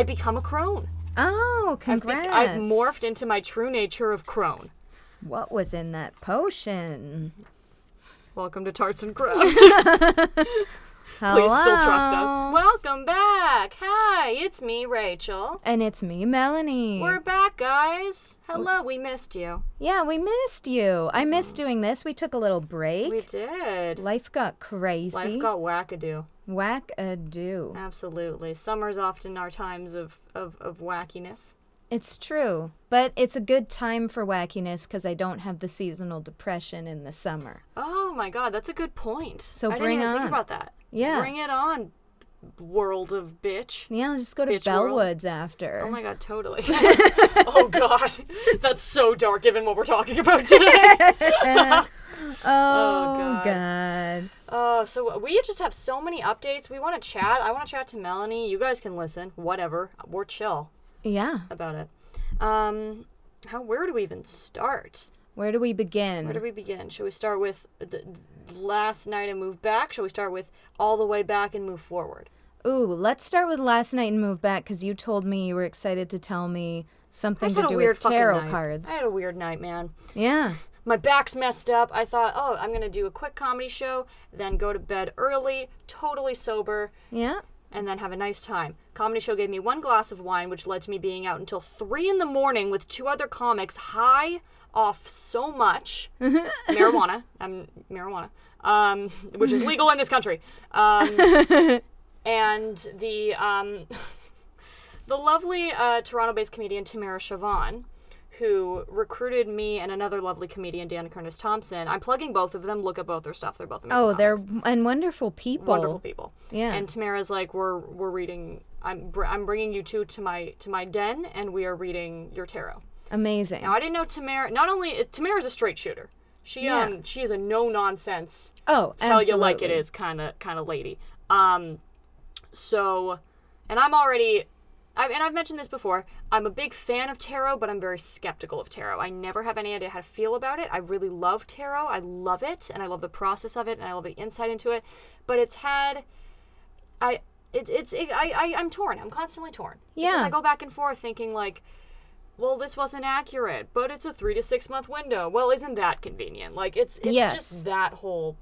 I'm 0.00 0.08
an 0.08 0.12
old. 0.12 0.18
I 0.18 0.22
become 0.22 0.36
a 0.38 0.42
crone. 0.42 0.88
Oh, 1.18 1.72
I've, 1.72 1.78
be- 1.78 1.84
congrats. 1.84 2.28
I've 2.28 2.60
morphed 2.60 3.04
into 3.04 3.26
my 3.26 3.40
true 3.40 3.70
nature 3.70 4.12
of 4.12 4.24
crone. 4.24 4.70
What 5.20 5.52
was 5.52 5.74
in 5.74 5.92
that 5.92 6.18
potion? 6.22 7.32
Welcome 8.34 8.64
to 8.64 8.72
Tarts 8.72 9.02
and 9.02 9.14
Craft. 9.14 9.40
Please 11.20 11.52
still 11.52 11.82
trust 11.82 12.14
us. 12.14 12.54
Welcome 12.54 13.04
back. 13.04 13.74
Hi, 13.78 14.30
it's 14.30 14.62
me, 14.62 14.86
Rachel. 14.86 15.60
And 15.66 15.82
it's 15.82 16.02
me, 16.02 16.24
Melanie. 16.24 16.98
We're 16.98 17.20
back, 17.20 17.58
guys. 17.58 18.38
Hello, 18.48 18.82
we 18.82 18.96
missed 18.96 19.34
you. 19.36 19.64
yeah, 19.78 20.02
we 20.02 20.16
missed 20.16 20.66
you. 20.66 21.10
I 21.12 21.26
missed 21.26 21.56
doing 21.56 21.82
this. 21.82 22.06
We 22.06 22.14
took 22.14 22.32
a 22.32 22.38
little 22.38 22.62
break. 22.62 23.10
We 23.10 23.20
did. 23.20 23.98
Life 23.98 24.32
got 24.32 24.60
crazy. 24.60 25.14
Life 25.14 25.42
got 25.42 25.58
wackadoo. 25.58 26.24
Whack 26.54 26.90
a 26.98 27.16
do. 27.16 27.72
Absolutely. 27.76 28.54
Summer's 28.54 28.98
often 28.98 29.36
our 29.36 29.50
times 29.50 29.94
of, 29.94 30.18
of, 30.34 30.56
of 30.60 30.78
wackiness. 30.78 31.54
It's 31.90 32.18
true. 32.18 32.70
But 32.88 33.12
it's 33.16 33.34
a 33.34 33.40
good 33.40 33.68
time 33.68 34.08
for 34.08 34.24
wackiness 34.24 34.86
because 34.86 35.04
I 35.04 35.14
don't 35.14 35.40
have 35.40 35.58
the 35.58 35.68
seasonal 35.68 36.20
depression 36.20 36.86
in 36.86 37.02
the 37.02 37.12
summer. 37.12 37.62
Oh 37.76 38.14
my 38.14 38.30
god, 38.30 38.50
that's 38.52 38.68
a 38.68 38.72
good 38.72 38.94
point. 38.94 39.42
So 39.42 39.72
I 39.72 39.78
bring 39.78 39.98
didn't 39.98 40.12
even 40.12 40.16
on. 40.16 40.22
think 40.22 40.28
about 40.28 40.48
that. 40.48 40.74
Yeah. 40.92 41.18
Bring 41.18 41.36
it 41.36 41.50
on, 41.50 41.90
world 42.58 43.12
of 43.12 43.42
bitch. 43.42 43.86
Yeah, 43.90 44.12
I'll 44.12 44.18
just 44.18 44.36
go 44.36 44.44
to 44.44 44.52
Bitch 44.52 44.70
world. 44.70 44.92
Bellwoods 44.98 45.24
after. 45.24 45.82
Oh 45.84 45.90
my 45.90 46.02
god, 46.02 46.20
totally. 46.20 46.62
oh 46.68 47.68
god. 47.70 48.12
That's 48.60 48.82
so 48.82 49.14
dark 49.14 49.42
given 49.42 49.64
what 49.64 49.76
we're 49.76 49.84
talking 49.84 50.18
about 50.18 50.44
today. 50.46 50.96
oh, 52.44 53.42
God. 53.44 53.44
God. 53.44 54.30
Uh, 54.48 54.84
so 54.84 55.18
we 55.18 55.40
just 55.44 55.58
have 55.60 55.72
so 55.74 56.00
many 56.00 56.20
updates. 56.22 56.68
We 56.70 56.78
want 56.78 57.00
to 57.00 57.08
chat. 57.08 57.40
I 57.40 57.52
want 57.52 57.66
to 57.66 57.70
chat 57.70 57.88
to 57.88 57.96
Melanie. 57.96 58.50
You 58.50 58.58
guys 58.58 58.80
can 58.80 58.96
listen. 58.96 59.32
Whatever. 59.36 59.90
We're 60.06 60.24
chill 60.24 60.70
Yeah. 61.02 61.40
about 61.50 61.74
it. 61.74 61.88
Um, 62.40 63.06
how? 63.46 63.60
Where 63.62 63.86
do 63.86 63.92
we 63.94 64.02
even 64.02 64.24
start? 64.24 65.08
Where 65.34 65.52
do 65.52 65.60
we 65.60 65.72
begin? 65.72 66.24
Where 66.24 66.34
do 66.34 66.40
we 66.40 66.50
begin? 66.50 66.88
Should 66.88 67.04
we 67.04 67.10
start 67.10 67.40
with 67.40 67.66
the 67.78 68.02
last 68.54 69.06
night 69.06 69.28
and 69.28 69.38
move 69.38 69.62
back? 69.62 69.92
Should 69.92 70.02
we 70.02 70.08
start 70.08 70.32
with 70.32 70.50
all 70.78 70.96
the 70.96 71.06
way 71.06 71.22
back 71.22 71.54
and 71.54 71.64
move 71.64 71.80
forward? 71.80 72.28
Ooh, 72.66 72.84
let's 72.92 73.24
start 73.24 73.48
with 73.48 73.58
last 73.58 73.94
night 73.94 74.12
and 74.12 74.20
move 74.20 74.42
back 74.42 74.64
because 74.64 74.84
you 74.84 74.92
told 74.94 75.24
me 75.24 75.46
you 75.46 75.54
were 75.54 75.64
excited 75.64 76.10
to 76.10 76.18
tell 76.18 76.46
me 76.48 76.84
something 77.10 77.48
to 77.48 77.66
do 77.68 77.76
with 77.76 78.00
tarot 78.00 78.40
night. 78.42 78.50
cards. 78.50 78.88
I 78.90 78.92
had 78.94 79.04
a 79.04 79.10
weird 79.10 79.36
night, 79.36 79.60
man. 79.60 79.90
Yeah. 80.14 80.54
My 80.90 80.96
back's 80.96 81.36
messed 81.36 81.70
up. 81.70 81.88
I 81.94 82.04
thought, 82.04 82.32
oh, 82.34 82.56
I'm 82.58 82.72
gonna 82.72 82.88
do 82.88 83.06
a 83.06 83.12
quick 83.12 83.36
comedy 83.36 83.68
show, 83.68 84.06
then 84.32 84.56
go 84.56 84.72
to 84.72 84.78
bed 84.80 85.12
early, 85.16 85.68
totally 85.86 86.34
sober, 86.34 86.90
Yeah. 87.12 87.42
and 87.70 87.86
then 87.86 87.98
have 87.98 88.10
a 88.10 88.16
nice 88.16 88.42
time. 88.42 88.74
Comedy 88.92 89.20
show 89.20 89.36
gave 89.36 89.50
me 89.50 89.60
one 89.60 89.80
glass 89.80 90.10
of 90.10 90.18
wine, 90.18 90.50
which 90.50 90.66
led 90.66 90.82
to 90.82 90.90
me 90.90 90.98
being 90.98 91.26
out 91.26 91.38
until 91.38 91.60
three 91.60 92.10
in 92.10 92.18
the 92.18 92.26
morning 92.26 92.72
with 92.72 92.88
two 92.88 93.06
other 93.06 93.28
comics, 93.28 93.76
high 93.76 94.40
off 94.74 95.06
so 95.06 95.52
much 95.52 96.10
marijuana. 96.20 97.22
Um, 97.40 97.68
marijuana, 97.88 98.30
um, 98.62 99.10
which 99.36 99.52
is 99.52 99.62
legal 99.62 99.90
in 99.90 99.96
this 99.98 100.08
country. 100.08 100.40
Um, 100.72 101.08
and 102.26 102.88
the 102.98 103.34
um, 103.36 103.86
the 105.06 105.14
lovely 105.16 105.70
uh, 105.70 106.00
Toronto-based 106.00 106.50
comedian 106.50 106.82
Tamara 106.82 107.20
Shevon, 107.20 107.84
who 108.38 108.84
recruited 108.88 109.48
me 109.48 109.80
and 109.80 109.90
another 109.90 110.20
lovely 110.20 110.46
comedian, 110.46 110.88
Dan 110.88 111.08
Curtis 111.08 111.36
Thompson. 111.36 111.88
I'm 111.88 112.00
plugging 112.00 112.32
both 112.32 112.54
of 112.54 112.62
them. 112.62 112.82
Look 112.82 112.98
at 112.98 113.06
both 113.06 113.24
their 113.24 113.34
stuff. 113.34 113.58
They're 113.58 113.66
both 113.66 113.84
amazing. 113.84 113.98
Oh, 114.04 114.12
they're 114.14 114.36
comics 114.36 114.62
and 114.64 114.84
wonderful 114.84 115.30
people. 115.32 115.66
wonderful 115.66 115.98
people. 115.98 116.32
Yeah. 116.50 116.72
And 116.72 116.88
Tamara's 116.88 117.30
like, 117.30 117.52
we're 117.54 117.78
we're 117.78 118.10
reading. 118.10 118.62
I'm 118.82 119.10
br- 119.10 119.26
I'm 119.26 119.44
bringing 119.46 119.72
you 119.72 119.82
two 119.82 120.04
to 120.04 120.20
my 120.20 120.54
to 120.60 120.70
my 120.70 120.84
den, 120.84 121.26
and 121.26 121.52
we 121.52 121.64
are 121.66 121.74
reading 121.74 122.30
your 122.34 122.46
tarot. 122.46 122.82
Amazing. 123.10 123.62
Now 123.62 123.72
I 123.72 123.80
didn't 123.80 123.94
know 123.94 124.04
Tamara. 124.04 124.50
Not 124.50 124.68
only 124.68 124.90
is 124.90 125.06
Tamara's 125.06 125.44
a 125.44 125.50
straight 125.50 125.78
shooter. 125.78 126.08
She 126.42 126.64
Yeah. 126.64 126.84
um 126.84 127.02
she 127.02 127.20
is 127.20 127.30
a 127.30 127.36
no 127.36 127.68
nonsense 127.68 128.54
oh, 128.66 128.94
tell 128.96 129.22
you 129.22 129.36
like 129.36 129.60
it 129.60 129.70
is 129.70 129.90
kind 129.90 130.20
of 130.20 130.38
kind 130.38 130.58
of 130.58 130.66
lady. 130.68 130.98
Um, 131.28 131.78
so, 132.52 133.18
and 133.68 133.78
I'm 133.78 133.94
already. 133.94 134.44
I, 135.00 135.06
and 135.06 135.22
I've 135.22 135.32
mentioned 135.32 135.58
this 135.58 135.66
before. 135.68 136.04
I'm 136.30 136.44
a 136.44 136.50
big 136.50 136.74
fan 136.74 137.08
of 137.08 137.16
tarot, 137.16 137.56
but 137.56 137.70
I'm 137.70 137.80
very 137.80 137.98
skeptical 137.98 138.60
of 138.60 138.68
tarot. 138.68 139.00
I 139.00 139.08
never 139.08 139.44
have 139.44 139.56
any 139.56 139.74
idea 139.74 139.88
how 139.88 140.00
to 140.00 140.06
feel 140.06 140.34
about 140.34 140.58
it. 140.58 140.68
I 140.70 140.76
really 140.76 141.08
love 141.08 141.46
tarot. 141.46 141.86
I 141.86 142.00
love 142.00 142.42
it, 142.42 142.70
and 142.72 142.82
I 142.82 142.86
love 142.86 143.00
the 143.00 143.08
process 143.08 143.56
of 143.56 143.66
it, 143.66 143.78
and 143.78 143.88
I 143.88 143.94
love 143.94 144.04
the 144.04 144.12
insight 144.12 144.50
into 144.50 144.72
it. 144.72 144.84
But 145.26 145.38
it's 145.38 145.54
had, 145.56 146.04
I, 147.00 147.20
it, 147.54 147.70
it's, 147.70 147.94
it, 147.94 148.10
I, 148.12 148.30
I, 148.36 148.54
I'm 148.58 148.68
torn. 148.68 148.98
I'm 148.98 149.08
constantly 149.10 149.50
torn. 149.50 149.78
Because 149.94 150.12
Yeah. 150.12 150.22
I 150.22 150.28
go 150.28 150.42
back 150.42 150.60
and 150.60 150.70
forth 150.70 150.98
thinking 150.98 151.32
like, 151.32 151.62
well, 152.36 152.58
this 152.58 152.76
wasn't 152.76 153.04
accurate, 153.06 153.68
but 153.72 153.90
it's 153.90 154.04
a 154.04 154.12
three 154.12 154.34
to 154.34 154.42
six 154.42 154.68
month 154.68 154.86
window. 154.88 155.30
Well, 155.30 155.50
isn't 155.50 155.76
that 155.76 156.02
convenient? 156.02 156.54
Like, 156.54 156.76
it's, 156.76 156.98
it's 156.98 157.12
Yes. 157.12 157.32
just 157.32 157.64
that 157.64 157.94
whole. 157.94 158.36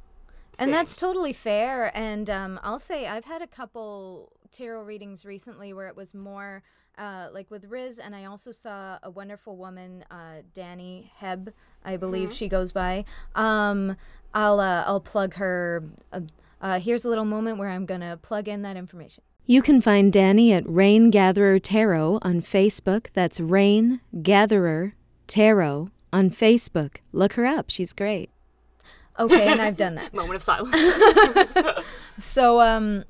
And 0.59 0.75
that's 0.75 0.97
totally 0.97 1.33
fair. 1.33 1.97
And 1.97 2.29
um, 2.29 2.59
I'll 2.65 2.81
say 2.81 3.07
I've 3.07 3.27
had 3.27 3.43
a 3.43 3.47
couple 3.47 4.33
tarot 4.53 4.83
readings 4.83 5.25
recently 5.25 5.73
where 5.73 5.89
it 5.89 5.97
was 5.97 6.15
more 6.15 6.63
uh, 6.99 7.29
like 7.33 7.51
with 7.51 7.65
Riz, 7.67 7.99
and 7.99 8.15
I 8.15 8.25
also 8.25 8.51
saw 8.51 8.99
a 9.03 9.11
wonderful 9.11 9.57
woman, 9.57 10.05
uh, 10.11 10.43
Danny 10.53 11.13
Heb, 11.17 11.53
I 11.85 11.97
believe 11.97 12.33
she 12.33 12.49
goes 12.49 12.73
by. 12.73 13.05
Um, 13.37 13.97
I'll 14.35 14.61
uh, 14.61 14.85
I'll 14.87 15.01
plug 15.01 15.35
her. 15.35 15.85
Uh, 16.13 16.23
uh, 16.61 16.81
here's 16.81 17.05
a 17.05 17.09
little 17.09 17.25
moment 17.25 17.59
where 17.59 17.69
I'm 17.69 17.87
gonna 17.87 18.17
plug 18.17 18.49
in 18.49 18.63
that 18.63 18.77
information. 18.77 19.23
You 19.47 19.63
can 19.63 19.81
find 19.81 20.13
Danny 20.13 20.53
at 20.53 20.69
Rain 20.69 21.11
Gatherer 21.11 21.59
Tarot 21.59 22.19
on 22.23 22.41
Facebook. 22.41 23.07
That's 23.15 23.41
Rain 23.41 24.01
Gatherer 24.21 24.95
Tarot 25.27 25.91
on 26.13 26.31
Facebook. 26.31 26.97
Look 27.13 27.35
her 27.35 27.47
up. 27.47 27.71
She's 27.71 27.93
great. 27.93 28.31
Okay, 29.19 29.47
and 29.47 29.61
I've 29.61 29.77
done 29.77 29.95
that. 29.95 30.13
moment 30.15 30.37
of 30.37 30.43
silence. 30.43 30.77
So 32.19 32.61
um 32.61 33.05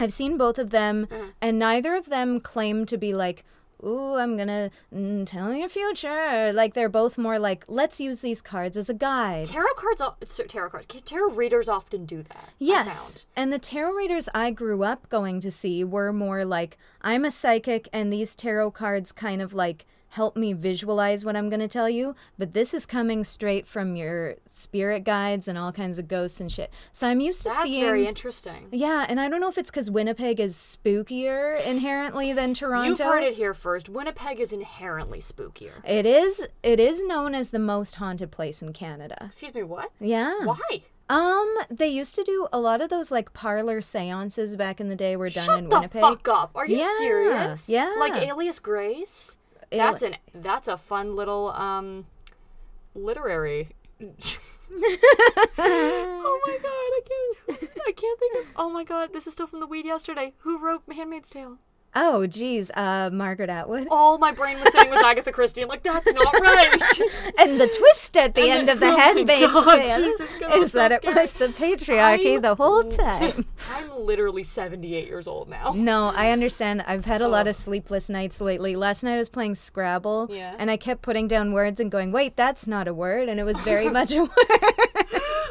I've 0.00 0.12
seen 0.12 0.36
both 0.38 0.58
of 0.58 0.70
them 0.70 1.06
Mm-hmm. 1.10 1.28
and 1.40 1.58
neither 1.58 1.94
of 1.94 2.06
them 2.06 2.40
claim 2.40 2.86
to 2.86 2.96
be 2.98 3.14
like 3.14 3.44
Ooh, 3.84 4.14
I'm 4.16 4.36
gonna 4.36 4.70
mm, 4.92 5.24
tell 5.24 5.54
your 5.54 5.68
future. 5.68 6.52
Like 6.52 6.74
they're 6.74 6.88
both 6.88 7.16
more 7.16 7.38
like, 7.38 7.64
let's 7.68 8.00
use 8.00 8.18
these 8.20 8.42
cards 8.42 8.76
as 8.76 8.90
a 8.90 8.94
guide. 8.94 9.46
tarot 9.46 9.74
cards, 9.76 10.02
tarot 10.48 10.70
cards, 10.70 10.86
tarot 11.04 11.30
readers 11.30 11.68
often 11.68 12.04
do 12.04 12.24
that. 12.24 12.48
Yes. 12.58 13.26
And 13.36 13.52
the 13.52 13.58
tarot 13.60 13.92
readers 13.92 14.28
I 14.34 14.50
grew 14.50 14.82
up 14.82 15.08
going 15.10 15.38
to 15.38 15.52
see 15.52 15.84
were 15.84 16.12
more 16.12 16.44
like, 16.44 16.76
I'm 17.02 17.24
a 17.24 17.30
psychic 17.30 17.88
and 17.92 18.12
these 18.12 18.34
tarot 18.34 18.72
cards 18.72 19.12
kind 19.12 19.40
of 19.40 19.54
like 19.54 19.86
help 20.10 20.36
me 20.36 20.52
visualize 20.52 21.24
what 21.24 21.36
I'm 21.36 21.48
going 21.50 21.60
to 21.60 21.68
tell 21.68 21.88
you. 21.88 22.14
But 22.38 22.54
this 22.54 22.72
is 22.72 22.86
coming 22.86 23.24
straight 23.24 23.66
from 23.66 23.96
your 23.96 24.36
spirit 24.46 25.04
guides 25.04 25.48
and 25.48 25.58
all 25.58 25.72
kinds 25.72 25.98
of 25.98 26.08
ghosts 26.08 26.40
and 26.40 26.50
shit. 26.50 26.70
So 26.92 27.06
I'm 27.08 27.20
used 27.20 27.42
to 27.42 27.48
That's 27.50 27.64
seeing. 27.64 27.80
That's 27.82 27.88
very 27.90 28.06
interesting. 28.06 28.68
Yeah, 28.72 29.06
and 29.08 29.20
I 29.20 29.28
don't 29.28 29.40
know 29.40 29.48
if 29.48 29.58
it's 29.58 29.70
because 29.70 29.90
Winnipeg 29.90 30.40
is 30.40 30.54
spookier 30.56 31.64
inherently 31.66 32.32
than 32.32 32.54
Toronto. 32.54 32.88
You've 32.88 32.98
heard 32.98 33.22
it 33.22 33.34
here 33.34 33.54
first. 33.54 33.88
Winnipeg 33.88 34.40
is 34.40 34.52
inherently 34.52 35.20
spookier. 35.20 35.84
It 35.86 36.06
is. 36.06 36.46
It 36.62 36.80
is 36.80 37.02
known 37.04 37.34
as 37.34 37.50
the 37.50 37.58
most 37.58 37.96
haunted 37.96 38.30
place 38.30 38.62
in 38.62 38.72
Canada. 38.72 39.24
Excuse 39.26 39.54
me, 39.54 39.62
what? 39.62 39.90
Yeah. 40.00 40.34
Why? 40.44 40.82
Um, 41.10 41.54
they 41.70 41.88
used 41.88 42.14
to 42.16 42.22
do 42.22 42.48
a 42.52 42.60
lot 42.60 42.82
of 42.82 42.90
those 42.90 43.10
like 43.10 43.32
parlor 43.32 43.80
seances 43.80 44.56
back 44.56 44.78
in 44.78 44.90
the 44.90 44.94
day 44.94 45.16
were 45.16 45.30
done 45.30 45.46
Shut 45.46 45.58
in 45.60 45.68
the 45.70 45.76
Winnipeg. 45.76 46.02
fuck 46.02 46.28
up. 46.28 46.50
Are 46.54 46.66
you 46.66 46.76
Yeah, 46.78 46.98
serious? 46.98 47.68
yeah. 47.70 47.94
Like 47.98 48.14
Alias 48.16 48.60
Grace? 48.60 49.37
That's 49.70 50.02
an 50.02 50.16
that's 50.34 50.68
a 50.68 50.76
fun 50.76 51.14
little 51.16 51.50
um 51.50 52.06
literary 52.94 53.68
Oh 55.60 56.40
my 56.46 56.58
god, 56.62 56.68
I 56.68 57.00
can't 57.08 57.70
I 57.86 57.92
can't 57.92 58.18
think 58.20 58.36
of 58.38 58.52
Oh 58.56 58.70
my 58.70 58.84
god, 58.84 59.12
this 59.12 59.26
is 59.26 59.32
still 59.32 59.46
from 59.46 59.60
the 59.60 59.66
weed 59.66 59.86
yesterday. 59.86 60.34
Who 60.38 60.58
wrote 60.58 60.82
Handmaid's 60.92 61.30
Tale? 61.30 61.58
Oh, 61.94 62.26
geez, 62.26 62.70
uh, 62.74 63.10
Margaret 63.12 63.50
Atwood. 63.50 63.88
All 63.90 64.18
my 64.18 64.30
brain 64.30 64.60
was 64.60 64.72
saying 64.72 64.90
was 64.90 65.00
Agatha 65.00 65.32
Christie. 65.32 65.62
I'm 65.62 65.68
like, 65.68 65.82
that's 65.82 66.12
not 66.12 66.32
right. 66.40 66.82
And 67.38 67.60
the 67.60 67.66
twist 67.66 68.16
at 68.16 68.34
the 68.34 68.42
And 68.42 68.50
end 68.50 68.68
of 68.68 68.78
the 68.80 68.86
oh 68.92 68.96
Handmaid's 68.96 69.40
Tale 69.64 70.62
is 70.62 70.72
so 70.72 70.78
that 70.88 71.02
it 71.04 71.14
was 71.14 71.32
the 71.34 71.48
patriarchy 71.48 72.32
I'm- 72.32 72.42
the 72.42 72.54
whole 72.54 72.84
time. 72.84 73.46
I'm 73.72 73.90
literally 73.98 74.42
78 74.44 75.06
years 75.06 75.26
old 75.26 75.48
now. 75.48 75.72
No, 75.74 76.08
I 76.08 76.30
understand. 76.30 76.82
I've 76.86 77.04
had 77.04 77.20
a 77.22 77.28
lot 77.28 77.46
Oh. 77.46 77.50
of 77.50 77.56
sleepless 77.56 78.08
nights 78.08 78.40
lately. 78.40 78.76
Last 78.76 79.02
night 79.02 79.14
I 79.14 79.18
was 79.18 79.28
playing 79.28 79.54
Scrabble, 79.54 80.28
Yeah. 80.30 80.54
and 80.58 80.70
I 80.70 80.76
kept 80.76 81.02
putting 81.02 81.26
down 81.28 81.52
words 81.52 81.80
and 81.80 81.90
going, 81.90 82.12
"Wait, 82.12 82.36
that's 82.36 82.66
not 82.66 82.86
a 82.86 82.94
word," 82.94 83.28
and 83.28 83.40
it 83.40 83.44
was 83.44 83.58
very 83.60 83.88
much 83.88 84.12
a 84.12 84.20
word. 84.20 84.30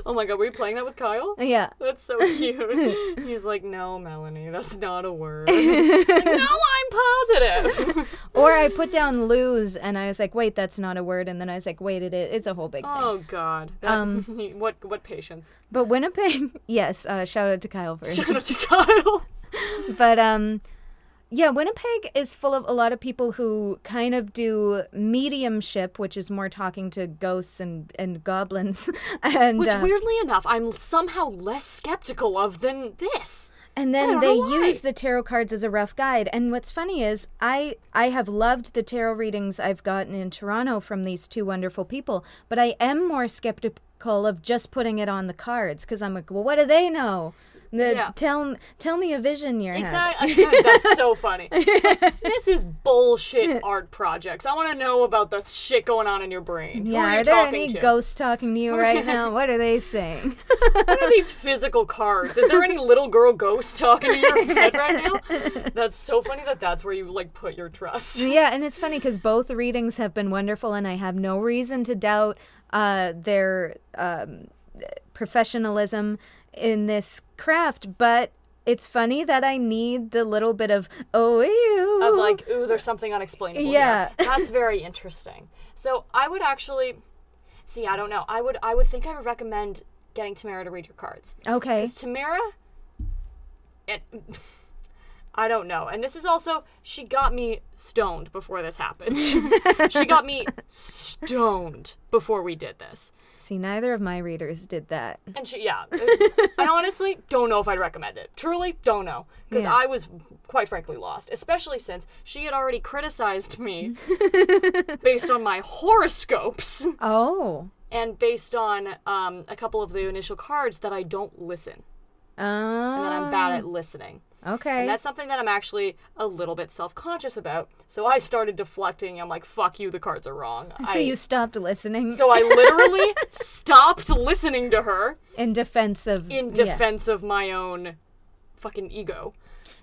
Oh 0.08 0.14
my 0.14 0.26
god, 0.26 0.40
were 0.40 0.46
you 0.46 0.52
playing 0.54 0.76
that 0.76 0.86
with 0.86 0.96
Kyle? 0.96 1.36
yeah. 1.38 1.70
That's 1.80 2.02
so 2.04 2.18
cute. 2.38 3.20
He's 3.20 3.44
like, 3.44 3.64
no, 3.64 4.00
Melanie, 4.00 4.50
that's 4.50 4.78
not 4.78 5.04
a 5.04 5.12
word. 5.12 5.50
Like, 5.50 6.08
no, 6.08 6.48
I'm 6.48 6.90
positive. 6.92 8.18
Or 8.34 8.54
I 8.54 8.70
put 8.70 8.90
down 8.92 9.26
lose, 9.26 9.76
and 9.76 9.98
I 9.98 10.08
was 10.08 10.20
like, 10.20 10.36
"Wait, 10.36 10.54
that's 10.56 10.78
not 10.78 10.96
a 10.96 11.04
word," 11.04 11.28
and 11.28 11.42
then 11.42 11.50
I 11.50 11.56
was 11.56 11.66
like, 11.66 11.82
"Wait, 11.82 12.04
it 12.04 12.14
is. 12.14 12.30
It's 12.36 12.48
a 12.48 12.54
whole 12.54 12.70
big 12.70 12.84
thing." 12.84 12.94
oh 12.96 13.18
god. 13.28 13.72
That, 13.82 13.92
Um, 13.92 14.24
what 14.60 14.76
what 14.86 15.04
patience. 15.04 15.56
But 15.72 15.86
Winnipeg, 15.86 16.52
yes. 16.68 17.06
Uh, 17.06 17.26
shout 17.26 17.50
out 17.50 17.62
to 17.62 17.68
Kyle 17.68 17.98
for 17.98 18.14
Shout 18.14 18.36
out 18.36 18.44
to 18.46 18.54
Kyle. 18.54 19.26
but 19.98 20.20
um 20.20 20.62
Yeah, 21.30 21.50
Winnipeg 21.50 22.12
is 22.16 22.34
full 22.34 22.54
of 22.54 22.66
a 22.68 22.72
lot 22.72 22.94
of 22.94 23.02
people 23.02 23.34
who 23.34 23.80
kind 23.84 24.16
of 24.16 24.32
do 24.32 24.84
mediumship, 24.94 26.00
which 26.00 26.16
is 26.16 26.32
more 26.32 26.48
talking 26.48 26.90
to 26.92 27.06
ghosts 27.06 27.60
and, 27.60 27.92
and 28.00 28.24
goblins. 28.24 28.90
and 29.24 29.60
Which, 29.60 29.68
uh, 29.68 29.80
weirdly 29.82 30.18
enough, 30.20 30.46
I'm 30.46 30.72
somehow 30.72 31.30
less 31.30 31.66
skeptical 31.66 32.38
of 32.38 32.62
than 32.62 32.94
this. 32.98 33.52
and 33.76 33.94
then 33.94 34.20
they 34.22 34.34
use 34.34 34.82
the 34.82 34.94
tarot 34.94 35.24
cards 35.24 35.52
as 35.52 35.64
a 35.64 35.70
rough 35.70 35.94
guide. 35.96 36.30
And 36.32 36.50
what's 36.50 36.72
funny 36.72 37.04
is 37.04 37.28
I 37.42 37.76
I 37.92 38.10
have 38.10 38.30
loved 38.30 38.74
the 38.74 38.84
tarot 38.84 39.14
readings 39.14 39.60
I've 39.60 39.84
gotten 39.84 40.16
in 40.16 40.30
Toronto 40.30 40.80
from 40.80 41.04
these 41.04 41.28
two 41.28 41.44
wonderful 41.44 41.84
people, 41.84 42.24
but 42.48 42.58
I 42.58 42.76
am 42.80 43.06
more 43.06 43.28
skeptical 43.28 44.26
of 44.26 44.42
just 44.42 44.72
putting 44.72 44.98
it 44.98 45.10
on 45.10 45.28
the 45.28 45.34
cards 45.34 45.84
because 45.84 46.02
I'm 46.02 46.14
like, 46.14 46.32
well, 46.32 46.44
what 46.44 46.58
do 46.58 46.66
they 46.66 46.90
know? 46.90 47.34
The, 47.72 47.92
Yeah. 47.94 48.12
Tell 48.16 48.56
tell 48.80 48.98
me 48.98 49.14
a 49.14 49.20
vision 49.20 49.60
you're 49.60 49.74
having. 49.76 49.86
Exactly. 50.28 50.62
That's 50.64 50.96
so 50.96 51.16
funny. 51.16 51.50
Like, 51.98 52.20
this 52.22 52.48
is 52.48 52.64
bullshit 52.64 53.62
art 53.64 53.92
projects. 53.92 54.46
I 54.46 54.54
want 54.54 54.70
to 54.72 54.76
know 54.78 55.04
about 55.04 55.32
the 55.32 55.44
shit 55.44 55.86
going 55.86 56.08
on 56.08 56.22
in 56.22 56.32
your 56.32 56.42
brain. 56.42 56.86
Yeah, 56.86 57.00
are 57.00 57.14
you 57.14 57.20
are 57.20 57.24
there 57.24 57.34
talking 57.36 57.56
any 57.62 57.68
to? 57.70 57.80
ghosts 57.80 58.14
talking 58.16 58.54
to 58.54 58.60
you 58.60 58.76
right 58.78 59.06
now? 59.06 59.32
What 59.32 59.50
are 59.50 59.58
they 59.58 59.80
saying? 59.96 60.36
What 60.74 61.02
are 61.02 61.10
these 61.10 61.30
physical 61.32 61.86
cards? 61.86 62.38
Is 62.38 62.48
there 62.50 62.64
any 62.64 62.78
little 62.92 63.08
girl 63.08 63.34
ghost 63.34 63.78
talking 63.78 64.14
to 64.14 64.20
your 64.20 64.46
head 64.46 64.74
right 64.76 65.04
now? 65.04 65.62
That's 65.74 65.98
so 65.98 66.22
funny 66.22 66.44
that 66.46 66.60
that's 66.60 66.84
where 66.84 66.94
you 66.94 67.06
like 67.12 67.34
put 67.34 67.58
your 67.58 67.70
trust. 67.70 68.20
yeah, 68.22 68.50
and 68.54 68.64
it's 68.64 68.80
funny 68.80 68.98
because 68.98 69.18
both 69.18 69.50
readings 69.50 69.98
have 69.98 70.14
been 70.14 70.30
wonderful, 70.32 70.74
and 70.74 70.88
I 70.88 70.96
have 70.96 71.16
no 71.16 71.38
reason 71.40 71.84
to 71.86 71.96
doubt 71.96 72.38
uh, 72.72 73.14
their 73.16 73.76
um, 73.96 74.48
professionalism 75.14 76.18
in 76.58 76.88
this 76.88 77.22
craft. 77.38 77.98
But 77.98 78.32
it's 78.66 78.88
funny 78.88 79.24
that 79.24 79.44
I 79.44 79.58
need 79.58 80.12
the 80.12 80.26
little 80.26 80.54
bit 80.54 80.72
of 80.72 80.90
oh 81.14 81.42
ew. 81.42 82.02
Of 82.04 82.16
like, 82.16 82.48
ooh, 82.50 82.68
there's 82.68 82.84
something 82.84 83.14
unexplainable. 83.14 83.64
here." 83.64 83.74
Yeah. 83.74 84.10
That's 84.18 84.50
very 84.50 84.82
interesting. 84.82 85.50
So 85.76 86.06
I 86.14 86.28
would 86.28 86.42
actually 86.42 86.96
see. 87.66 87.86
I 87.88 87.96
don't 87.96 88.10
know. 88.10 88.26
I 88.28 88.42
would. 88.42 88.58
I 88.62 88.76
would 88.76 88.88
think 88.88 89.06
I 89.06 89.16
would 89.16 89.26
recommend 89.26 89.84
getting 90.14 90.36
Tamara 90.36 90.64
to 90.64 90.72
read 90.72 90.88
your 90.88 90.96
cards. 90.96 91.36
okay. 91.48 91.82
Because 91.82 91.94
Tamara, 91.94 92.40
and 93.88 94.02
I 95.36 95.48
don't 95.48 95.68
know. 95.68 95.88
And 95.88 96.04
this 96.04 96.16
is 96.16 96.26
also, 96.26 96.64
she 96.82 97.04
got 97.04 97.34
me 97.34 97.60
stoned 97.76 98.32
before 98.32 98.64
this 98.64 98.78
happened. 98.78 99.16
she 99.90 100.06
got 100.06 100.26
me 100.26 100.48
stoned 100.68 101.96
before 102.10 102.42
we 102.42 102.56
did 102.56 102.80
this. 102.80 103.14
See, 103.48 103.58
neither 103.58 103.94
of 103.94 104.02
my 104.02 104.18
readers 104.18 104.68
did 104.68 104.90
that. 104.90 105.22
And 105.34 105.48
she, 105.48 105.64
yeah. 105.64 105.86
I 106.58 106.68
honestly 106.70 107.20
don't 107.30 107.48
know 107.50 107.62
if 107.62 107.68
I'd 107.70 107.80
recommend 107.80 108.18
it. 108.18 108.30
Truly, 108.36 108.76
don't 108.84 109.06
know. 109.06 109.26
Because 109.48 109.64
Yeah. 109.64 109.74
I 109.74 109.86
was, 109.86 110.10
quite 110.48 110.68
frankly, 110.68 110.98
lost. 110.98 111.30
Especially 111.32 111.80
since 111.80 112.06
she 112.26 112.44
had 112.44 112.54
already 112.54 112.82
criticized 112.82 113.58
me 113.58 113.96
based 115.02 115.32
on 115.32 115.44
my 115.44 115.62
horoscopes 115.64 116.86
Oh. 117.00 117.70
and 117.90 118.20
based 118.20 118.54
on 118.54 118.96
um, 119.06 119.46
a 119.48 119.56
couple 119.56 119.82
of 119.82 119.94
the 119.94 120.10
initial 120.10 120.36
cards 120.36 120.80
that 120.80 120.92
I 120.92 121.04
don't 121.04 121.42
listen. 121.42 121.84
Oh. 122.38 122.44
And 122.44 123.06
that 123.06 123.14
I'm 123.14 123.32
bad 123.32 123.54
at 123.60 123.66
listening. 123.66 124.20
Okay. 124.48 124.82
And 124.82 124.90
that's 124.90 125.04
something 125.04 125.28
that 125.28 125.40
I'm 125.40 125.48
actually 125.48 125.98
a 126.16 126.26
little 126.26 126.56
bit 126.56 126.72
self 126.72 126.96
conscious 126.96 127.36
about. 127.38 127.70
So 127.88 128.06
I 128.06 128.18
started 128.18 128.56
deflecting. 128.56 129.20
I'm 129.20 129.30
like, 129.30 129.46
fuck 129.46 129.80
you, 129.80 129.92
the 129.92 130.00
cards 130.00 130.26
are 130.28 130.34
wrong. 130.34 130.72
so 130.84 131.00
I, 131.00 131.04
you 131.04 131.16
stopped 131.16 131.56
listening 131.56 132.14
so 132.14 132.32
I 132.32 132.40
literally 132.40 133.14
stopped 133.30 134.10
listening 134.10 134.72
to 134.72 134.84
her 134.84 135.18
in 135.38 135.54
defense 135.54 136.08
of 136.08 136.32
in 136.32 136.48
yeah. 136.48 136.66
defense 136.66 137.08
of 137.08 137.24
my 137.24 137.52
own 137.52 137.96
fucking 138.56 138.92
ego. 138.92 139.34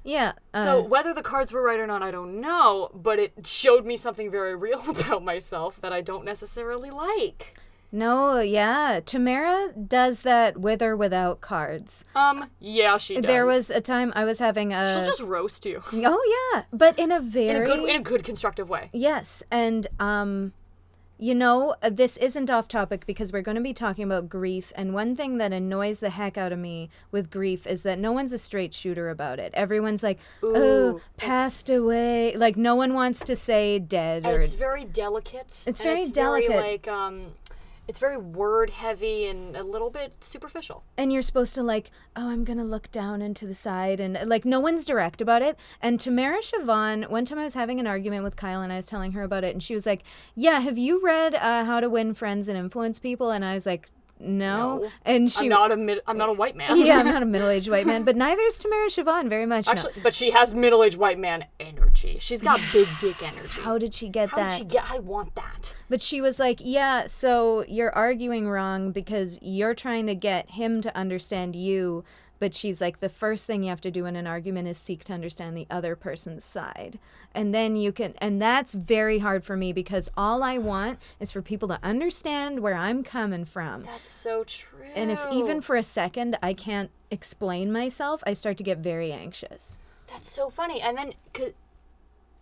Yeah. 0.03 0.33
uh, 0.53 0.65
So 0.65 0.83
whether 0.83 1.15
the 1.15 1.23
cards 1.23 1.53
were 1.53 1.63
right 1.63 1.81
or 1.81 1.87
not, 1.87 2.03
I 2.03 2.11
don't 2.11 2.41
know, 2.41 2.91
but 2.95 3.19
it 3.19 3.47
showed 3.47 3.87
me 3.87 3.97
something 3.97 4.31
very 4.31 4.55
real 4.55 4.83
about 4.89 5.25
myself 5.25 5.81
that 5.81 5.93
I 5.93 6.01
don't 6.01 6.25
necessarily 6.25 6.91
like. 6.91 7.59
No, 7.95 8.41
yeah. 8.41 9.01
Tamara 9.05 9.73
does 9.73 10.23
that 10.23 10.59
with 10.59 10.83
or 10.83 10.97
without 10.97 11.41
cards. 11.41 12.05
Um, 12.17 12.51
yeah, 12.59 12.97
she 12.99 13.15
does. 13.15 13.23
There 13.25 13.47
was 13.47 13.71
a 13.71 13.81
time 13.81 14.13
I 14.17 14.25
was 14.25 14.41
having 14.41 14.73
a. 14.73 14.95
She'll 14.95 15.07
just 15.07 15.23
roast 15.23 15.65
you 15.65 15.81
Oh 15.93 16.53
yeah, 16.55 16.65
but 16.73 16.99
in 16.99 17.13
a 17.13 17.19
in 17.19 17.23
very 17.23 17.65
a 17.65 17.65
good 17.65 17.89
in 17.89 17.97
a 17.97 18.03
good 18.03 18.25
constructive 18.25 18.69
way. 18.69 18.91
yes, 18.93 19.45
and 19.51 19.87
um, 20.01 20.53
you 21.19 21.35
know, 21.35 21.77
this 21.89 22.17
isn't 22.17 22.51
off 22.51 22.67
topic 22.67 23.07
because 23.07 23.33
we're 23.33 23.43
going 23.43 23.55
to 23.55 23.61
be 23.63 23.73
talking 23.73 24.03
about 24.03 24.29
grief, 24.29 24.73
and 24.75 24.93
one 24.93 25.15
thing 25.15 25.39
that 25.39 25.53
annoys 25.53 26.01
the 26.01 26.11
heck 26.11 26.37
out 26.37 26.53
of 26.53 26.59
me 26.59 26.91
with 27.13 27.31
grief 27.31 27.67
is 27.67 27.85
that 27.85 28.01
no 28.01 28.11
one's 28.11 28.33
a 28.33 28.39
straight 28.39 28.75
shooter 28.75 29.09
about 29.09 29.39
it. 29.39 29.53
Everyone's 29.55 30.03
like, 30.03 30.19
Ooh, 30.43 30.53
"Oh, 30.57 31.01
passed 31.17 31.71
away," 31.71 32.35
like 32.37 32.57
no 32.57 32.75
one 32.75 32.93
wants 32.95 33.21
to 33.21 33.37
say 33.37 33.79
dead 33.79 34.27
or. 34.27 34.41
It's 34.41 34.55
very 34.55 34.85
delicate. 34.85 35.63
It's 35.67 35.81
very 35.81 36.01
it's 36.01 36.11
delicate. 36.11 36.51
Very, 36.51 36.73
like 36.73 36.89
um, 36.89 37.27
it's 37.87 37.99
very 37.99 38.17
word 38.17 38.71
heavy 38.71 39.27
and 39.27 39.57
a 39.57 39.63
little 39.63 39.91
bit 39.91 40.15
superficial. 40.21 40.85
and 40.97 41.13
you're 41.13 41.23
supposed 41.23 41.55
to 41.55 41.63
like 41.63 41.91
oh 42.17 42.31
i'm 42.31 42.45
gonna 42.45 42.65
look 42.65 42.91
down 42.91 43.21
into 43.21 43.47
the 43.47 43.55
side 43.55 44.01
and 44.01 44.19
like 44.27 44.45
no 44.45 44.61
one's 44.61 44.85
direct 44.85 45.21
about 45.21 45.43
it 45.43 45.57
and 45.81 46.01
tamara 46.01 46.41
shevon 46.41 47.09
one 47.11 47.25
time 47.25 47.39
i 47.39 47.45
was 47.45 47.55
having 47.55 47.79
an 47.81 47.87
argument 47.87 48.25
with 48.25 48.37
kyle 48.37 48.63
and 48.63 48.73
i 48.73 48.77
was 48.77 48.87
telling 48.87 49.13
her 49.13 49.23
about 49.23 49.45
it 49.45 49.53
and 49.53 49.63
she 49.63 49.75
was 49.75 49.87
like 49.87 50.03
yeah 50.35 50.61
have 50.61 50.79
you 50.79 51.05
read 51.05 51.35
uh, 51.35 51.65
how 51.65 51.81
to 51.81 51.89
win 51.91 52.15
friends 52.15 52.49
and 52.49 52.59
influence 52.59 52.99
people 52.99 53.31
and 53.31 53.45
i 53.45 53.55
was 53.55 53.67
like 53.67 53.91
no, 54.21 54.79
No. 54.79 54.91
and 55.05 55.31
she 55.31 55.45
I'm 55.45 55.49
not 55.49 55.73
a 55.73 55.77
mid- 55.77 56.01
I'm 56.07 56.17
not 56.17 56.29
a 56.29 56.33
white 56.33 56.57
man. 56.57 56.77
yeah 56.79 56.99
i'm 57.01 57.07
not 57.07 57.23
a 57.23 57.27
middle-aged 57.35 57.69
white 57.69 57.87
man 57.87 58.05
but 58.05 58.17
neither 58.17 58.43
is 58.43 58.59
tamara 58.59 58.89
shevon 58.89 59.29
very 59.29 59.45
much 59.47 59.67
no. 59.67 59.73
Actually, 59.73 59.93
but 60.03 60.15
she 60.15 60.31
has 60.31 60.55
middle-aged 60.55 60.97
white 60.99 61.19
man 61.19 61.45
energy. 61.61 62.17
She's 62.21 62.41
got 62.43 62.61
big 62.73 62.89
dick 63.01 63.23
energy. 63.23 63.61
how 63.61 63.79
did 63.79 63.93
she 63.95 64.09
get 64.09 64.31
How 64.31 64.37
that 64.39 64.51
did 64.51 64.59
she 64.59 64.65
get? 64.65 64.91
I 64.91 64.99
want 65.01 65.35
that. 65.35 65.75
But 65.89 66.01
she 66.01 66.21
was 66.21 66.39
like, 66.39 66.59
Yeah, 66.61 67.07
so 67.07 67.65
you're 67.69 67.95
arguing 67.95 68.49
wrong 68.49 68.93
because 68.93 69.39
you're 69.43 69.75
trying 69.75 70.07
to 70.07 70.15
get 70.15 70.51
him 70.51 70.81
to 70.83 70.97
understand 70.97 71.55
you. 71.57 72.05
But 72.39 72.55
she's 72.55 72.81
like, 72.81 73.01
The 73.01 73.09
first 73.09 73.47
thing 73.47 73.63
you 73.63 73.69
have 73.71 73.81
to 73.83 73.91
do 73.91 74.07
in 74.07 74.17
an 74.17 74.27
argument 74.27 74.69
is 74.69 74.79
seek 74.79 75.05
to 75.05 75.13
understand 75.13 75.57
the 75.57 75.67
other 75.71 75.97
person's 75.97 76.45
side. 76.45 76.99
And 77.35 77.55
then 77.55 77.77
you 77.77 77.93
can, 77.93 78.15
and 78.19 78.41
that's 78.41 78.75
very 78.75 79.19
hard 79.19 79.45
for 79.45 79.57
me 79.57 79.73
because 79.73 80.11
all 80.17 80.43
I 80.43 80.59
want 80.59 80.99
is 81.19 81.33
for 81.33 81.43
people 81.43 81.69
to 81.69 81.79
understand 81.83 82.61
where 82.61 82.75
I'm 82.75 83.03
coming 83.03 83.45
from. 83.45 83.85
That's 83.85 84.09
so 84.09 84.45
true. 84.45 84.87
And 84.95 85.11
if 85.11 85.25
even 85.33 85.61
for 85.61 85.77
a 85.77 85.83
second 85.83 86.39
I 86.43 86.55
can't 86.55 86.91
explain 87.11 87.73
myself, 87.73 88.23
I 88.27 88.33
start 88.33 88.57
to 88.59 88.63
get 88.63 88.79
very 88.79 89.13
anxious. 89.13 89.79
That's 90.09 90.31
so 90.31 90.51
funny. 90.51 90.81
And 90.81 90.97
then, 90.97 91.15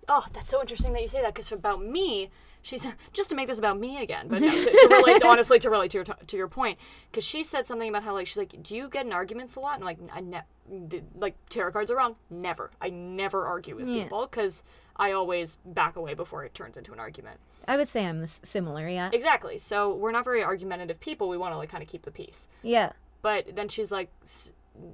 oh, 0.09 0.27
that's 0.33 0.51
so 0.51 0.61
interesting 0.61 0.93
that 0.93 1.03
you 1.03 1.09
say 1.09 1.23
that. 1.23 1.35
Because 1.35 1.53
about 1.53 1.83
me, 1.83 2.31
she's 2.63 2.87
just 3.13 3.31
to 3.31 3.37
make 3.37 3.49
this 3.49 3.59
about 3.59 3.79
me 3.79 4.03
again, 4.03 4.29
but 4.29 4.41
no, 4.41 4.51
to, 4.51 4.65
to 4.65 4.89
relate, 4.91 5.23
honestly, 5.27 5.59
to 5.59 5.71
relate 5.71 5.91
to 5.93 5.99
your 5.99 6.05
to 6.05 6.37
your 6.37 6.49
point. 6.49 6.79
Because 7.11 7.25
she 7.25 7.43
said 7.45 7.67
something 7.67 7.89
about 7.89 8.03
how 8.05 8.15
like 8.15 8.27
she's 8.27 8.37
like, 8.39 8.63
do 8.63 8.77
you 8.77 8.89
get 8.89 9.05
in 9.07 9.13
arguments 9.13 9.57
a 9.57 9.61
lot? 9.61 9.77
And 9.77 9.85
like, 9.85 9.99
I 10.13 10.21
ne- 10.21 10.43
the- 10.89 11.03
like 11.17 11.35
tarot 11.49 11.73
cards 11.73 11.91
are 11.91 11.97
wrong. 11.97 12.17
Never. 12.31 12.71
I 12.81 12.91
never 12.91 13.47
argue 13.47 13.77
with 13.77 13.87
Yeah. 13.89 14.05
people 14.05 14.27
because 14.31 14.63
I 14.97 15.13
always 15.13 15.57
back 15.65 15.97
away 15.97 16.15
before 16.15 16.45
it 16.45 16.55
turns 16.55 16.77
into 16.77 16.93
an 16.93 16.99
argument. 17.01 17.39
I 17.69 17.77
would 17.77 17.89
say 17.89 18.05
I'm 18.07 18.27
similar, 18.27 18.89
yeah. 18.89 19.11
Exactly. 19.13 19.57
So 19.59 19.95
we're 19.95 20.11
not 20.13 20.25
very 20.25 20.43
argumentative 20.43 20.99
people. 21.01 21.29
We 21.29 21.37
want 21.39 21.53
to 21.55 21.59
like 21.59 21.71
kind 21.71 21.83
of 21.83 21.89
keep 21.89 22.03
the 22.03 22.11
peace. 22.11 22.49
Yeah. 22.63 22.93
But 23.23 23.55
then 23.55 23.69
she's 23.69 23.93
like, 23.93 24.11
"S- 24.25 24.51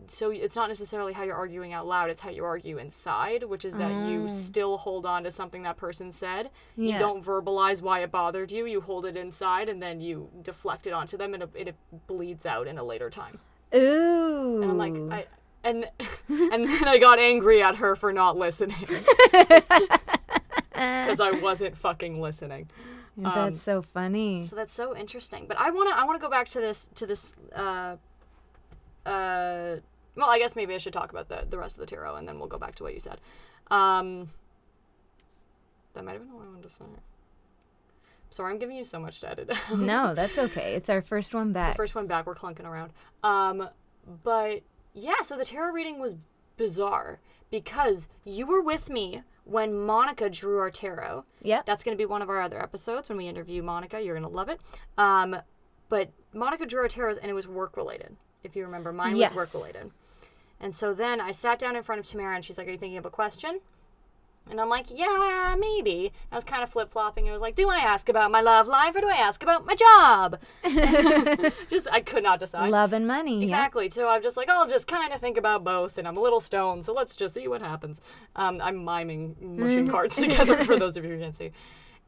so 0.09 0.31
it's 0.31 0.57
not 0.57 0.69
necessarily 0.69 1.13
how 1.13 1.23
you're 1.23 1.37
arguing 1.37 1.73
out 1.73 1.87
loud, 1.87 2.11
it's 2.11 2.21
how 2.21 2.31
you 2.31 2.45
argue 2.45 2.79
inside, 2.79 3.45
which 3.45 3.65
is 3.65 3.75
that 3.75 4.09
you 4.09 4.29
still 4.29 4.79
hold 4.79 5.07
on 5.07 5.25
to 5.25 5.31
something 5.31 5.63
that 5.63 5.77
person 5.77 6.11
said. 6.13 6.51
You 6.77 6.99
don't 6.99 7.25
verbalize 7.25 7.81
why 7.81 8.01
it 8.01 8.11
bothered 8.11 8.51
you, 8.51 8.67
you 8.67 8.81
hold 8.81 9.07
it 9.07 9.17
inside, 9.17 9.69
and 9.69 9.83
then 9.83 10.01
you 10.01 10.31
deflect 10.43 10.87
it 10.87 10.93
onto 10.93 11.17
them, 11.17 11.35
and 11.35 11.43
it, 11.45 11.51
it 11.55 11.75
bleeds 12.07 12.45
out 12.47 12.67
in 12.67 12.79
a 12.79 12.83
later 12.83 13.09
time. 13.11 13.39
Ooh. 13.75 14.63
And 14.63 14.71
I'm 14.71 14.79
like, 14.79 14.97
I. 15.13 15.27
And 15.65 15.87
and 16.29 16.65
then 16.65 16.87
I 16.87 16.99
got 16.99 17.19
angry 17.19 17.63
at 17.63 17.77
her 17.77 17.97
for 17.97 18.13
not 18.13 18.37
listening 18.37 18.77
because 19.33 21.21
I 21.21 21.39
wasn't 21.43 21.77
fucking 21.77 22.21
listening. 22.21 22.71
that's 23.17 23.61
so 23.61 23.83
funny. 23.83 24.41
So 24.43 24.55
that's 24.55 24.73
so 24.73 24.97
interesting. 24.97 25.47
But 25.49 25.59
I 25.59 25.71
wanna 25.71 25.91
I 25.91 26.05
wanna 26.05 26.21
go 26.21 26.31
back 26.31 26.49
to 26.51 26.61
this 26.61 26.89
to 26.95 27.07
this 27.07 27.35
uh 27.55 27.97
uh 29.09 29.81
well 30.17 30.29
I 30.31 30.39
guess 30.39 30.57
maybe 30.57 30.75
I 30.75 30.79
should 30.79 30.93
talk 30.93 31.11
about 31.11 31.29
the 31.29 31.47
the 31.49 31.59
rest 31.59 31.77
of 31.77 31.81
the 31.81 31.87
tarot 31.87 32.17
and 32.17 32.29
then 32.29 32.39
we'll 32.39 32.49
go 32.49 32.59
back 32.59 32.75
to 32.77 32.83
what 32.83 32.95
you 32.95 33.01
said. 33.01 33.21
Um 33.71 34.31
that 35.95 36.05
might 36.05 36.13
have 36.13 36.23
been 36.23 36.31
all 36.33 36.43
I 36.43 36.47
wanted 36.47 36.63
to 36.65 36.75
say. 36.75 36.85
Sorry, 38.31 38.53
I'm 38.53 38.59
giving 38.59 38.77
you 38.77 38.85
so 38.85 39.01
much 39.01 39.21
to 39.21 39.31
edit. 39.31 39.51
no, 39.77 40.15
that's 40.15 40.39
okay. 40.39 40.75
It's 40.75 40.91
our 40.91 41.01
first 41.01 41.35
one 41.35 41.53
back. 41.53 41.69
It's 41.69 41.75
the 41.75 41.83
first 41.83 41.95
one 41.95 42.07
back, 42.07 42.27
we're 42.27 42.35
clunking 42.35 42.67
around. 42.67 42.93
Um 43.23 43.69
but 44.25 44.63
yeah, 44.95 45.23
so 45.23 45.37
the 45.37 45.45
tarot 45.45 45.73
reading 45.73 45.99
was 45.99 46.17
bizarre 46.57 47.21
because 47.51 48.09
you 48.25 48.47
were 48.47 48.61
with 48.61 48.91
me 48.91 49.23
when 49.45 49.75
Monica 49.75 50.29
drew 50.29 50.59
our 50.59 50.71
tarot. 50.71 51.25
Yeah. 51.41 51.63
That's 51.65 51.83
going 51.83 51.97
to 51.97 52.01
be 52.01 52.05
one 52.05 52.21
of 52.21 52.29
our 52.29 52.41
other 52.41 52.63
episodes 52.63 53.09
when 53.09 53.17
we 53.17 53.27
interview 53.27 53.63
Monica. 53.63 54.01
You're 54.01 54.15
going 54.19 54.29
to 54.31 54.37
love 54.37 54.51
it. 54.51 54.61
Um, 54.99 55.37
but 55.89 56.11
Monica 56.35 56.67
drew 56.67 56.83
our 56.83 56.89
tarots 56.89 57.19
and 57.21 57.31
it 57.31 57.35
was 57.35 57.49
work 57.49 57.77
related. 57.77 58.17
If 58.43 58.57
you 58.57 58.65
remember, 58.65 58.93
mine 58.93 59.17
Yes. 59.17 59.31
was 59.35 59.53
work 59.53 59.55
related. 59.55 59.91
And 60.61 60.75
so 60.75 60.93
then 60.95 61.21
I 61.21 61.33
sat 61.33 61.59
down 61.59 61.77
in 61.77 61.83
front 61.83 62.01
of 62.01 62.07
Tamara 62.07 62.35
and 62.35 62.45
she's 62.45 62.59
like, 62.59 62.67
Are 62.67 62.71
you 62.73 62.79
thinking 62.79 62.99
of 62.99 63.07
a 63.07 63.11
question? 63.11 63.61
And 64.51 64.61
I'm 64.61 64.69
like, 64.71 64.87
yeah, 64.91 65.55
maybe. 65.59 66.11
I 66.33 66.35
was 66.35 66.45
kind 66.45 66.63
of 66.63 66.71
flip 66.71 66.91
flopping. 66.91 67.29
I 67.29 67.33
was 67.33 67.43
like, 67.43 67.55
do 67.55 67.69
I 67.69 67.79
ask 67.79 68.09
about 68.09 68.31
my 68.31 68.41
love 68.41 68.67
life 68.67 68.97
or 68.97 69.01
do 69.01 69.09
I 69.09 69.17
ask 69.17 69.43
about 69.43 69.67
my 69.67 69.75
job? 69.75 70.41
just, 71.69 71.87
I 71.93 72.01
could 72.01 72.23
not 72.23 72.41
decide. 72.41 72.71
Love 72.71 72.93
and 72.95 73.07
money. 73.07 73.37
yeah. 73.37 73.43
Exactly. 73.43 73.91
So 73.91 74.09
I'm 74.09 74.23
just 74.23 74.37
like, 74.37 74.49
I'll 74.49 74.67
just 74.69 74.87
kind 74.89 75.13
of 75.13 75.21
think 75.21 75.37
about 75.37 75.65
both, 75.65 75.99
and 75.99 76.09
I'm 76.09 76.17
a 76.17 76.21
little 76.21 76.41
stoned, 76.41 76.85
so 76.85 76.95
let's 76.95 77.15
just 77.15 77.35
see 77.35 77.47
what 77.47 77.61
happens. 77.61 78.01
Um, 78.37 78.61
I'm 78.63 78.85
miming 78.85 79.37
mushing 79.41 79.87
cards 79.87 80.17
together 80.21 80.57
for 80.65 80.79
those 80.79 80.97
of 80.97 81.05
you 81.05 81.11
who 81.11 81.21
can't 81.21 81.37
see. 81.37 81.53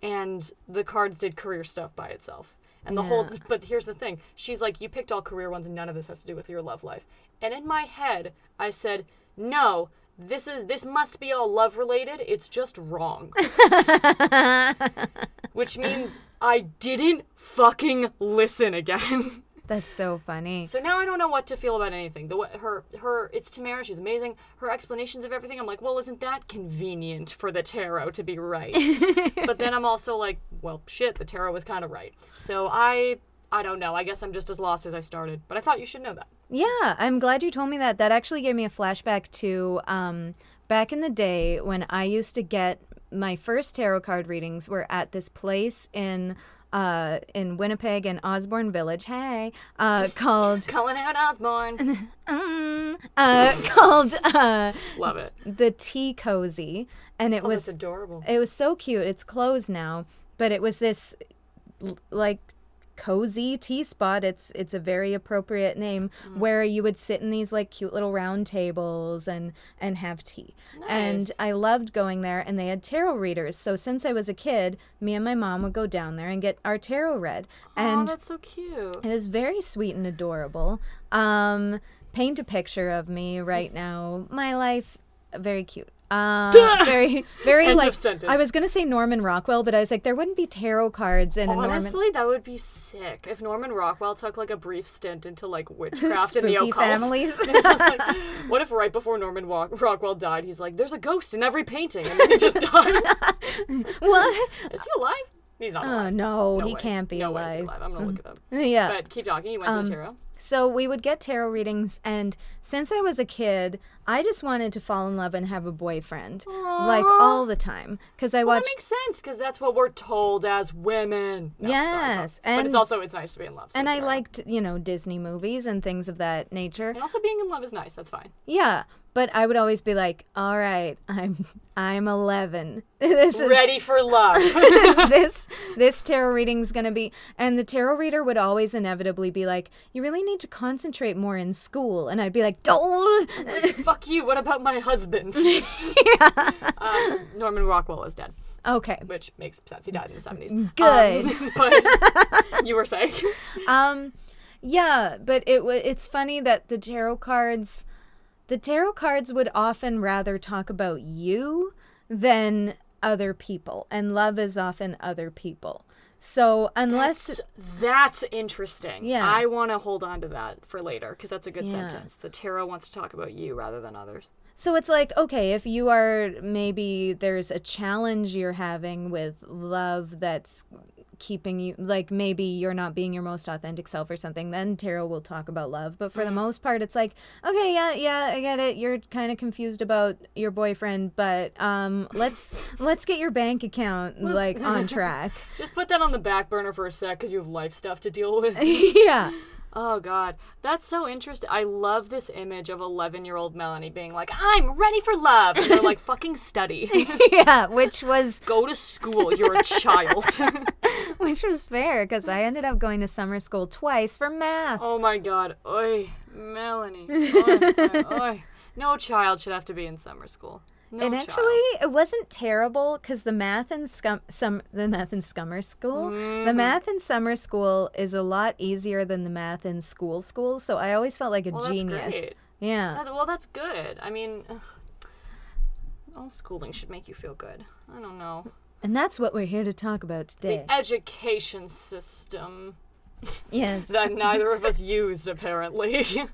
And 0.02 0.50
the 0.66 0.82
cards 0.82 1.18
did 1.18 1.37
career 1.37 1.62
stuff 1.62 1.94
by 1.94 2.08
itself. 2.08 2.54
And 2.84 2.96
the 2.96 3.02
whole, 3.02 3.28
but 3.46 3.64
here's 3.64 3.87
the 3.87 3.94
thing. 3.94 4.20
She's 4.34 4.60
like, 4.60 4.80
you 4.80 4.88
picked 4.88 5.12
all 5.12 5.22
career 5.22 5.50
ones, 5.50 5.66
and 5.66 5.75
none 5.75 5.88
of 5.88 5.94
this 5.94 6.06
has 6.06 6.20
to 6.22 6.26
do 6.26 6.34
with 6.34 6.49
your 6.49 6.62
love 6.62 6.82
life. 6.82 7.04
And 7.42 7.52
in 7.52 7.66
my 7.66 7.82
head, 7.82 8.32
I 8.58 8.70
said, 8.70 9.04
no, 9.37 9.90
this 10.18 10.46
is 10.46 10.66
this 10.66 10.84
must 10.84 11.18
be 11.18 11.32
all 11.32 11.50
love 11.50 11.76
related. 11.76 12.22
It's 12.26 12.49
just 12.49 12.78
wrong. 12.78 13.32
Which 15.52 15.78
means 15.78 16.18
I 16.40 16.60
didn't 16.78 17.25
fucking 17.34 18.08
listen 18.18 18.75
again. 18.75 19.42
That's 19.71 19.89
so 19.89 20.21
funny. 20.27 20.67
So 20.67 20.81
now 20.81 20.99
I 20.99 21.05
don't 21.05 21.19
know 21.19 21.29
what 21.29 21.47
to 21.47 21.57
feel 21.57 21.77
about 21.77 21.93
anything. 21.93 22.27
The 22.27 22.49
her 22.59 22.83
her 22.99 23.31
it's 23.33 23.49
Tamara. 23.49 23.85
She's 23.85 24.00
amazing. 24.00 24.35
Her 24.57 24.69
explanations 24.69 25.25
of 25.25 25.31
everything. 25.31 25.61
I'm 25.61 25.67
like, 25.67 25.81
well, 25.81 25.97
isn't 26.00 26.19
that 26.19 26.49
convenient 26.49 27.31
for 27.31 27.53
the 27.53 27.62
tarot 27.62 28.11
to 28.11 28.25
be 28.25 28.37
right? 28.37 28.75
but 29.47 29.59
then 29.59 29.73
I'm 29.73 29.85
also 29.85 30.17
like, 30.17 30.41
well, 30.61 30.83
shit, 30.89 31.15
the 31.15 31.25
tarot 31.25 31.53
was 31.53 31.62
kind 31.62 31.85
of 31.85 31.93
right. 31.93 32.12
So 32.37 32.69
I 32.69 33.19
I 33.53 33.62
don't 33.62 33.79
know. 33.79 33.95
I 33.95 34.03
guess 34.03 34.25
I'm 34.25 34.33
just 34.33 34.50
as 34.50 34.59
lost 34.59 34.87
as 34.87 34.95
I 34.95 34.99
started. 35.03 35.41
But 35.47 35.57
I 35.57 35.61
thought 35.61 35.79
you 35.79 35.87
should 35.87 36.03
know 36.03 36.15
that. 36.15 36.27
Yeah, 36.49 36.97
I'm 36.99 37.21
glad 37.21 37.45
you 37.45 37.53
told 37.53 37.71
me 37.71 37.79
that. 37.79 37.99
That 37.99 38.11
actually 38.11 38.43
gave 38.43 38.57
me 38.57 38.65
a 38.65 38.71
flashback 38.71 39.31
to 39.39 39.81
um, 39.87 40.35
back 40.67 40.93
in 40.93 41.00
the 41.00 41.09
day 41.09 41.61
when 41.61 41.87
I 41.91 42.03
used 42.03 42.35
to 42.35 42.43
get 42.43 42.83
my 43.12 43.37
first 43.37 43.77
tarot 43.77 44.00
card 44.00 44.27
readings 44.27 44.69
were 44.69 44.87
at 44.91 45.12
this 45.12 45.29
place 45.29 45.89
in 45.93 46.35
uh, 46.73 47.19
in 47.35 47.57
Winnipeg 47.57 48.07
and 48.07 48.21
Osborne 48.23 48.71
Village. 48.73 49.05
Hey, 49.05 49.53
uh, 49.79 50.09
called 50.15 50.67
Calling 50.69 50.97
out 50.97 51.17
Osborne. 51.17 52.09
um, 52.27 52.97
uh, 53.17 53.53
called 53.65 54.15
uh, 54.25 54.73
Love 54.99 55.17
it. 55.17 55.33
the 55.45 55.71
Tea 55.73 56.15
Cozy, 56.15 56.87
and 57.19 57.35
it 57.35 57.43
Oh, 57.45 57.49
was 57.49 57.67
adorable. 57.69 58.23
it 58.29 58.39
was 58.39 58.50
so 58.53 58.75
cute. 58.77 59.07
It's 59.07 59.25
closed 59.25 59.69
now, 59.69 60.07
but 60.39 60.53
it 60.53 60.62
was 60.62 60.79
this 60.79 61.15
like 62.11 62.41
cozy 63.00 63.57
tea 63.57 63.83
spot. 63.83 64.23
It's 64.25 64.52
it's 64.54 64.75
a 64.75 64.78
very 64.78 65.14
appropriate 65.14 65.78
name 65.78 66.11
Mm. 66.28 66.37
where 66.37 66.62
you 66.62 66.83
would 66.83 66.99
sit 66.99 67.21
in 67.23 67.30
these 67.30 67.50
like 67.50 67.71
cute 67.71 67.95
little 67.95 68.12
round 68.12 68.47
tables 68.47 69.26
and 69.26 69.52
and 69.80 69.97
have 69.99 70.23
tea. 70.23 70.54
And 70.88 71.30
I 71.38 71.52
loved 71.52 71.92
going 71.92 72.21
there 72.21 72.40
and 72.47 72.59
they 72.59 72.66
had 72.69 72.83
tarot 72.83 73.16
readers. 73.16 73.57
So 73.57 73.75
since 73.75 74.04
I 74.04 74.12
was 74.12 74.28
a 74.28 74.35
kid, 74.35 74.76
me 75.00 75.14
and 75.14 75.25
my 75.25 75.35
mom 75.35 75.62
would 75.62 75.73
go 75.73 75.87
down 75.87 76.16
there 76.16 76.28
and 76.28 76.42
get 76.42 76.59
our 76.64 76.76
tarot 76.78 77.16
read. 77.19 77.49
oh, 77.76 77.80
And 77.83 78.09
that's 78.09 78.26
so 78.26 78.37
cute. 78.38 78.97
it 79.02 79.09
was 79.09 79.26
very 79.28 79.62
sweet 79.62 79.95
and 79.97 80.07
adorable. 80.07 80.80
Um, 81.11 81.80
paint 82.12 82.38
a 82.38 82.45
picture 82.45 82.90
of 82.90 83.09
me 83.09 83.40
right 83.40 83.73
now. 83.73 84.26
My 84.30 84.54
life, 84.57 84.99
very 85.37 85.64
cute. 85.64 85.88
Uh, 86.11 86.50
very, 86.85 87.25
very 87.45 87.67
End 87.67 87.76
like. 87.76 87.95
I 88.29 88.37
was 88.37 88.50
gonna 88.50 88.69
say 88.69 88.85
Norman 88.85 89.23
Rockwell, 89.23 89.62
but 89.62 89.75
I 89.75 89.81
was 89.81 89.90
like, 89.90 90.02
there 90.02 90.14
wouldn't 90.14 90.37
be 90.37 90.47
tarot 90.47 90.90
cards 90.90 91.37
in 91.37 91.49
a 91.49 91.55
Norman. 91.55 91.71
Honestly, 91.71 92.11
that 92.11 92.26
would 92.26 92.43
be 92.43 92.59
sick 92.59 93.26
if 93.31 93.40
Norman 93.40 93.71
Rockwell 93.73 94.14
took 94.14 94.37
like 94.37 94.50
a 94.50 94.57
brief 94.57 94.88
stint 94.88 95.25
into 95.26 95.47
like 95.47 95.71
witchcraft 95.79 96.37
and 96.37 96.49
the 96.49 96.57
occult. 96.57 96.75
families. 96.75 97.38
It's 97.49 97.67
just 97.69 97.79
like, 97.81 98.17
what 98.49 98.61
if 98.62 98.71
right 98.73 98.93
before 98.93 99.19
Norman 99.19 99.47
Rockwell 99.47 100.14
died, 100.14 100.45
he's 100.45 100.59
like, 100.61 100.76
"There's 100.76 100.93
a 100.93 100.99
ghost 100.99 101.33
in 101.35 101.43
every 101.43 101.64
painting," 101.64 102.07
and 102.07 102.19
then 102.19 102.31
he 102.31 102.38
just 102.38 102.57
dies. 102.61 103.02
What? 104.00 104.50
Is 104.73 104.83
he 104.83 104.90
alive? 105.00 105.14
He's 105.59 105.73
not 105.75 105.85
Uh, 105.85 105.88
alive. 105.90 106.14
no, 106.14 106.59
No 106.59 106.67
he 106.67 106.75
way. 106.75 106.81
can't 106.81 107.09
be 107.09 107.19
no 107.19 107.33
way 107.33 107.43
is 107.43 107.49
alive. 107.49 107.62
alive. 107.64 107.83
I'm 107.83 107.93
gonna 107.93 108.07
look 108.07 108.19
at 108.21 108.26
him. 108.26 108.64
Yeah. 108.64 108.88
Um, 108.88 108.95
But 108.97 109.11
keep 109.11 109.26
talking. 109.26 109.52
You 109.52 109.61
went 109.61 109.87
to 109.87 109.93
tarot. 109.93 110.17
So 110.37 110.67
we 110.67 110.88
would 110.88 111.02
get 111.02 111.21
tarot 111.21 111.50
readings, 111.50 112.00
and 112.02 112.35
since 112.62 112.90
I 112.90 113.00
was 113.02 113.19
a 113.19 113.26
kid, 113.26 113.79
I 114.12 114.23
just 114.23 114.43
wanted 114.43 114.73
to 114.73 114.81
fall 114.81 115.07
in 115.09 115.17
love 115.17 115.35
and 115.35 115.47
have 115.47 115.67
a 115.67 115.73
boyfriend, 115.73 116.45
like 116.49 117.05
all 117.21 117.47
the 117.47 117.55
time, 117.57 117.99
because 118.17 118.35
I 118.35 118.43
Well, 118.45 118.57
watched. 118.57 118.64
that 118.64 118.71
makes 118.73 118.85
sense 118.85 119.21
because 119.23 119.38
that's 119.38 119.61
what 119.61 119.75
we're 119.75 119.90
told 119.90 120.45
as 120.45 120.75
women. 120.75 121.55
No, 121.61 121.69
sorry, 121.69 121.87
Yes, 121.87 122.40
but 122.45 122.50
it's 122.59 122.67
and- 122.67 122.76
also 122.76 123.00
it's 123.00 123.14
nice 123.14 123.35
to 123.35 123.38
be 123.38 123.47
in 123.47 123.55
love. 123.55 123.71
so 123.73 123.79
and 123.79 123.88
I 123.88 124.00
liked, 124.00 124.40
you 124.47 124.61
know, 124.61 124.79
Disney 124.79 125.19
movies 125.19 125.67
and 125.67 125.83
things 125.83 126.09
of 126.09 126.19
that 126.19 126.50
nature. 126.52 126.90
And 126.90 126.99
also 127.00 127.21
being 127.21 127.38
in 127.40 127.49
love 127.49 127.62
is 127.62 127.73
nice. 127.73 127.95
That's 127.95 128.11
fine. 128.11 128.31
Yeah, 128.47 128.83
but 129.14 129.31
I 129.35 129.47
would 129.47 129.57
always 129.57 129.81
be 129.81 129.95
like, 129.95 130.25
"All 130.37 130.57
right, 130.57 130.97
I'm 131.09 131.45
I'm 131.76 132.07
11. 132.07 132.83
this 133.00 133.40
is 133.40 133.49
Ready 133.50 133.79
for 133.81 134.00
love. 134.02 134.37
this 135.09 135.49
this 135.76 136.02
tarot 136.02 136.33
reading's 136.33 136.71
going 136.73 136.85
to 136.85 136.90
be." 136.93 137.11
And 137.37 137.59
the 137.59 137.64
tarot 137.64 137.97
reader 137.97 138.23
would 138.23 138.37
always 138.37 138.73
inevitably 138.75 139.31
be 139.33 139.47
like, 139.47 139.71
"You 139.93 140.02
really 140.02 140.23
need 140.23 140.38
to 140.40 140.47
concentrate 140.47 141.17
more 141.17 141.37
in 141.37 141.55
school." 141.55 142.09
And 142.09 142.21
I'd 142.21 142.33
be 142.33 142.43
like, 142.43 142.62
"Don't." 142.62 143.29
Fuck 143.85 144.00
you. 144.07 144.25
What 144.25 144.38
about 144.38 144.62
my 144.62 144.78
husband? 144.78 145.37
um, 146.78 147.26
Norman 147.37 147.64
Rockwell 147.64 148.04
is 148.04 148.14
dead, 148.14 148.33
okay. 148.66 148.99
which 149.07 149.33
makes 149.38 149.61
sense. 149.66 149.87
He 149.87 149.92
died 149.92 150.11
in 150.11 150.16
the 150.16 150.21
seventies. 150.21 150.52
Good. 150.76 151.26
Um, 151.26 151.52
but 151.57 152.64
you 152.64 152.76
were 152.76 152.85
saying. 152.85 153.12
Um 153.66 154.12
yeah, 154.62 155.16
but 155.25 155.42
it 155.47 155.64
wa 155.64 155.73
it's 155.73 156.07
funny 156.07 156.40
that 156.40 156.69
the 156.69 156.78
tarot 156.78 157.16
cards 157.16 157.85
the 158.49 158.59
tarot 158.59 158.92
cards 158.92 159.33
would 159.33 159.49
often 159.54 160.00
rather 160.00 160.38
talk 160.38 160.71
about 160.71 161.02
you 161.02 161.73
than 162.09 162.75
other 163.02 163.33
people, 163.33 163.87
and 163.90 164.14
love 164.14 164.38
is 164.38 164.59
often 164.59 164.97
other 165.00 165.30
people. 165.30 165.85
So 166.23 166.71
unless 166.77 167.27
That's, 167.29 167.41
that's 167.81 168.25
interesting. 168.31 169.07
Yeah. 169.07 169.27
I 169.27 169.47
want 169.47 169.71
to 169.71 169.79
hold 169.79 170.05
on 170.05 170.21
to 170.21 170.29
that 170.29 170.67
for 170.67 170.83
later 170.83 171.11
because 171.17 171.31
that's 171.31 171.47
a 171.47 171.50
good 171.50 171.65
Yeah. 171.65 171.89
sentence. 171.89 172.15
The 172.15 172.29
tarot 172.29 172.67
wants 172.67 172.91
to 172.91 172.93
talk 172.93 173.15
about 173.15 173.33
you 173.33 173.55
rather 173.55 173.81
than 173.81 173.97
others. 173.97 174.31
So 174.55 174.75
it's 174.75 174.91
like, 174.91 175.15
okay, 175.17 175.55
if 175.55 175.65
you 175.67 175.89
are 175.89 176.33
maybe 176.43 177.15
there's 177.15 177.50
a 177.50 177.59
challenge 177.59 178.37
you're 178.37 178.53
having 178.53 179.09
with 179.11 179.37
love 179.49 180.21
that's 180.21 180.62
keeping 181.21 181.61
you 181.61 181.77
like 181.79 182.11
maybe 182.11 182.43
you're 182.43 182.75
not 182.75 182.95
being 182.95 183.12
your 183.12 183.23
most 183.23 183.47
authentic 183.47 183.87
self 183.87 184.11
or 184.11 184.17
something, 184.17 184.50
then 184.50 184.77
tarot 184.77 185.07
will 185.07 185.21
talk 185.21 185.49
about 185.49 185.71
love. 185.71 185.99
But 185.99 186.12
for 186.12 186.25
the 186.25 186.33
most 186.33 186.62
part 186.62 186.83
it's 186.83 186.97
like, 186.97 187.12
okay, 187.47 187.73
yeah, 187.73 187.93
yeah, 187.93 188.33
I 188.35 188.41
get 188.41 188.59
it. 188.59 188.77
You're 188.77 188.99
kind 189.11 189.31
of 189.31 189.39
confused 189.39 189.83
about 189.83 190.17
your 190.35 190.50
boyfriend, 190.50 191.15
but 191.15 191.53
um 191.61 192.09
let's 192.12 192.53
let's 192.81 193.05
get 193.05 193.19
your 193.19 193.31
bank 193.31 193.62
account 193.62 194.21
like 194.21 194.61
on 194.61 194.87
track. 194.89 195.33
Just 195.57 195.75
put 195.75 195.87
that 195.89 196.03
on 196.03 196.11
the 196.11 196.19
back 196.19 196.50
burner 196.50 196.73
for 196.73 196.87
a 196.87 196.93
sec 196.93 197.19
because 197.19 197.31
you 197.31 197.39
have 197.39 197.49
life 197.49 197.73
stuff 197.73 198.00
to 198.00 198.11
deal 198.11 198.41
with. 198.41 198.59
yeah. 198.62 199.31
Oh 199.73 200.00
God, 200.00 200.35
that's 200.62 200.87
so 200.87 201.09
interesting. 201.09 201.49
I 201.50 201.62
love 201.62 202.09
this 202.09 202.29
image 202.35 202.71
of 202.71 202.81
eleven-year-old 202.81 203.55
Melanie 203.55 203.91
being 203.91 204.12
like, 204.12 204.31
"I'm 204.37 204.73
ready 204.73 205.00
for 205.00 205.15
love," 205.17 205.57
and 205.59 205.67
they're 205.71 205.81
like, 205.81 206.00
"Fucking 206.00 206.37
study, 206.37 206.91
yeah, 207.33 207.67
which 207.67 208.03
was 208.03 208.41
go 208.47 208.67
to 208.67 208.75
school. 208.75 209.33
You're 209.35 209.55
a 209.55 209.62
child." 209.62 210.25
which 211.19 211.43
was 211.43 211.67
fair 211.67 212.07
cuz 212.07 212.29
I 212.29 212.43
ended 212.43 212.65
up 212.65 212.79
going 212.79 213.00
to 213.00 213.09
summer 213.09 213.39
school 213.39 213.67
twice 213.67 214.19
for 214.19 214.29
math. 214.31 214.81
oh 214.83 214.99
my 214.99 215.19
God, 215.19 215.57
oi, 215.67 216.11
Melanie, 216.35 217.07
oi, 217.11 218.05
oi. 218.21 218.45
No 218.77 218.97
child 218.97 219.41
should 219.41 219.53
have 219.53 219.65
to 219.67 219.75
be 219.75 219.87
in 219.87 219.99
summer 219.99 220.27
school. 220.27 220.62
No 220.92 221.04
and 221.06 221.12
child. 221.14 221.23
actually, 221.23 221.61
it 221.82 221.92
wasn't 221.92 222.28
terrible 222.30 222.99
because 223.00 223.23
the 223.23 223.32
math 223.32 223.70
in 223.70 223.87
scum, 223.87 224.20
some 224.28 224.61
the 224.73 224.88
math 224.88 225.12
in 225.12 225.23
summer 225.23 225.62
school, 225.62 226.11
Mm-hmm. 226.11 226.47
the 226.47 226.54
math 226.54 226.88
in 226.88 226.99
summer 226.99 227.37
school 227.37 227.90
is 227.97 228.12
a 228.14 228.23
lot 228.23 228.54
easier 228.59 229.04
than 229.04 229.23
the 229.25 229.30
math 229.30 229.64
in 229.64 229.80
school 229.82 230.20
school. 230.20 230.59
So 230.59 230.78
I 230.78 230.94
always 230.94 231.16
felt 231.16 231.30
like 231.30 231.47
a 231.47 231.50
Well, 231.50 231.62
that's 231.62 231.75
genius. 231.76 232.11
great. 232.11 232.35
Yeah, 232.59 232.94
That's, 232.94 233.09
well, 233.11 233.25
that's 233.25 233.47
good. 233.47 233.99
I 234.02 234.11
mean, 234.11 234.42
ugh, 234.50 234.61
all 236.16 236.28
schooling 236.28 236.73
should 236.73 236.90
make 236.90 237.09
you 237.09 237.14
feel 237.14 237.35
good. 237.35 237.64
I 237.97 238.00
don't 238.00 238.18
know. 238.18 238.50
and 238.82 238.94
that's 238.97 239.18
what 239.20 239.32
we're 239.32 239.47
here 239.47 239.64
to 239.64 239.73
talk 239.73 240.02
about 240.02 240.28
today. 240.28 240.64
The 240.66 240.73
education 240.73 241.68
system 241.68 242.76
yes. 243.50 243.88
that 243.88 244.12
neither 244.12 244.50
of 244.52 244.64
us 244.64 244.80
used, 245.00 245.28
apparently. 245.28 246.06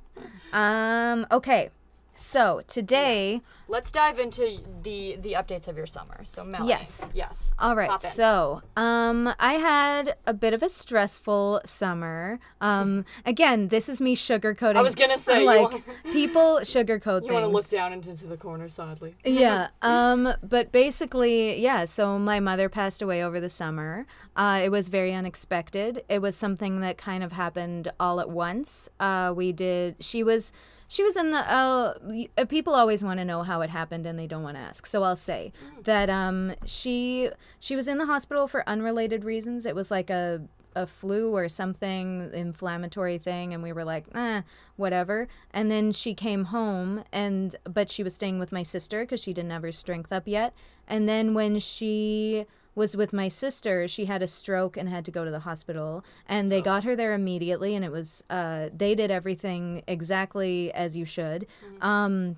Um. 0.52 1.26
Okay. 1.30 1.68
So 2.16 2.62
today, 2.66 3.40
Let's 3.68 3.90
dive 3.90 4.20
into 4.20 4.60
the 4.84 5.16
the 5.16 5.32
updates 5.32 5.66
of 5.66 5.76
your 5.76 5.86
summer. 5.86 6.24
So, 6.24 6.44
Melanie. 6.44 6.68
Yes. 6.68 7.10
Yes. 7.14 7.52
all 7.58 7.74
right. 7.74 8.00
So, 8.00 8.62
um, 8.76 9.34
I 9.40 9.54
had 9.54 10.14
a 10.24 10.32
bit 10.32 10.54
of 10.54 10.62
a 10.62 10.68
stressful 10.68 11.62
summer. 11.64 12.38
Um, 12.60 13.04
again, 13.26 13.66
this 13.66 13.88
is 13.88 14.00
me 14.00 14.14
sugarcoating. 14.14 14.76
I 14.76 14.82
was 14.82 14.94
gonna 14.94 15.18
say, 15.18 15.42
like 15.42 15.72
want- 15.72 15.84
people 16.12 16.60
sugarcoat 16.62 17.20
things. 17.20 17.30
You 17.30 17.34
want 17.34 17.44
to 17.46 17.50
look 17.50 17.68
down 17.68 17.92
into, 17.92 18.10
into 18.10 18.28
the 18.28 18.36
corner, 18.36 18.68
sadly. 18.68 19.16
yeah. 19.24 19.68
Um. 19.82 20.32
But 20.44 20.70
basically, 20.70 21.60
yeah. 21.60 21.86
So 21.86 22.20
my 22.20 22.38
mother 22.38 22.68
passed 22.68 23.02
away 23.02 23.24
over 23.24 23.40
the 23.40 23.50
summer. 23.50 24.06
Uh, 24.36 24.60
it 24.62 24.70
was 24.70 24.90
very 24.90 25.12
unexpected. 25.12 26.04
It 26.08 26.22
was 26.22 26.36
something 26.36 26.80
that 26.80 26.98
kind 26.98 27.24
of 27.24 27.32
happened 27.32 27.90
all 27.98 28.20
at 28.20 28.30
once. 28.30 28.88
Uh, 29.00 29.34
we 29.34 29.50
did. 29.50 29.96
She 29.98 30.22
was 30.22 30.52
she 30.88 31.02
was 31.02 31.16
in 31.16 31.30
the. 31.30 31.38
Uh, 31.38 31.94
uh, 32.38 32.44
people 32.44 32.74
always 32.74 33.02
want 33.02 33.18
to 33.18 33.24
know 33.24 33.42
how 33.42 33.60
it 33.60 33.70
happened, 33.70 34.06
and 34.06 34.18
they 34.18 34.26
don't 34.26 34.42
want 34.42 34.56
to 34.56 34.60
ask. 34.60 34.86
So 34.86 35.02
I'll 35.02 35.16
say 35.16 35.52
that 35.84 36.08
um, 36.10 36.54
she 36.64 37.30
she 37.58 37.76
was 37.76 37.88
in 37.88 37.98
the 37.98 38.06
hospital 38.06 38.46
for 38.46 38.68
unrelated 38.68 39.24
reasons. 39.24 39.66
It 39.66 39.74
was 39.74 39.90
like 39.90 40.10
a 40.10 40.42
a 40.76 40.86
flu 40.86 41.34
or 41.34 41.48
something 41.48 42.30
inflammatory 42.34 43.16
thing 43.16 43.54
and 43.54 43.62
we 43.62 43.72
were 43.72 43.82
like 43.82 44.04
eh, 44.14 44.42
whatever 44.76 45.26
and 45.50 45.70
then 45.70 45.90
she 45.90 46.12
came 46.12 46.44
home 46.44 47.02
and 47.10 47.56
but 47.64 47.88
she 47.88 48.02
was 48.02 48.14
staying 48.14 48.38
with 48.38 48.52
my 48.52 48.62
sister 48.62 49.00
because 49.00 49.20
she 49.20 49.32
didn't 49.32 49.50
have 49.50 49.62
her 49.62 49.72
strength 49.72 50.12
up 50.12 50.28
yet 50.28 50.52
and 50.86 51.08
then 51.08 51.32
when 51.32 51.58
she 51.58 52.44
was 52.76 52.96
with 52.96 53.12
my 53.12 53.26
sister 53.26 53.88
she 53.88 54.04
had 54.04 54.22
a 54.22 54.28
stroke 54.28 54.76
and 54.76 54.88
had 54.88 55.04
to 55.04 55.10
go 55.10 55.24
to 55.24 55.30
the 55.32 55.40
hospital 55.40 56.04
and 56.28 56.52
they 56.52 56.62
got 56.62 56.84
her 56.84 56.94
there 56.94 57.12
immediately 57.12 57.74
and 57.74 57.84
it 57.84 57.90
was 57.90 58.22
uh, 58.30 58.68
they 58.72 58.94
did 58.94 59.10
everything 59.10 59.82
exactly 59.88 60.72
as 60.72 60.96
you 60.96 61.04
should 61.04 61.44
um, 61.80 62.36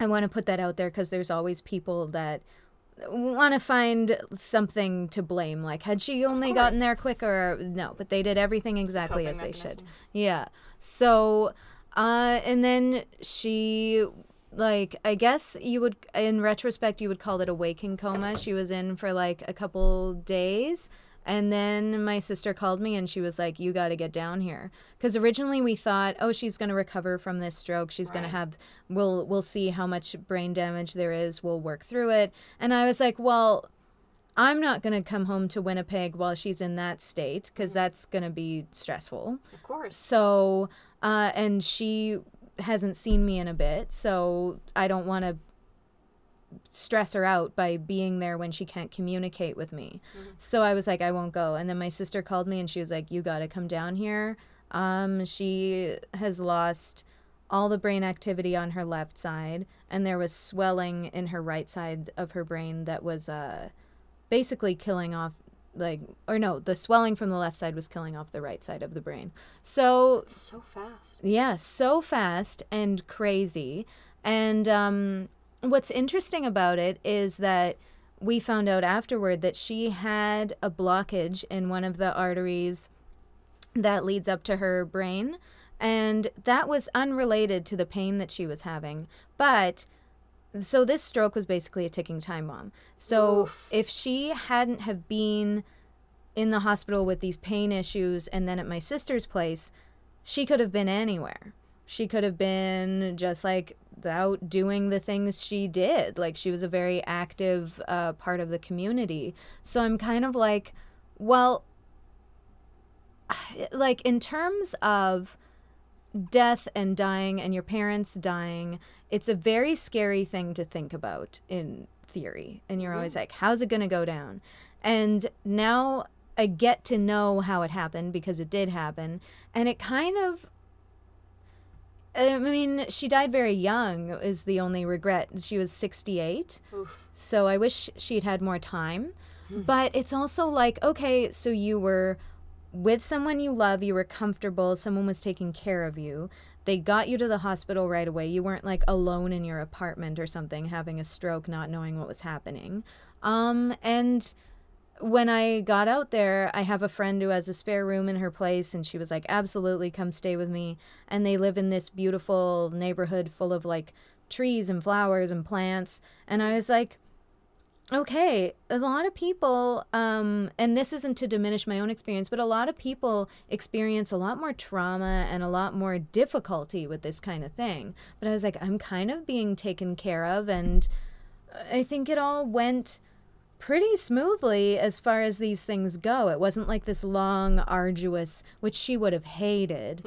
i 0.00 0.06
want 0.06 0.24
to 0.24 0.28
put 0.28 0.46
that 0.46 0.58
out 0.58 0.76
there 0.76 0.90
because 0.90 1.10
there's 1.10 1.30
always 1.30 1.60
people 1.60 2.08
that 2.08 2.42
want 3.08 3.54
to 3.54 3.60
find 3.60 4.18
something 4.34 5.08
to 5.08 5.22
blame. 5.22 5.62
Like, 5.62 5.82
had 5.82 6.00
she 6.00 6.24
only 6.24 6.52
gotten 6.52 6.78
there 6.78 6.96
quicker? 6.96 7.58
No, 7.60 7.94
but 7.96 8.08
they 8.08 8.22
did 8.22 8.38
everything 8.38 8.78
exactly 8.78 9.24
Coping 9.24 9.40
as 9.40 9.40
they 9.40 9.52
should. 9.52 9.82
Yeah. 10.12 10.46
So, 10.78 11.52
uh, 11.96 12.40
and 12.44 12.64
then 12.64 13.04
she, 13.20 14.06
like, 14.56 14.96
I 15.04 15.14
guess 15.14 15.56
you 15.60 15.80
would, 15.80 15.96
in 16.14 16.40
retrospect, 16.40 17.00
you 17.00 17.08
would 17.08 17.18
call 17.18 17.40
it 17.40 17.48
a 17.48 17.54
waking 17.54 17.96
coma. 17.96 18.38
She 18.38 18.52
was 18.52 18.70
in 18.70 18.96
for 18.96 19.12
like 19.12 19.42
a 19.46 19.52
couple 19.52 20.14
days. 20.14 20.88
And 21.26 21.52
then 21.52 22.04
my 22.04 22.20
sister 22.20 22.54
called 22.54 22.80
me 22.80 22.94
and 22.94 23.10
she 23.10 23.20
was 23.20 23.38
like, 23.38 23.58
You 23.58 23.72
got 23.72 23.88
to 23.88 23.96
get 23.96 24.12
down 24.12 24.40
here. 24.40 24.70
Because 24.96 25.16
originally 25.16 25.60
we 25.60 25.74
thought, 25.74 26.14
Oh, 26.20 26.30
she's 26.30 26.56
going 26.56 26.68
to 26.68 26.74
recover 26.74 27.18
from 27.18 27.40
this 27.40 27.56
stroke. 27.56 27.90
She's 27.90 28.10
going 28.10 28.22
to 28.22 28.28
have, 28.28 28.56
we'll, 28.88 29.26
we'll 29.26 29.42
see 29.42 29.70
how 29.70 29.88
much 29.88 30.14
brain 30.28 30.52
damage 30.52 30.92
there 30.92 31.12
is. 31.12 31.42
We'll 31.42 31.60
work 31.60 31.84
through 31.84 32.10
it. 32.10 32.32
And 32.60 32.72
I 32.72 32.86
was 32.86 33.00
like, 33.00 33.18
Well, 33.18 33.68
I'm 34.36 34.60
not 34.60 34.82
going 34.82 34.92
to 34.92 35.08
come 35.08 35.24
home 35.24 35.48
to 35.48 35.62
Winnipeg 35.62 36.14
while 36.14 36.34
she's 36.34 36.60
in 36.60 36.76
that 36.76 37.00
state 37.00 37.50
because 37.52 37.72
that's 37.72 38.04
going 38.04 38.24
to 38.24 38.30
be 38.30 38.66
stressful. 38.70 39.38
Of 39.52 39.62
course. 39.62 39.96
So, 39.96 40.68
uh, 41.02 41.32
and 41.34 41.64
she 41.64 42.18
hasn't 42.58 42.96
seen 42.96 43.24
me 43.24 43.38
in 43.38 43.48
a 43.48 43.54
bit, 43.54 43.92
so 43.92 44.60
I 44.74 44.88
don't 44.88 45.06
want 45.06 45.24
to 45.24 45.36
stress 46.70 47.12
her 47.12 47.24
out 47.24 47.54
by 47.56 47.76
being 47.76 48.18
there 48.18 48.38
when 48.38 48.50
she 48.50 48.64
can't 48.64 48.90
communicate 48.90 49.56
with 49.56 49.72
me. 49.72 50.00
So 50.38 50.62
I 50.62 50.74
was 50.74 50.86
like, 50.86 51.02
I 51.02 51.10
won't 51.10 51.32
go. 51.32 51.54
And 51.54 51.68
then 51.68 51.78
my 51.78 51.88
sister 51.88 52.22
called 52.22 52.46
me 52.46 52.60
and 52.60 52.70
she 52.70 52.80
was 52.80 52.90
like, 52.90 53.10
You 53.10 53.22
got 53.22 53.40
to 53.40 53.48
come 53.48 53.66
down 53.66 53.96
here. 53.96 54.36
Um, 54.70 55.24
she 55.24 55.96
has 56.14 56.40
lost 56.40 57.04
all 57.48 57.68
the 57.68 57.78
brain 57.78 58.02
activity 58.02 58.56
on 58.56 58.72
her 58.72 58.84
left 58.84 59.16
side, 59.16 59.66
and 59.88 60.04
there 60.04 60.18
was 60.18 60.32
swelling 60.32 61.06
in 61.06 61.28
her 61.28 61.40
right 61.40 61.70
side 61.70 62.10
of 62.16 62.32
her 62.32 62.44
brain 62.44 62.84
that 62.84 63.02
was 63.02 63.28
uh, 63.28 63.68
basically 64.30 64.74
killing 64.74 65.14
off 65.14 65.32
like 65.76 66.00
or 66.26 66.38
no 66.38 66.58
the 66.58 66.74
swelling 66.74 67.14
from 67.16 67.30
the 67.30 67.36
left 67.36 67.56
side 67.56 67.74
was 67.74 67.86
killing 67.88 68.16
off 68.16 68.32
the 68.32 68.40
right 68.40 68.62
side 68.64 68.82
of 68.82 68.94
the 68.94 69.00
brain. 69.00 69.32
So 69.62 70.20
It's 70.20 70.36
so 70.36 70.60
fast. 70.60 71.14
yeah 71.22 71.56
so 71.56 72.00
fast 72.00 72.62
and 72.70 73.06
crazy. 73.06 73.86
And 74.24 74.66
um, 74.68 75.28
what's 75.60 75.90
interesting 75.90 76.44
about 76.44 76.78
it 76.78 76.98
is 77.04 77.36
that 77.36 77.76
we 78.20 78.40
found 78.40 78.68
out 78.68 78.82
afterward 78.82 79.42
that 79.42 79.54
she 79.54 79.90
had 79.90 80.56
a 80.62 80.70
blockage 80.70 81.44
in 81.50 81.68
one 81.68 81.84
of 81.84 81.96
the 81.98 82.12
arteries 82.16 82.88
that 83.74 84.04
leads 84.04 84.26
up 84.28 84.42
to 84.44 84.56
her 84.56 84.84
brain. 84.84 85.36
And 85.78 86.28
that 86.44 86.66
was 86.68 86.88
unrelated 86.94 87.66
to 87.66 87.76
the 87.76 87.84
pain 87.84 88.16
that 88.18 88.30
she 88.30 88.46
was 88.46 88.62
having. 88.62 89.06
But 89.36 89.84
so 90.60 90.86
this 90.86 91.02
stroke 91.02 91.34
was 91.34 91.44
basically 91.44 91.84
a 91.84 91.90
ticking 91.90 92.18
time 92.18 92.46
bomb. 92.46 92.72
So 92.96 93.42
Oof. 93.42 93.68
if 93.70 93.90
she 93.90 94.30
hadn't 94.30 94.80
have 94.80 95.06
been 95.06 95.62
in 96.36 96.50
the 96.50 96.60
hospital 96.60 97.04
with 97.04 97.20
these 97.20 97.36
pain 97.38 97.72
issues 97.72 98.28
and 98.28 98.48
then 98.48 98.58
at 98.58 98.66
my 98.66 98.78
sister's 98.78 99.26
place 99.26 99.72
she 100.22 100.46
could 100.46 100.60
have 100.60 100.70
been 100.70 100.88
anywhere 100.88 101.52
she 101.84 102.06
could 102.06 102.22
have 102.22 102.38
been 102.38 103.16
just 103.16 103.42
like 103.42 103.76
out 104.04 104.48
doing 104.48 104.90
the 104.90 105.00
things 105.00 105.44
she 105.44 105.66
did 105.66 106.18
like 106.18 106.36
she 106.36 106.50
was 106.50 106.62
a 106.62 106.68
very 106.68 107.02
active 107.04 107.80
uh, 107.88 108.12
part 108.12 108.38
of 108.38 108.50
the 108.50 108.58
community 108.58 109.34
so 109.62 109.80
i'm 109.80 109.98
kind 109.98 110.24
of 110.24 110.36
like 110.36 110.72
well 111.18 111.64
like 113.72 114.02
in 114.02 114.20
terms 114.20 114.74
of 114.82 115.36
death 116.30 116.68
and 116.74 116.96
dying 116.96 117.40
and 117.40 117.54
your 117.54 117.62
parents 117.62 118.14
dying, 118.14 118.78
it's 119.10 119.28
a 119.28 119.34
very 119.34 119.74
scary 119.74 120.24
thing 120.24 120.54
to 120.54 120.64
think 120.64 120.92
about 120.92 121.40
in 121.48 121.86
theory. 122.06 122.62
And 122.68 122.80
you're 122.80 122.94
always 122.94 123.16
like, 123.16 123.32
how's 123.32 123.62
it 123.62 123.68
going 123.68 123.80
to 123.80 123.86
go 123.86 124.04
down? 124.04 124.40
And 124.82 125.28
now 125.44 126.06
I 126.38 126.46
get 126.46 126.84
to 126.86 126.98
know 126.98 127.40
how 127.40 127.62
it 127.62 127.70
happened 127.70 128.12
because 128.12 128.40
it 128.40 128.50
did 128.50 128.68
happen. 128.68 129.20
And 129.54 129.68
it 129.68 129.78
kind 129.78 130.16
of. 130.18 130.50
I 132.14 132.38
mean, 132.38 132.86
she 132.88 133.08
died 133.08 133.30
very 133.30 133.52
young, 133.52 134.10
is 134.10 134.44
the 134.44 134.58
only 134.58 134.86
regret. 134.86 135.28
She 135.38 135.58
was 135.58 135.70
68. 135.70 136.60
Oof. 136.74 137.06
So 137.14 137.46
I 137.46 137.58
wish 137.58 137.90
she'd 137.96 138.24
had 138.24 138.40
more 138.40 138.58
time. 138.58 139.12
But 139.50 139.94
it's 139.94 140.12
also 140.12 140.46
like, 140.46 140.82
okay, 140.82 141.30
so 141.30 141.50
you 141.50 141.78
were 141.78 142.18
with 142.72 143.02
someone 143.02 143.40
you 143.40 143.52
love, 143.52 143.82
you 143.82 143.94
were 143.94 144.04
comfortable, 144.04 144.76
someone 144.76 145.06
was 145.06 145.20
taking 145.20 145.52
care 145.52 145.84
of 145.84 145.96
you. 145.96 146.28
They 146.64 146.76
got 146.78 147.08
you 147.08 147.16
to 147.18 147.28
the 147.28 147.38
hospital 147.38 147.88
right 147.88 148.08
away. 148.08 148.26
You 148.26 148.42
weren't 148.42 148.64
like 148.64 148.82
alone 148.88 149.32
in 149.32 149.44
your 149.44 149.60
apartment 149.60 150.18
or 150.18 150.26
something, 150.26 150.66
having 150.66 150.98
a 150.98 151.04
stroke, 151.04 151.48
not 151.48 151.70
knowing 151.70 151.98
what 151.98 152.08
was 152.08 152.22
happening. 152.22 152.82
Um, 153.22 153.74
and 153.82 154.34
when 155.00 155.28
I 155.28 155.60
got 155.60 155.88
out 155.88 156.10
there, 156.10 156.50
I 156.54 156.62
have 156.62 156.82
a 156.82 156.88
friend 156.88 157.20
who 157.20 157.28
has 157.28 157.48
a 157.48 157.54
spare 157.54 157.84
room 157.84 158.08
in 158.08 158.16
her 158.16 158.30
place, 158.30 158.74
and 158.74 158.86
she 158.86 158.98
was 158.98 159.10
like, 159.10 159.26
Absolutely, 159.28 159.90
come 159.90 160.12
stay 160.12 160.36
with 160.36 160.48
me. 160.48 160.78
And 161.08 161.24
they 161.24 161.36
live 161.36 161.58
in 161.58 161.70
this 161.70 161.90
beautiful 161.90 162.70
neighborhood 162.74 163.30
full 163.30 163.52
of 163.52 163.64
like 163.64 163.92
trees 164.28 164.70
and 164.70 164.82
flowers 164.82 165.30
and 165.30 165.44
plants. 165.44 166.00
And 166.26 166.42
I 166.42 166.54
was 166.54 166.68
like, 166.68 166.98
Okay, 167.92 168.54
a 168.68 168.78
lot 168.78 169.06
of 169.06 169.14
people, 169.14 169.86
um, 169.92 170.50
and 170.58 170.76
this 170.76 170.92
isn't 170.92 171.16
to 171.18 171.28
diminish 171.28 171.68
my 171.68 171.78
own 171.78 171.88
experience, 171.88 172.28
but 172.28 172.40
a 172.40 172.44
lot 172.44 172.68
of 172.68 172.76
people 172.76 173.28
experience 173.48 174.10
a 174.10 174.16
lot 174.16 174.40
more 174.40 174.52
trauma 174.52 175.28
and 175.30 175.42
a 175.42 175.48
lot 175.48 175.72
more 175.72 175.98
difficulty 175.98 176.86
with 176.86 177.02
this 177.02 177.20
kind 177.20 177.44
of 177.44 177.52
thing. 177.52 177.94
But 178.18 178.28
I 178.28 178.32
was 178.32 178.42
like, 178.42 178.56
I'm 178.60 178.78
kind 178.78 179.10
of 179.10 179.24
being 179.24 179.54
taken 179.54 179.94
care 179.94 180.24
of, 180.24 180.48
and 180.48 180.88
I 181.70 181.84
think 181.84 182.08
it 182.08 182.18
all 182.18 182.44
went 182.44 182.98
pretty 183.58 183.96
smoothly 183.96 184.78
as 184.78 185.00
far 185.00 185.22
as 185.22 185.38
these 185.38 185.62
things 185.62 185.96
go. 185.96 186.28
It 186.28 186.38
wasn't 186.40 186.68
like 186.68 186.84
this 186.84 187.02
long, 187.02 187.60
arduous, 187.60 188.42
which 188.60 188.74
she 188.74 188.96
would 188.96 189.12
have 189.12 189.24
hated. 189.24 190.04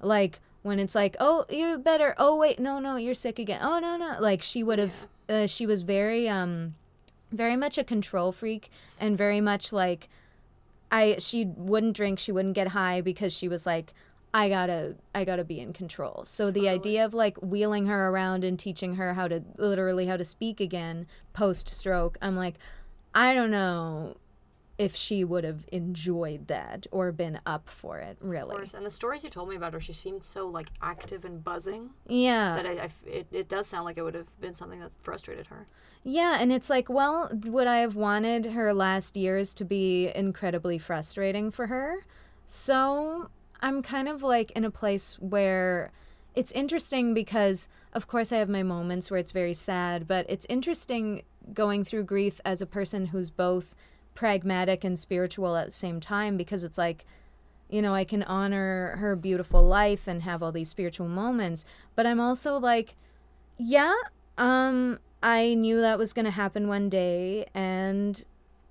Like 0.00 0.40
when 0.62 0.78
it's 0.78 0.94
like, 0.94 1.16
oh, 1.18 1.46
you 1.48 1.78
better. 1.78 2.14
Oh 2.18 2.36
wait, 2.36 2.58
no, 2.58 2.78
no, 2.78 2.96
you're 2.96 3.14
sick 3.14 3.38
again. 3.38 3.60
Oh 3.62 3.78
no, 3.78 3.96
no. 3.96 4.16
Like 4.20 4.42
she 4.42 4.62
would 4.62 4.78
have. 4.78 5.06
Uh, 5.28 5.46
she 5.46 5.64
was 5.64 5.82
very, 5.82 6.28
um, 6.28 6.74
very 7.32 7.56
much 7.56 7.78
a 7.78 7.84
control 7.84 8.32
freak 8.32 8.68
and 8.98 9.16
very 9.16 9.40
much 9.40 9.72
like, 9.72 10.08
I. 10.90 11.16
She 11.18 11.46
wouldn't 11.46 11.96
drink. 11.96 12.18
She 12.18 12.32
wouldn't 12.32 12.54
get 12.54 12.68
high 12.68 13.00
because 13.00 13.32
she 13.32 13.48
was 13.48 13.66
like. 13.66 13.92
I 14.32 14.48
gotta, 14.48 14.94
I 15.12 15.24
gotta 15.24 15.42
be 15.42 15.58
in 15.58 15.72
control. 15.72 16.22
So 16.24 16.52
the 16.52 16.68
idea 16.68 17.04
of 17.04 17.14
like 17.14 17.36
wheeling 17.38 17.86
her 17.86 18.10
around 18.10 18.44
and 18.44 18.56
teaching 18.56 18.94
her 18.94 19.14
how 19.14 19.26
to 19.26 19.42
literally 19.56 20.06
how 20.06 20.16
to 20.16 20.24
speak 20.24 20.60
again 20.60 21.08
post 21.32 21.68
stroke, 21.68 22.16
I'm 22.22 22.36
like, 22.36 22.54
I 23.14 23.34
don't 23.34 23.50
know 23.50 24.16
if 24.78 24.96
she 24.96 25.24
would 25.24 25.44
have 25.44 25.66
enjoyed 25.70 26.48
that 26.48 26.86
or 26.90 27.12
been 27.12 27.38
up 27.44 27.68
for 27.68 27.98
it, 27.98 28.16
Of 28.22 28.26
really. 28.26 28.56
course. 28.56 28.72
And 28.72 28.86
the 28.86 28.90
stories 28.90 29.22
you 29.22 29.28
told 29.28 29.50
me 29.50 29.56
about 29.56 29.74
her, 29.74 29.80
she 29.80 29.92
seemed 29.92 30.24
so 30.24 30.46
like 30.48 30.70
active 30.80 31.24
and 31.24 31.44
buzzing 31.44 31.90
Yeah. 32.08 32.54
that 32.56 32.66
I, 32.66 32.84
I 32.84 32.90
it, 33.06 33.26
it 33.30 33.48
does 33.48 33.66
sound 33.66 33.84
like 33.84 33.98
it 33.98 34.02
would 34.02 34.14
have 34.14 34.40
been 34.40 34.54
something 34.54 34.80
that 34.80 34.92
frustrated 35.02 35.48
her. 35.48 35.66
Yeah, 36.02 36.38
and 36.40 36.50
it's 36.50 36.70
like, 36.70 36.88
well, 36.88 37.30
would 37.44 37.66
I 37.66 37.78
have 37.78 37.94
wanted 37.94 38.46
her 38.46 38.72
last 38.72 39.18
years 39.18 39.52
to 39.54 39.66
be 39.66 40.10
incredibly 40.14 40.78
frustrating 40.78 41.50
for 41.50 41.66
her? 41.66 42.06
So 42.46 43.28
I'm 43.60 43.82
kind 43.82 44.08
of 44.08 44.22
like 44.22 44.50
in 44.52 44.64
a 44.64 44.70
place 44.70 45.16
where 45.20 45.92
it's 46.34 46.52
interesting 46.52 47.12
because, 47.12 47.68
of 47.92 48.06
course, 48.06 48.32
I 48.32 48.38
have 48.38 48.48
my 48.48 48.62
moments 48.62 49.10
where 49.10 49.20
it's 49.20 49.32
very 49.32 49.52
sad, 49.52 50.08
but 50.08 50.24
it's 50.30 50.46
interesting 50.48 51.22
going 51.52 51.84
through 51.84 52.04
grief 52.04 52.40
as 52.44 52.60
a 52.62 52.66
person 52.66 53.06
who's 53.06 53.30
both 53.30 53.74
pragmatic 54.14 54.84
and 54.84 54.98
spiritual 54.98 55.56
at 55.56 55.66
the 55.66 55.72
same 55.72 56.00
time 56.00 56.36
because 56.36 56.64
it's 56.64 56.78
like, 56.78 57.04
you 57.68 57.80
know, 57.80 57.94
I 57.94 58.04
can 58.04 58.22
honor 58.24 58.96
her 58.96 59.14
beautiful 59.16 59.62
life 59.62 60.08
and 60.08 60.22
have 60.22 60.42
all 60.42 60.52
these 60.52 60.68
spiritual 60.68 61.08
moments, 61.08 61.64
but 61.94 62.06
I'm 62.06 62.20
also 62.20 62.58
like, 62.58 62.94
yeah, 63.58 63.94
um, 64.38 64.98
I 65.22 65.54
knew 65.54 65.80
that 65.80 65.98
was 65.98 66.12
going 66.12 66.24
to 66.24 66.30
happen 66.30 66.66
one 66.68 66.88
day 66.88 67.46
and 67.54 68.24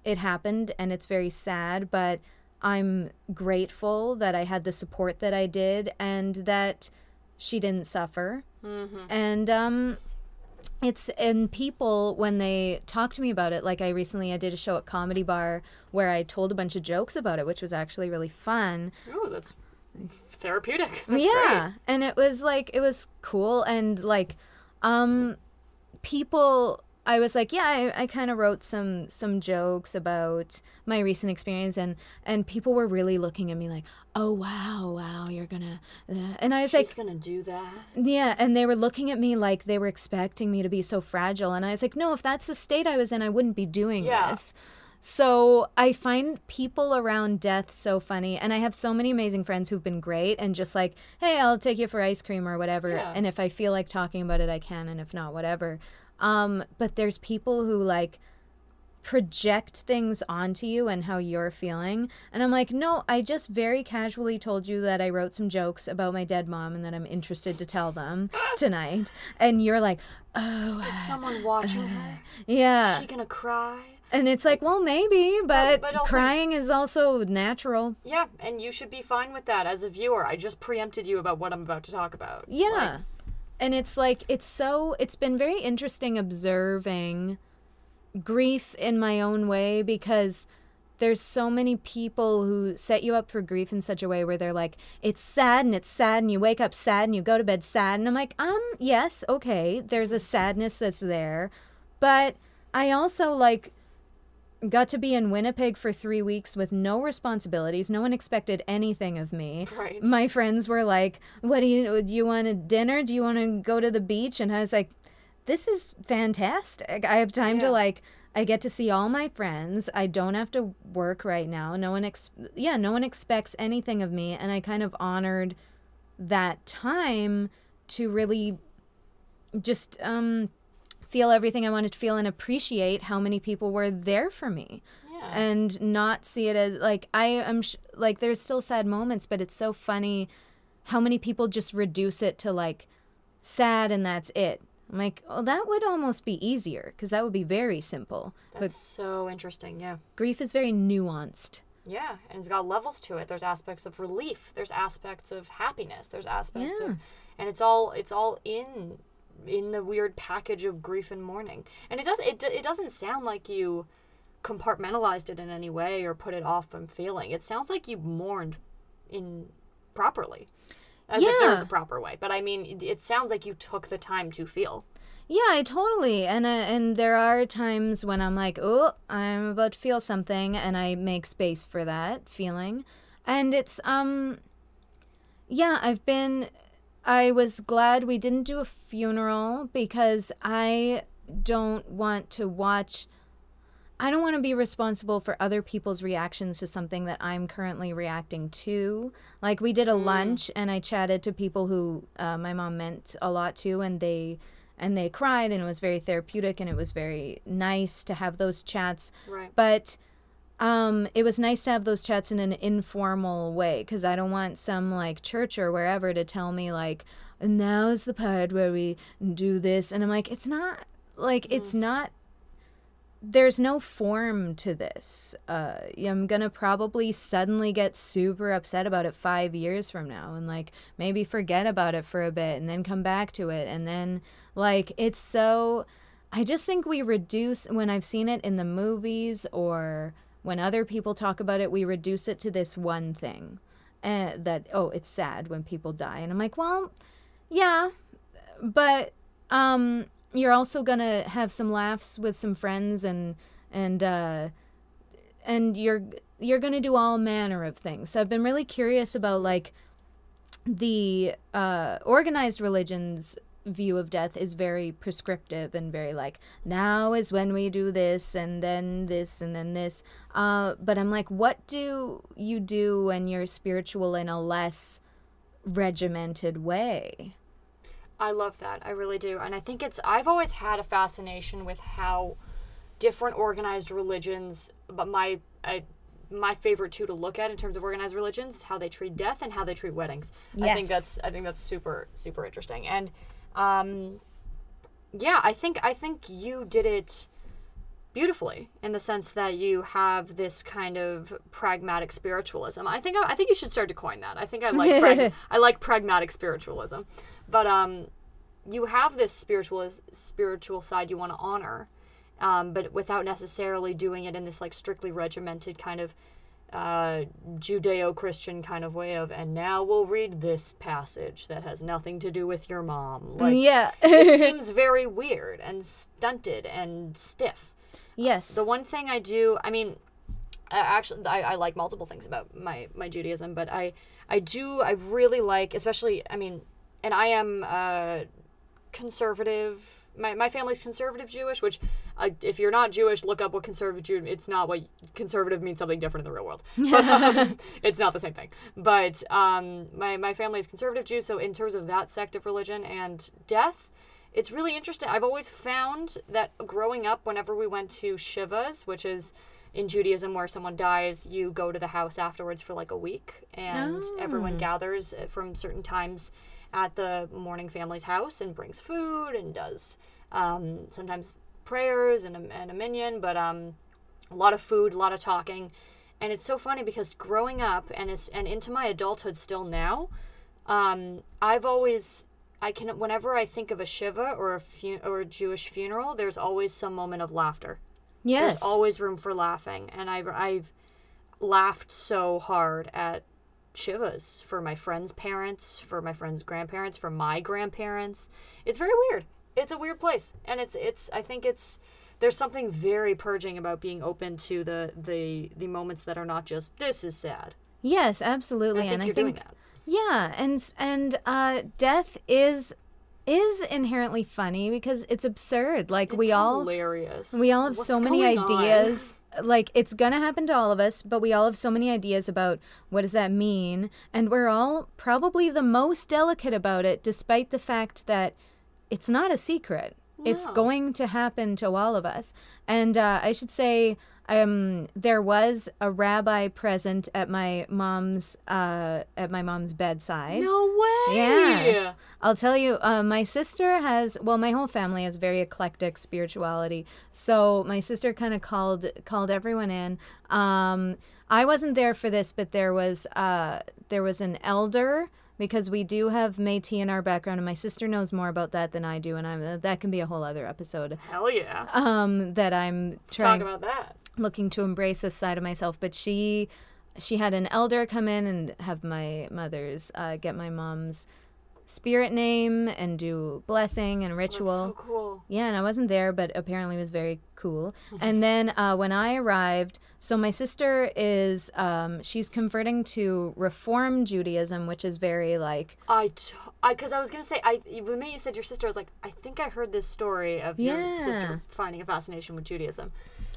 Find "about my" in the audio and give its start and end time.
29.95-30.99, 65.87-66.25, 332.25-332.87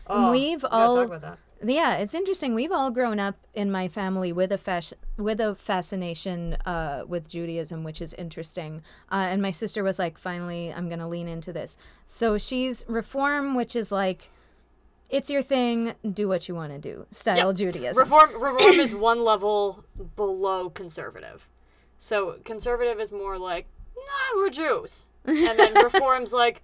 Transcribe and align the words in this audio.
Oh, 0.07 0.31
we've 0.31 0.62
we 0.62 0.69
all 0.71 0.97
talk 0.97 1.07
about 1.07 1.21
that. 1.23 1.38
Yeah, 1.65 1.97
it's 1.99 2.15
interesting. 2.15 2.55
We've 2.55 2.73
all 2.73 2.91
grown 2.91 3.21
up 3.21 3.37
in 3.55 3.71
my 3.71 3.87
family 3.87 4.33
with 4.33 4.51
a 4.51 4.59
fasc- 4.59 4.95
with 5.17 5.41
a 5.41 5.55
fascination 5.55 6.55
uh, 6.67 7.05
with 7.07 7.29
Judaism, 7.29 7.85
which 7.85 8.03
is 8.03 8.15
interesting. 8.15 8.83
Uh, 9.12 9.27
and 9.31 9.41
my 9.41 9.53
sister 9.53 9.85
was 9.85 9.99
like, 9.99 10.19
"Finally, 10.19 10.73
I'm 10.75 10.88
gonna 10.88 11.09
lean 11.09 11.29
into 11.29 11.53
this." 11.53 11.77
So 12.05 12.37
she's 12.37 12.85
reform, 12.88 13.55
which 13.55 13.77
is 13.77 13.93
like, 13.93 14.31
it's 15.09 15.31
your 15.31 15.43
thing. 15.43 15.95
Do 16.12 16.27
what 16.27 16.49
you 16.49 16.57
want 16.57 16.73
to 16.73 16.79
do. 16.79 17.07
Style 17.11 17.49
Yep. 17.49 17.57
Judaism. 17.57 17.99
Reform, 18.01 18.31
reform 18.43 18.81
is 18.81 18.95
one 18.95 19.23
level 19.23 19.85
below 20.17 20.69
conservative. 20.69 21.49
So 21.99 22.38
conservative 22.45 22.99
is 22.99 23.12
more 23.12 23.38
like, 23.38 23.67
nah, 23.95 24.37
we're 24.41 24.51
Jews, 24.51 25.07
and 25.25 25.37
then 25.57 25.75
reform's 25.85 26.33
like, 26.33 26.62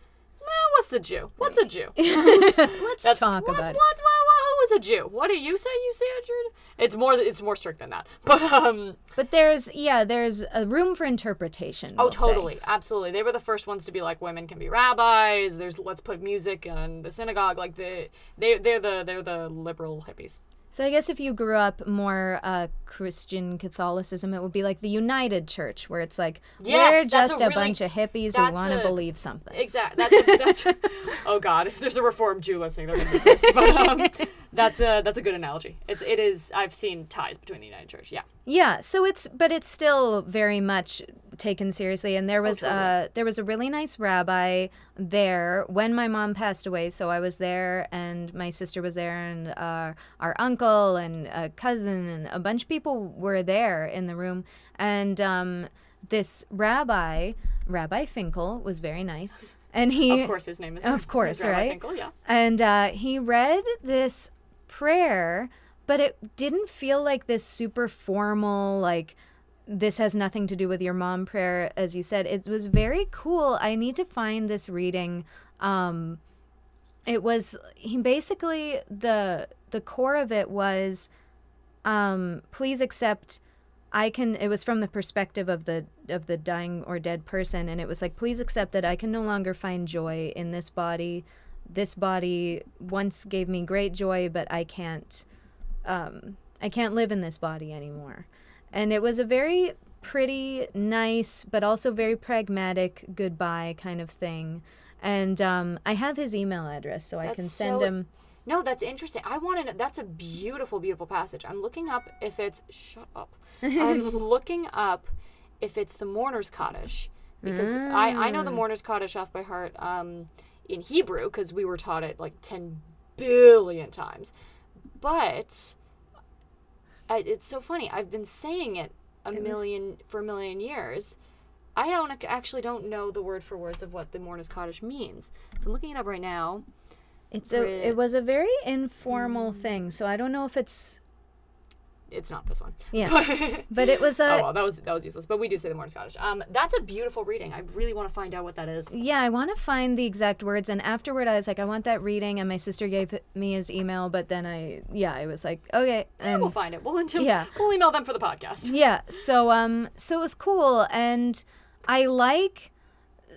what's 0.72 0.88
the 0.88 1.00
Jew? 1.00 1.30
What's 1.36 1.58
a 1.58 1.64
Jew? 1.66 1.88
Let's 1.96 3.02
That's 3.02 3.20
talk 3.20 3.46
what's, 3.46 3.58
about 3.58 3.74
what, 3.74 3.76
it. 3.76 3.76
what, 3.76 4.00
what, 4.00 4.38
who 4.58 4.62
is 4.64 4.72
a 4.72 4.80
Jew? 4.80 5.08
What 5.10 5.28
do 5.28 5.36
you 5.36 5.56
say? 5.56 5.70
You 5.70 5.92
say 5.92 6.04
a 6.22 6.26
Jew? 6.26 6.50
It's 6.78 6.96
more. 6.96 7.14
It's 7.14 7.42
more 7.42 7.56
strict 7.56 7.78
than 7.78 7.90
that. 7.90 8.06
But 8.24 8.42
um. 8.52 8.96
But 9.16 9.30
there's 9.30 9.74
yeah, 9.74 10.04
there's 10.04 10.44
a 10.52 10.66
room 10.66 10.94
for 10.94 11.04
interpretation. 11.04 11.94
Oh, 11.98 12.04
we'll 12.04 12.12
say. 12.12 12.18
totally, 12.18 12.58
absolutely. 12.66 13.10
They 13.10 13.22
were 13.22 13.32
the 13.32 13.40
first 13.40 13.66
ones 13.66 13.84
to 13.86 13.92
be 13.92 14.02
like, 14.02 14.20
women 14.20 14.46
can 14.46 14.58
be 14.58 14.68
rabbis. 14.68 15.58
There's 15.58 15.78
let's 15.78 16.00
put 16.00 16.22
music 16.22 16.66
in 16.66 17.02
the 17.02 17.10
synagogue. 17.10 17.58
Like 17.58 17.76
the 17.76 18.08
they 18.36 18.58
they're 18.58 18.80
the 18.80 19.02
they're 19.04 19.22
the 19.22 19.48
liberal 19.48 20.04
hippies. 20.08 20.40
So 20.78 20.84
I 20.84 20.90
guess 20.90 21.10
if 21.10 21.18
you 21.18 21.34
grew 21.34 21.56
up 21.56 21.88
more 21.88 22.38
uh, 22.44 22.68
Christian 22.86 23.58
Catholicism, 23.58 24.32
it 24.32 24.40
would 24.40 24.52
be 24.52 24.62
like 24.62 24.80
the 24.80 24.88
United 24.88 25.48
Church, 25.48 25.90
where 25.90 26.00
it's 26.00 26.20
like 26.20 26.40
Yes, 26.62 27.04
we're 27.04 27.08
just 27.08 27.40
a 27.40 27.46
a, 27.46 27.48
really- 27.48 27.54
bunch 27.54 27.80
of 27.80 27.90
hippies 27.90 28.36
who 28.36 28.52
want 28.52 28.70
to 28.70 28.78
believe 28.78 29.16
something. 29.16 29.58
Exactly. 29.58 30.04
That's, 30.24 30.62
that's 30.62 30.78
oh 31.26 31.40
god. 31.40 31.66
If 31.66 31.80
there's 31.80 31.96
a 31.96 32.02
reformed 32.04 32.44
Jew 32.44 32.60
listening, 32.60 32.86
they're 32.86 32.96
gonna 32.96 33.10
be 33.10 33.18
pissed. 33.18 33.46
But 33.52 33.88
um, 33.88 34.06
that's 34.52 34.78
a 34.80 35.02
that's 35.04 35.18
a 35.18 35.22
good 35.22 35.34
analogy. 35.34 35.78
It's 35.88 36.02
it 36.02 36.20
is. 36.20 36.52
I've 36.54 36.72
seen 36.72 37.08
ties 37.08 37.38
between 37.38 37.58
the 37.58 37.66
United 37.66 37.88
Church. 37.88 38.12
Yeah. 38.12 38.22
Yeah, 38.44 38.78
so 38.80 39.04
it's 39.04 39.26
but 39.26 39.50
it's 39.50 39.68
still 39.68 40.22
very 40.22 40.60
much 40.60 41.02
taken 41.38 41.70
seriously 41.70 42.16
and 42.16 42.28
there 42.28 42.42
was 42.42 42.58
totally. 42.58 42.80
uh 42.80 43.08
there 43.14 43.24
was 43.24 43.38
a 43.38 43.44
really 43.44 43.70
nice 43.70 44.00
rabbi 44.00 44.66
there 44.96 45.64
when 45.68 45.94
my 45.94 46.08
mom 46.08 46.34
passed 46.34 46.66
away 46.66 46.90
so 46.90 47.08
I 47.08 47.20
was 47.20 47.36
there 47.36 47.86
and 47.92 48.34
my 48.34 48.50
sister 48.50 48.82
was 48.82 48.96
there 48.96 49.16
and 49.16 49.46
uh, 49.56 49.92
our 50.18 50.34
uncle 50.40 50.67
and 50.96 51.26
a 51.28 51.48
cousin 51.50 52.08
and 52.08 52.28
a 52.32 52.38
bunch 52.38 52.62
of 52.62 52.68
people 52.68 53.06
were 53.16 53.42
there 53.42 53.86
in 53.86 54.06
the 54.06 54.16
room 54.16 54.44
and 54.76 55.20
um 55.20 55.68
this 56.08 56.44
rabbi 56.50 57.32
Rabbi 57.66 58.06
Finkel 58.06 58.60
was 58.60 58.80
very 58.80 59.04
nice 59.04 59.36
and 59.72 59.92
he 59.92 60.22
Of 60.22 60.26
course, 60.26 60.46
his 60.46 60.60
name 60.60 60.76
is. 60.76 60.84
Of 60.96 61.08
course, 61.08 61.44
Rabbi 61.44 61.52
right? 61.52 61.70
Finkel, 61.70 61.96
yeah. 61.96 62.10
and 62.26 62.60
uh, 62.60 62.88
he 62.88 63.18
read 63.18 63.62
this 63.82 64.30
prayer, 64.66 65.50
but 65.86 66.00
it 66.00 66.36
didn't 66.36 66.68
feel 66.68 67.02
like 67.02 67.26
this 67.26 67.44
super 67.44 67.88
formal, 67.88 68.80
like, 68.80 69.14
this 69.66 69.98
has 69.98 70.14
nothing 70.14 70.46
to 70.46 70.56
do 70.56 70.68
with 70.68 70.80
your 70.80 70.94
mom 70.94 71.26
prayer, 71.26 71.70
as 71.76 71.94
you 71.94 72.02
said. 72.02 72.26
It 72.26 72.48
was 72.48 72.68
very 72.68 73.06
cool. 73.10 73.58
I 73.60 73.74
need 73.74 73.96
to 73.96 74.04
find 74.04 74.48
this 74.48 74.68
reading. 74.70 75.24
Um, 75.60 76.18
it 77.04 77.22
was 77.22 77.56
he 77.74 77.98
basically 77.98 78.80
the 78.90 79.48
the 79.70 79.80
core 79.80 80.16
of 80.16 80.32
it 80.32 80.50
was 80.50 81.08
um, 81.84 82.42
please 82.50 82.80
accept 82.80 83.40
I 83.92 84.10
can 84.10 84.34
it 84.34 84.48
was 84.48 84.62
from 84.62 84.80
the 84.80 84.88
perspective 84.88 85.48
of 85.48 85.64
the 85.64 85.86
of 86.08 86.26
the 86.26 86.36
dying 86.36 86.84
or 86.86 86.98
dead 86.98 87.24
person 87.24 87.68
and 87.68 87.80
it 87.80 87.88
was 87.88 88.02
like 88.02 88.16
please 88.16 88.40
accept 88.40 88.72
that 88.72 88.84
I 88.84 88.96
can 88.96 89.10
no 89.10 89.22
longer 89.22 89.54
find 89.54 89.88
joy 89.88 90.32
in 90.36 90.50
this 90.50 90.70
body. 90.70 91.24
This 91.70 91.94
body 91.94 92.62
once 92.80 93.24
gave 93.24 93.48
me 93.48 93.62
great 93.62 93.92
joy 93.92 94.28
but 94.28 94.50
I 94.52 94.64
can't 94.64 95.24
um 95.86 96.36
I 96.60 96.68
can't 96.68 96.94
live 96.94 97.12
in 97.12 97.20
this 97.20 97.38
body 97.38 97.72
anymore. 97.72 98.26
And 98.72 98.92
it 98.92 99.00
was 99.00 99.18
a 99.18 99.24
very 99.24 99.72
pretty, 100.02 100.66
nice, 100.74 101.44
but 101.44 101.62
also 101.62 101.90
very 101.90 102.16
pragmatic 102.16 103.04
goodbye 103.14 103.74
kind 103.78 104.00
of 104.00 104.10
thing. 104.10 104.62
And 105.02 105.40
um, 105.40 105.78
I 105.86 105.94
have 105.94 106.16
his 106.16 106.34
email 106.34 106.66
address, 106.66 107.06
so 107.06 107.18
I 107.18 107.34
can 107.34 107.44
send 107.44 107.80
so- 107.80 107.84
him. 107.84 108.06
No, 108.48 108.62
that's 108.62 108.82
interesting. 108.82 109.20
I 109.26 109.36
want 109.36 109.58
to 109.58 109.64
know. 109.66 109.72
That's 109.76 109.98
a 109.98 110.04
beautiful, 110.04 110.80
beautiful 110.80 111.06
passage. 111.06 111.44
I'm 111.46 111.60
looking 111.60 111.90
up 111.90 112.08
if 112.22 112.40
it's. 112.40 112.62
Shut 112.70 113.06
up. 113.14 113.36
I'm 113.62 114.08
looking 114.10 114.66
up 114.72 115.06
if 115.60 115.76
it's 115.76 115.94
the 115.94 116.06
Mourner's 116.06 116.48
Kaddish 116.48 117.10
because 117.42 117.70
I, 117.70 118.08
I 118.08 118.30
know 118.30 118.42
the 118.42 118.50
Mourner's 118.50 118.80
Kaddish 118.80 119.16
off 119.16 119.30
by 119.34 119.42
heart 119.42 119.74
um, 119.78 120.30
in 120.66 120.80
Hebrew 120.80 121.24
because 121.24 121.52
we 121.52 121.66
were 121.66 121.76
taught 121.76 122.02
it 122.02 122.18
like 122.18 122.40
10 122.40 122.80
billion 123.18 123.90
times. 123.90 124.32
But 124.98 125.74
I, 127.10 127.18
it's 127.18 127.46
so 127.46 127.60
funny. 127.60 127.90
I've 127.92 128.10
been 128.10 128.24
saying 128.24 128.76
it 128.76 128.92
a 129.26 129.32
million 129.32 129.98
for 130.06 130.20
a 130.20 130.24
million 130.24 130.58
years. 130.58 131.18
I 131.76 131.90
don't 131.90 132.24
actually 132.24 132.62
don't 132.62 132.88
know 132.88 133.10
the 133.10 133.22
word 133.22 133.44
for 133.44 133.58
words 133.58 133.82
of 133.82 133.92
what 133.92 134.12
the 134.12 134.18
Mourner's 134.18 134.48
Kaddish 134.48 134.82
means. 134.82 135.32
So 135.58 135.68
I'm 135.68 135.74
looking 135.74 135.90
it 135.90 135.98
up 135.98 136.06
right 136.06 136.20
now. 136.20 136.62
It's 137.30 137.52
a, 137.52 137.62
it 137.88 137.96
was 137.96 138.14
a 138.14 138.22
very 138.22 138.48
informal 138.64 139.52
thing, 139.52 139.90
so 139.90 140.06
I 140.06 140.16
don't 140.16 140.32
know 140.32 140.46
if 140.46 140.56
it's 140.56 140.98
It's 142.10 142.30
not 142.30 142.46
this 142.46 142.58
one. 142.62 142.72
yeah, 142.90 143.60
but 143.70 143.90
it 143.90 144.00
was 144.00 144.18
a 144.18 144.32
oh 144.36 144.42
well, 144.44 144.52
that 144.54 144.64
was 144.64 144.78
that 144.78 144.94
was 144.94 145.04
useless. 145.04 145.26
But 145.26 145.38
we 145.38 145.46
do 145.46 145.58
say 145.58 145.68
the 145.68 145.74
Mourner's 145.74 145.92
Kaddish. 145.92 146.16
Um, 146.18 146.42
that's 146.50 146.74
a 146.78 146.80
beautiful 146.80 147.24
reading. 147.24 147.52
I 147.52 147.60
really 147.74 147.92
want 147.92 148.08
to 148.08 148.14
find 148.14 148.34
out 148.34 148.44
what 148.44 148.54
that 148.56 148.66
is. 148.66 148.94
Yeah, 148.94 149.20
I 149.20 149.28
want 149.28 149.54
to 149.54 149.60
find 149.62 149.98
the 149.98 150.06
exact 150.06 150.42
words. 150.42 150.70
And 150.70 150.80
afterward, 150.80 151.28
I 151.28 151.34
was 151.36 151.46
like, 151.46 151.58
I 151.58 151.66
want 151.66 151.84
that 151.84 152.00
reading. 152.00 152.40
And 152.40 152.48
my 152.48 152.56
sister 152.56 152.88
gave 152.88 153.12
me 153.34 153.52
his 153.52 153.70
email, 153.70 154.08
but 154.08 154.28
then 154.28 154.46
I, 154.46 154.80
yeah, 154.90 155.12
I 155.12 155.26
was 155.26 155.44
like, 155.44 155.60
okay. 155.74 156.06
And 156.18 156.40
we'll 156.40 156.48
find 156.50 156.74
it. 156.74 156.82
We'll, 156.82 157.04
Yeah. 157.10 157.44
we'll 157.58 157.74
email 157.74 157.90
them 157.90 158.06
for 158.06 158.14
the 158.14 158.18
podcast. 158.18 158.70
yeah, 158.72 159.02
so 159.10 159.50
um, 159.50 159.90
so 159.96 160.16
it 160.16 160.20
was 160.22 160.34
cool, 160.34 160.86
and 160.90 161.44
I 161.86 162.06
like. 162.06 162.72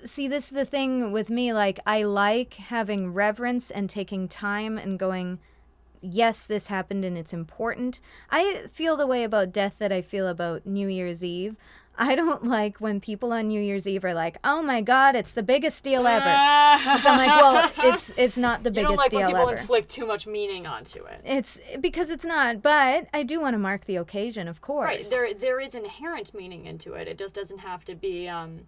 See, 0.03 0.27
this 0.27 0.45
is 0.45 0.49
the 0.51 0.65
thing 0.65 1.11
with 1.11 1.29
me. 1.29 1.53
Like, 1.53 1.79
I 1.85 2.03
like 2.03 2.55
having 2.55 3.13
reverence 3.13 3.71
and 3.71 3.89
taking 3.89 4.27
time 4.27 4.77
and 4.77 4.97
going. 4.99 5.39
Yes, 6.03 6.47
this 6.47 6.65
happened 6.67 7.05
and 7.05 7.15
it's 7.15 7.31
important. 7.31 8.01
I 8.31 8.63
feel 8.71 8.97
the 8.97 9.05
way 9.05 9.23
about 9.23 9.53
death 9.53 9.77
that 9.77 9.91
I 9.91 10.01
feel 10.01 10.27
about 10.27 10.65
New 10.65 10.87
Year's 10.87 11.23
Eve. 11.23 11.55
I 11.95 12.15
don't 12.15 12.45
like 12.45 12.79
when 12.79 12.99
people 12.99 13.31
on 13.33 13.49
New 13.49 13.61
Year's 13.61 13.87
Eve 13.87 14.03
are 14.05 14.13
like, 14.15 14.37
"Oh 14.43 14.63
my 14.63 14.81
God, 14.81 15.15
it's 15.15 15.33
the 15.33 15.43
biggest 15.43 15.83
deal 15.83 16.07
ever." 16.07 16.23
So 16.99 17.09
I'm 17.09 17.17
like, 17.17 17.27
well, 17.39 17.71
it's 17.93 18.11
it's 18.17 18.37
not 18.37 18.63
the 18.63 18.69
you 18.71 18.75
biggest 18.75 18.87
don't 18.89 18.97
like 18.97 19.11
deal 19.11 19.19
when 19.19 19.27
people 19.29 19.49
ever. 19.49 19.57
inflict 19.59 19.89
too 19.89 20.07
much 20.07 20.25
meaning 20.25 20.65
onto 20.65 21.03
it. 21.03 21.21
it's 21.23 21.59
because 21.79 22.09
it's 22.09 22.25
not, 22.25 22.63
but 22.63 23.07
I 23.13 23.21
do 23.21 23.39
want 23.39 23.53
to 23.53 23.59
mark 23.59 23.85
the 23.85 23.97
occasion, 23.97 24.47
of 24.47 24.61
course. 24.61 24.87
Right. 24.87 25.07
There 25.07 25.33
there 25.35 25.59
is 25.59 25.75
inherent 25.75 26.33
meaning 26.33 26.65
into 26.65 26.93
it. 26.93 27.07
It 27.07 27.19
just 27.19 27.35
doesn't 27.35 27.59
have 27.59 27.85
to 27.85 27.93
be 27.93 28.27
um, 28.27 28.61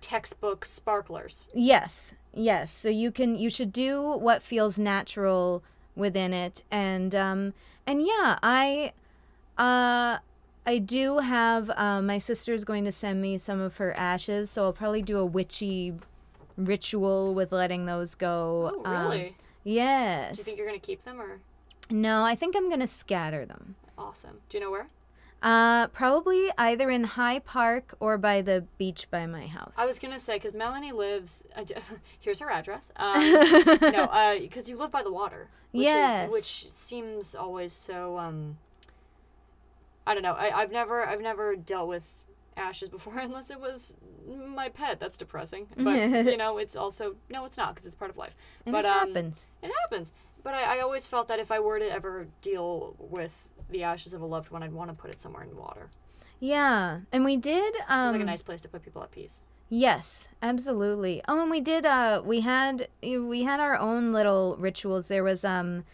textbook 0.00 0.64
sparklers. 0.64 1.46
Yes, 1.54 2.14
yes. 2.32 2.70
So 2.70 2.88
you 2.88 3.10
can 3.10 3.38
you 3.38 3.50
should 3.50 3.72
do 3.72 4.02
what 4.02 4.42
feels 4.42 4.78
natural 4.78 5.62
within 5.96 6.32
it, 6.32 6.62
and 6.70 7.14
um 7.14 7.54
and 7.86 8.02
yeah, 8.02 8.38
I 8.42 8.92
uh 9.58 10.18
I 10.66 10.78
do 10.78 11.18
have 11.18 11.70
uh, 11.70 12.02
my 12.02 12.18
sister's 12.18 12.64
going 12.64 12.84
to 12.84 12.92
send 12.92 13.20
me 13.22 13.38
some 13.38 13.60
of 13.60 13.78
her 13.78 13.92
ashes, 13.96 14.50
so 14.50 14.64
I'll 14.64 14.72
probably 14.74 15.02
do 15.02 15.16
a 15.18 15.24
witchy 15.24 15.94
ritual 16.56 17.34
with 17.34 17.50
letting 17.50 17.86
those 17.86 18.14
go. 18.14 18.82
Oh, 18.84 18.90
Um, 18.90 19.10
really? 19.10 19.36
yes. 19.64 20.36
do 20.36 20.40
you 20.40 20.44
think 20.44 20.58
you're 20.58 20.66
gonna 20.66 20.78
keep 20.78 21.02
them 21.04 21.20
or? 21.20 21.40
no, 21.90 22.22
I 22.24 22.34
think 22.34 22.54
I'm 22.56 22.68
gonna 22.70 22.86
scatter 22.86 23.44
them. 23.46 23.74
Awesome. 23.98 24.40
Do 24.48 24.58
you 24.58 24.64
know 24.64 24.70
where? 24.70 24.88
Uh, 25.42 25.86
probably 25.88 26.50
either 26.58 26.90
in 26.90 27.04
High 27.04 27.38
Park 27.38 27.94
or 27.98 28.18
by 28.18 28.42
the 28.42 28.64
beach 28.76 29.10
by 29.10 29.26
my 29.26 29.46
house. 29.46 29.74
I 29.78 29.86
was 29.86 29.98
gonna 29.98 30.18
say 30.18 30.34
because 30.36 30.52
Melanie 30.54 30.92
lives. 30.92 31.44
D- 31.64 31.74
here's 32.18 32.40
her 32.40 32.50
address. 32.50 32.92
Um, 32.96 33.22
no, 33.80 34.36
because 34.38 34.68
you 34.68 34.76
live 34.76 34.90
by 34.90 35.02
the 35.02 35.12
water. 35.12 35.48
Which 35.72 35.84
Yes. 35.84 36.28
Is, 36.28 36.32
which 36.34 36.70
seems 36.72 37.34
always 37.34 37.72
so. 37.72 38.18
Um, 38.18 38.58
I 40.06 40.14
don't 40.14 40.22
know. 40.22 40.34
I, 40.34 40.50
I've 40.60 40.72
never 40.72 41.06
I've 41.06 41.20
never 41.20 41.56
dealt 41.56 41.88
with 41.88 42.04
ashes 42.56 42.88
before 42.88 43.18
unless 43.18 43.50
it 43.50 43.60
was 43.60 43.96
my 44.26 44.68
pet. 44.68 45.00
That's 45.00 45.16
depressing. 45.16 45.68
But 45.76 46.26
you 46.26 46.36
know, 46.36 46.58
it's 46.58 46.76
also 46.76 47.16
no, 47.30 47.44
it's 47.46 47.56
not 47.56 47.74
because 47.74 47.86
it's 47.86 47.94
part 47.94 48.10
of 48.10 48.16
life. 48.18 48.36
and 48.66 48.72
but 48.72 48.84
it 48.84 48.88
um, 48.88 49.08
happens. 49.08 49.46
It 49.62 49.70
happens. 49.82 50.12
But 50.42 50.54
I, 50.54 50.78
I 50.78 50.80
always 50.80 51.06
felt 51.06 51.28
that 51.28 51.38
if 51.38 51.50
I 51.50 51.60
were 51.60 51.78
to 51.78 51.90
ever 51.90 52.26
deal 52.40 52.96
with 52.98 53.46
the 53.70 53.82
ashes 53.84 54.14
of 54.14 54.20
a 54.20 54.26
loved 54.26 54.50
one, 54.50 54.62
I'd 54.62 54.72
want 54.72 54.90
to 54.90 54.94
put 54.94 55.10
it 55.10 55.20
somewhere 55.20 55.42
in 55.42 55.56
water. 55.56 55.88
Yeah, 56.38 57.00
and 57.12 57.24
we 57.24 57.36
did. 57.36 57.74
Seems 57.74 57.84
Um, 57.88 58.12
like 58.12 58.22
a 58.22 58.24
nice 58.24 58.42
place 58.42 58.60
to 58.62 58.68
put 58.68 58.82
people 58.82 59.02
at 59.02 59.10
peace. 59.10 59.42
Yes, 59.68 60.28
absolutely. 60.42 61.22
Oh, 61.28 61.40
and 61.42 61.50
we 61.50 61.60
did. 61.60 61.86
Uh, 61.86 62.22
we 62.24 62.40
had 62.40 62.88
we 63.02 63.42
had 63.44 63.60
our 63.60 63.76
own 63.78 64.12
little 64.12 64.56
rituals. 64.58 65.08
There 65.08 65.22
was 65.22 65.44
um, 65.44 65.84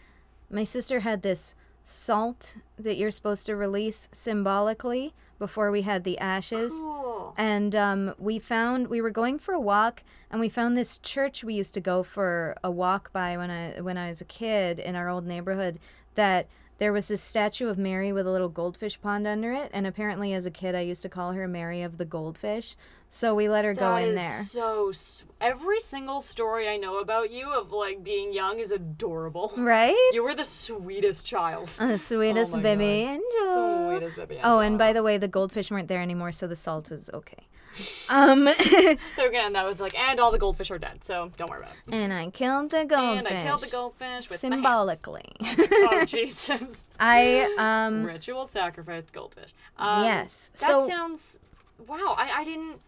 my 0.49 0.63
sister 0.63 1.01
had 1.01 1.21
this 1.21 1.55
salt 1.83 2.57
that 2.79 2.97
you're 2.97 3.11
supposed 3.11 3.45
to 3.45 3.55
release 3.55 4.09
symbolically 4.11 5.13
before 5.37 5.69
we 5.69 5.83
had 5.83 6.03
the 6.03 6.17
ashes. 6.17 6.71
Cool. 6.71 7.35
And 7.37 7.75
um, 7.75 8.15
we 8.17 8.39
found 8.39 8.87
we 8.87 8.99
were 8.99 9.11
going 9.11 9.37
for 9.37 9.53
a 9.53 9.59
walk, 9.59 10.03
and 10.31 10.39
we 10.41 10.49
found 10.49 10.75
this 10.75 10.97
church 10.97 11.43
we 11.43 11.53
used 11.53 11.73
to 11.75 11.81
go 11.81 12.01
for 12.01 12.55
a 12.63 12.71
walk 12.71 13.13
by 13.13 13.37
when 13.37 13.51
I 13.51 13.81
when 13.81 13.97
I 13.97 14.09
was 14.09 14.21
a 14.21 14.25
kid 14.25 14.79
in 14.79 14.95
our 14.95 15.07
old 15.07 15.25
neighborhood. 15.25 15.77
That 16.15 16.47
there 16.77 16.93
was 16.93 17.07
this 17.07 17.21
statue 17.21 17.67
of 17.67 17.77
Mary 17.77 18.11
with 18.11 18.27
a 18.27 18.31
little 18.31 18.49
goldfish 18.49 19.01
pond 19.01 19.25
under 19.25 19.51
it, 19.51 19.69
and 19.73 19.87
apparently 19.87 20.33
as 20.33 20.45
a 20.45 20.51
kid 20.51 20.75
I 20.75 20.81
used 20.81 21.01
to 21.03 21.09
call 21.09 21.33
her 21.33 21.47
Mary 21.47 21.81
of 21.81 21.97
the 21.97 22.05
Goldfish. 22.05 22.75
So 23.09 23.33
we 23.35 23.47
let 23.47 23.63
her 23.65 23.73
go 23.73 23.95
in 23.95 24.09
is 24.09 24.15
there. 24.15 24.43
So 24.43 24.91
every 25.39 25.79
single 25.79 26.19
story 26.21 26.67
I 26.67 26.75
know 26.77 26.99
about 26.99 27.31
you 27.31 27.49
of 27.51 27.71
like 27.71 28.03
being 28.03 28.33
young 28.33 28.59
is 28.59 28.71
adorable. 28.71 29.51
Right? 29.57 30.09
You 30.13 30.23
were 30.23 30.35
the 30.35 30.45
sweetest 30.45 31.25
child. 31.25 31.69
Uh, 31.79 31.87
the 31.93 31.97
sweetest 31.97 32.55
Oh 32.55 32.61
baby 32.61 32.83
God. 32.83 33.13
angel. 33.13 33.89
Sweetest 33.99 34.17
baby. 34.17 34.35
angel. 34.35 34.51
Oh, 34.51 34.59
and 34.59 34.77
by 34.77 34.91
the 34.93 35.03
way, 35.03 35.17
the 35.17 35.27
goldfish 35.27 35.71
weren't 35.71 35.87
there 35.87 36.01
anymore, 36.01 36.31
so 36.31 36.47
the 36.47 36.55
salt 36.55 36.91
was 36.91 37.09
okay. 37.13 37.47
Um, 38.09 38.45
they're 38.45 39.31
gonna 39.31 39.43
end 39.45 39.55
that 39.55 39.67
with 39.67 39.79
like, 39.79 39.93
and 39.97 40.19
all 40.19 40.31
the 40.31 40.39
goldfish 40.39 40.71
are 40.71 40.79
dead, 40.79 41.03
so 41.03 41.29
don't 41.37 41.49
worry 41.49 41.59
about 41.61 41.73
it. 41.87 41.93
and 41.93 42.11
I 42.11 42.29
killed 42.31 42.71
the 42.71 42.85
goldfish. 42.85 43.27
And 43.31 43.37
I 43.37 43.43
killed 43.43 43.61
the 43.61 43.69
goldfish 43.69 44.29
with 44.31 44.39
symbolically. 44.39 45.31
Oh 45.41 46.03
Jesus! 46.05 46.87
I 46.99 47.53
um 47.59 48.03
Ritual 48.03 48.47
sacrificed 48.47 49.11
goldfish. 49.13 49.53
Um, 49.77 50.03
Yes, 50.05 50.49
That 50.59 50.69
so- 50.69 50.87
sounds. 50.87 51.39
Wow. 51.87 52.15
I 52.17 52.31
I 52.37 52.43
didn't. 52.43 52.79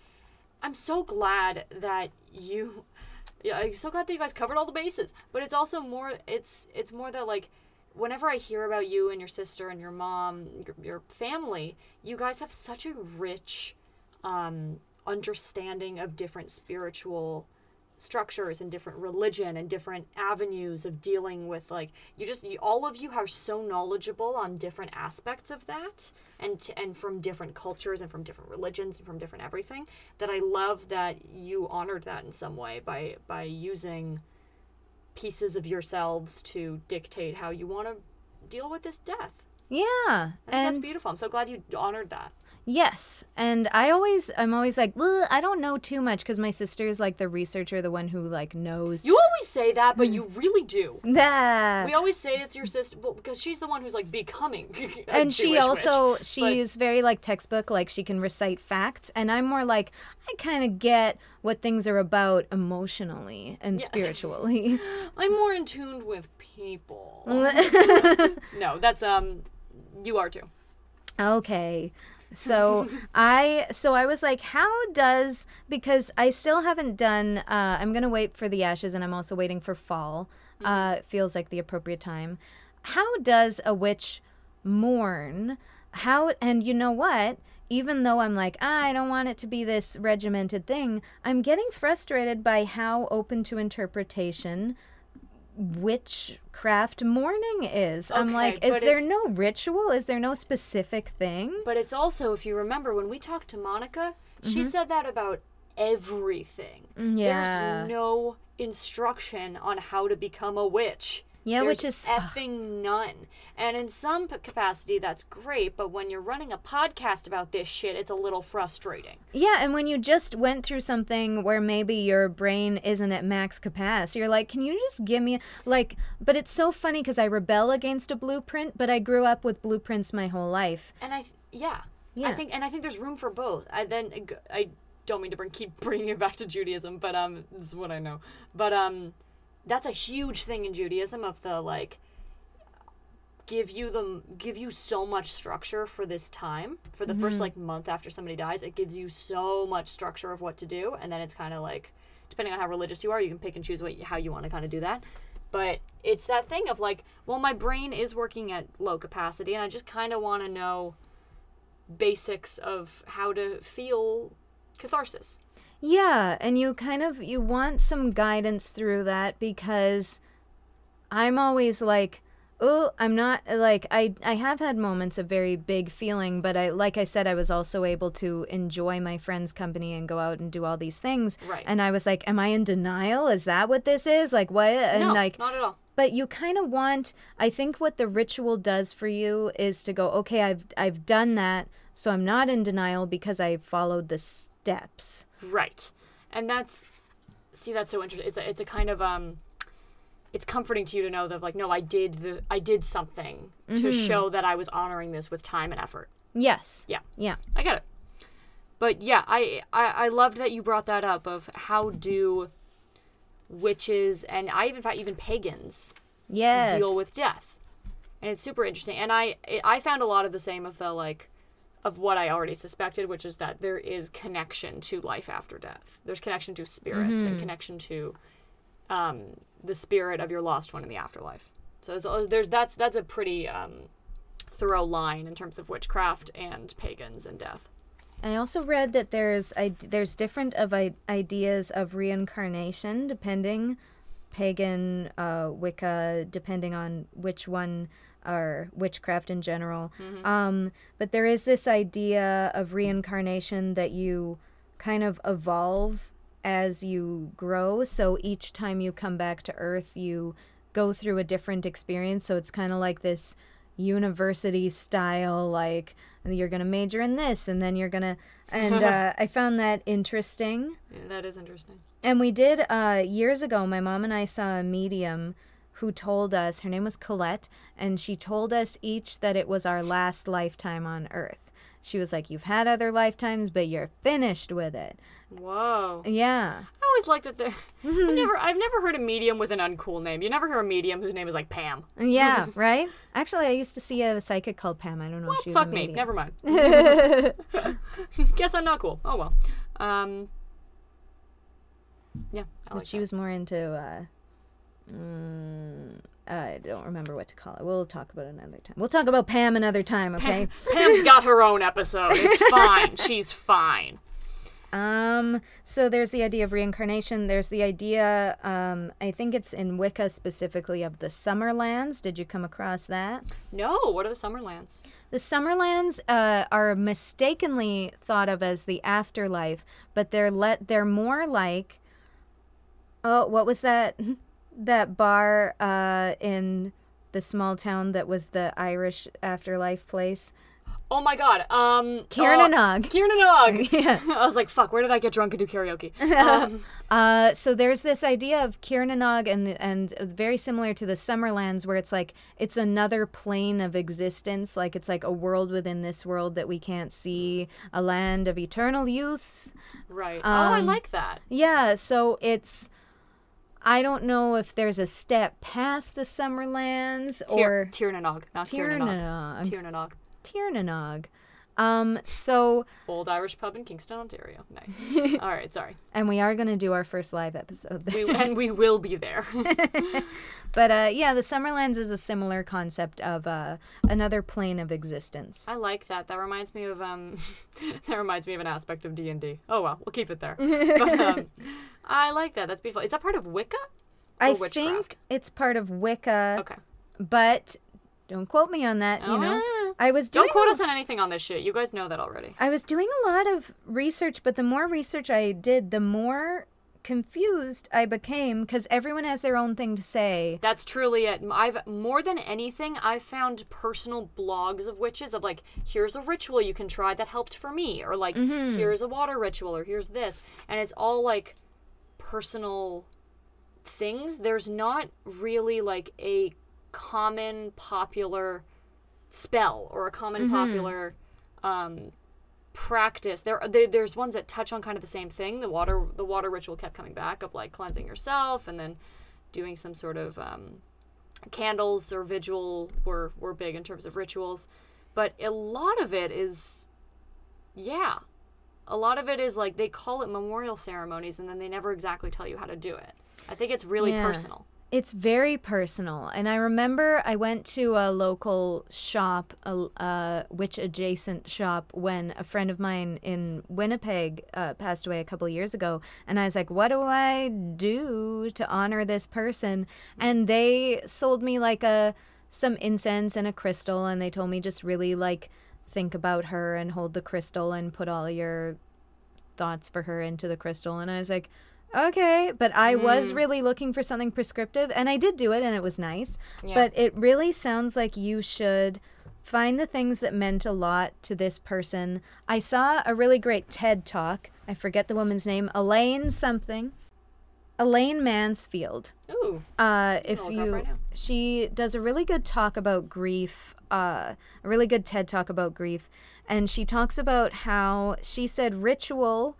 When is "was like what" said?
466.25-466.67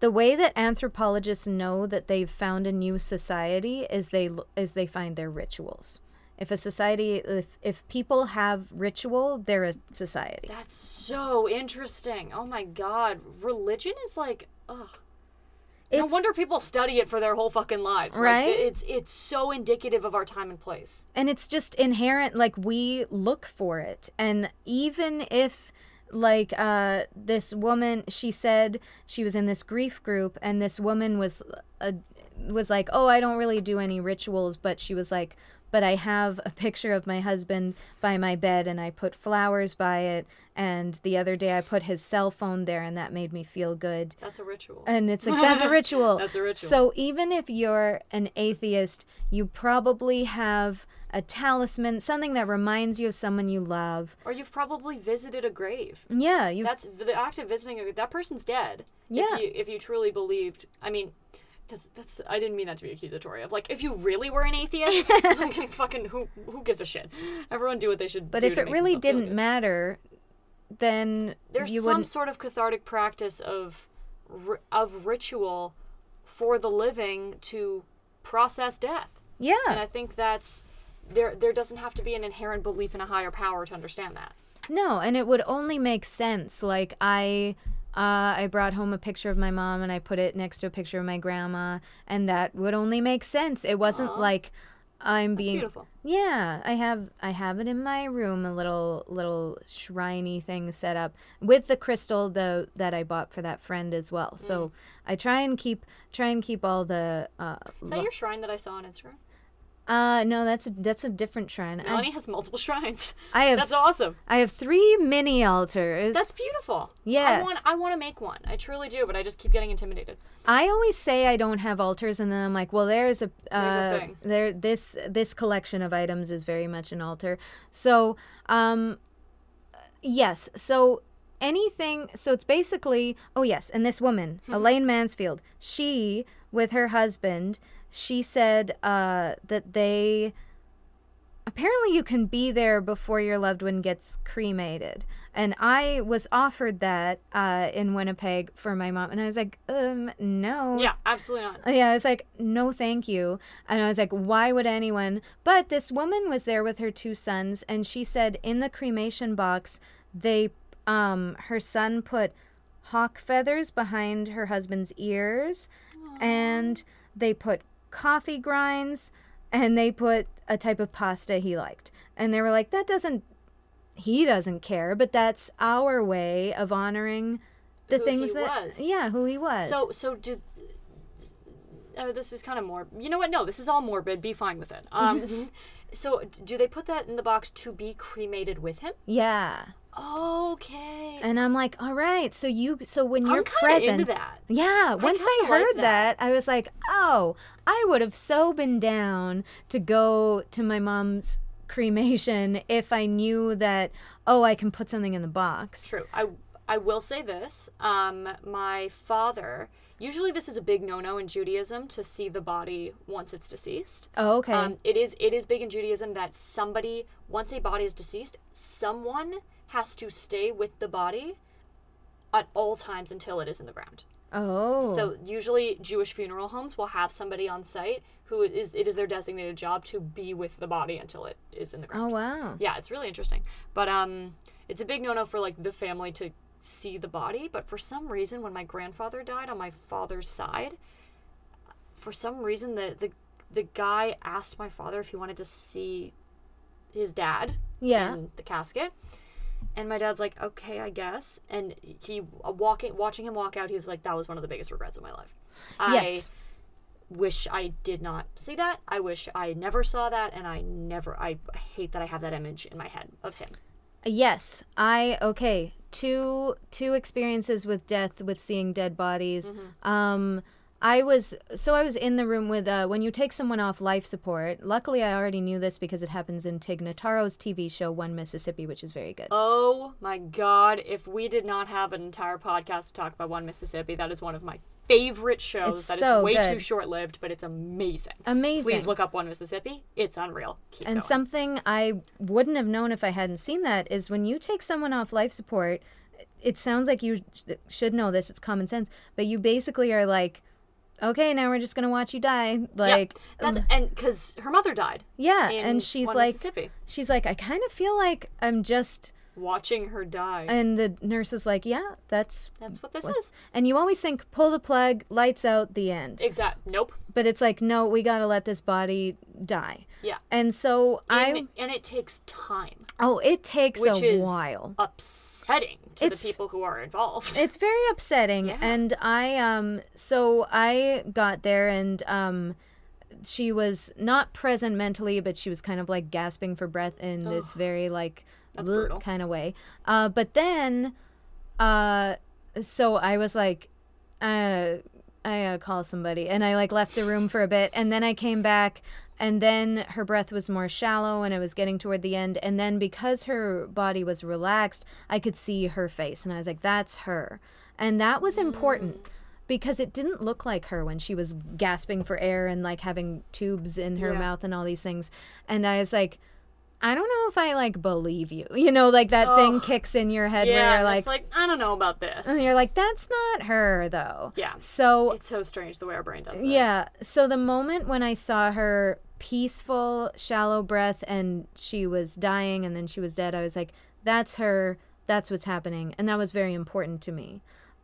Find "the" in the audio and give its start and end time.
0.00-0.10, 41.02-41.16, 56.84-57.10, 76.58-76.70, 101.66-101.76, 106.84-107.28, 158.60-158.70, 177.88-177.96, 187.16-187.22, 205.22-205.28, 212.28-212.42, 220.78-220.88, 223.66-223.72, 230.58-230.66, 231.80-231.86, 235.62-235.72, 236.98-237.06, 242.74-242.94, 242.98-243.10, 243.52-243.62, 248.36-248.42, 254.42-254.48, 272.16-272.26, 310.78-310.96, 314.50-314.58, 315.74-315.92, 326.22-326.28, 346.94-347.04, 352.02-352.14, 375.78-375.86, 377.26-377.36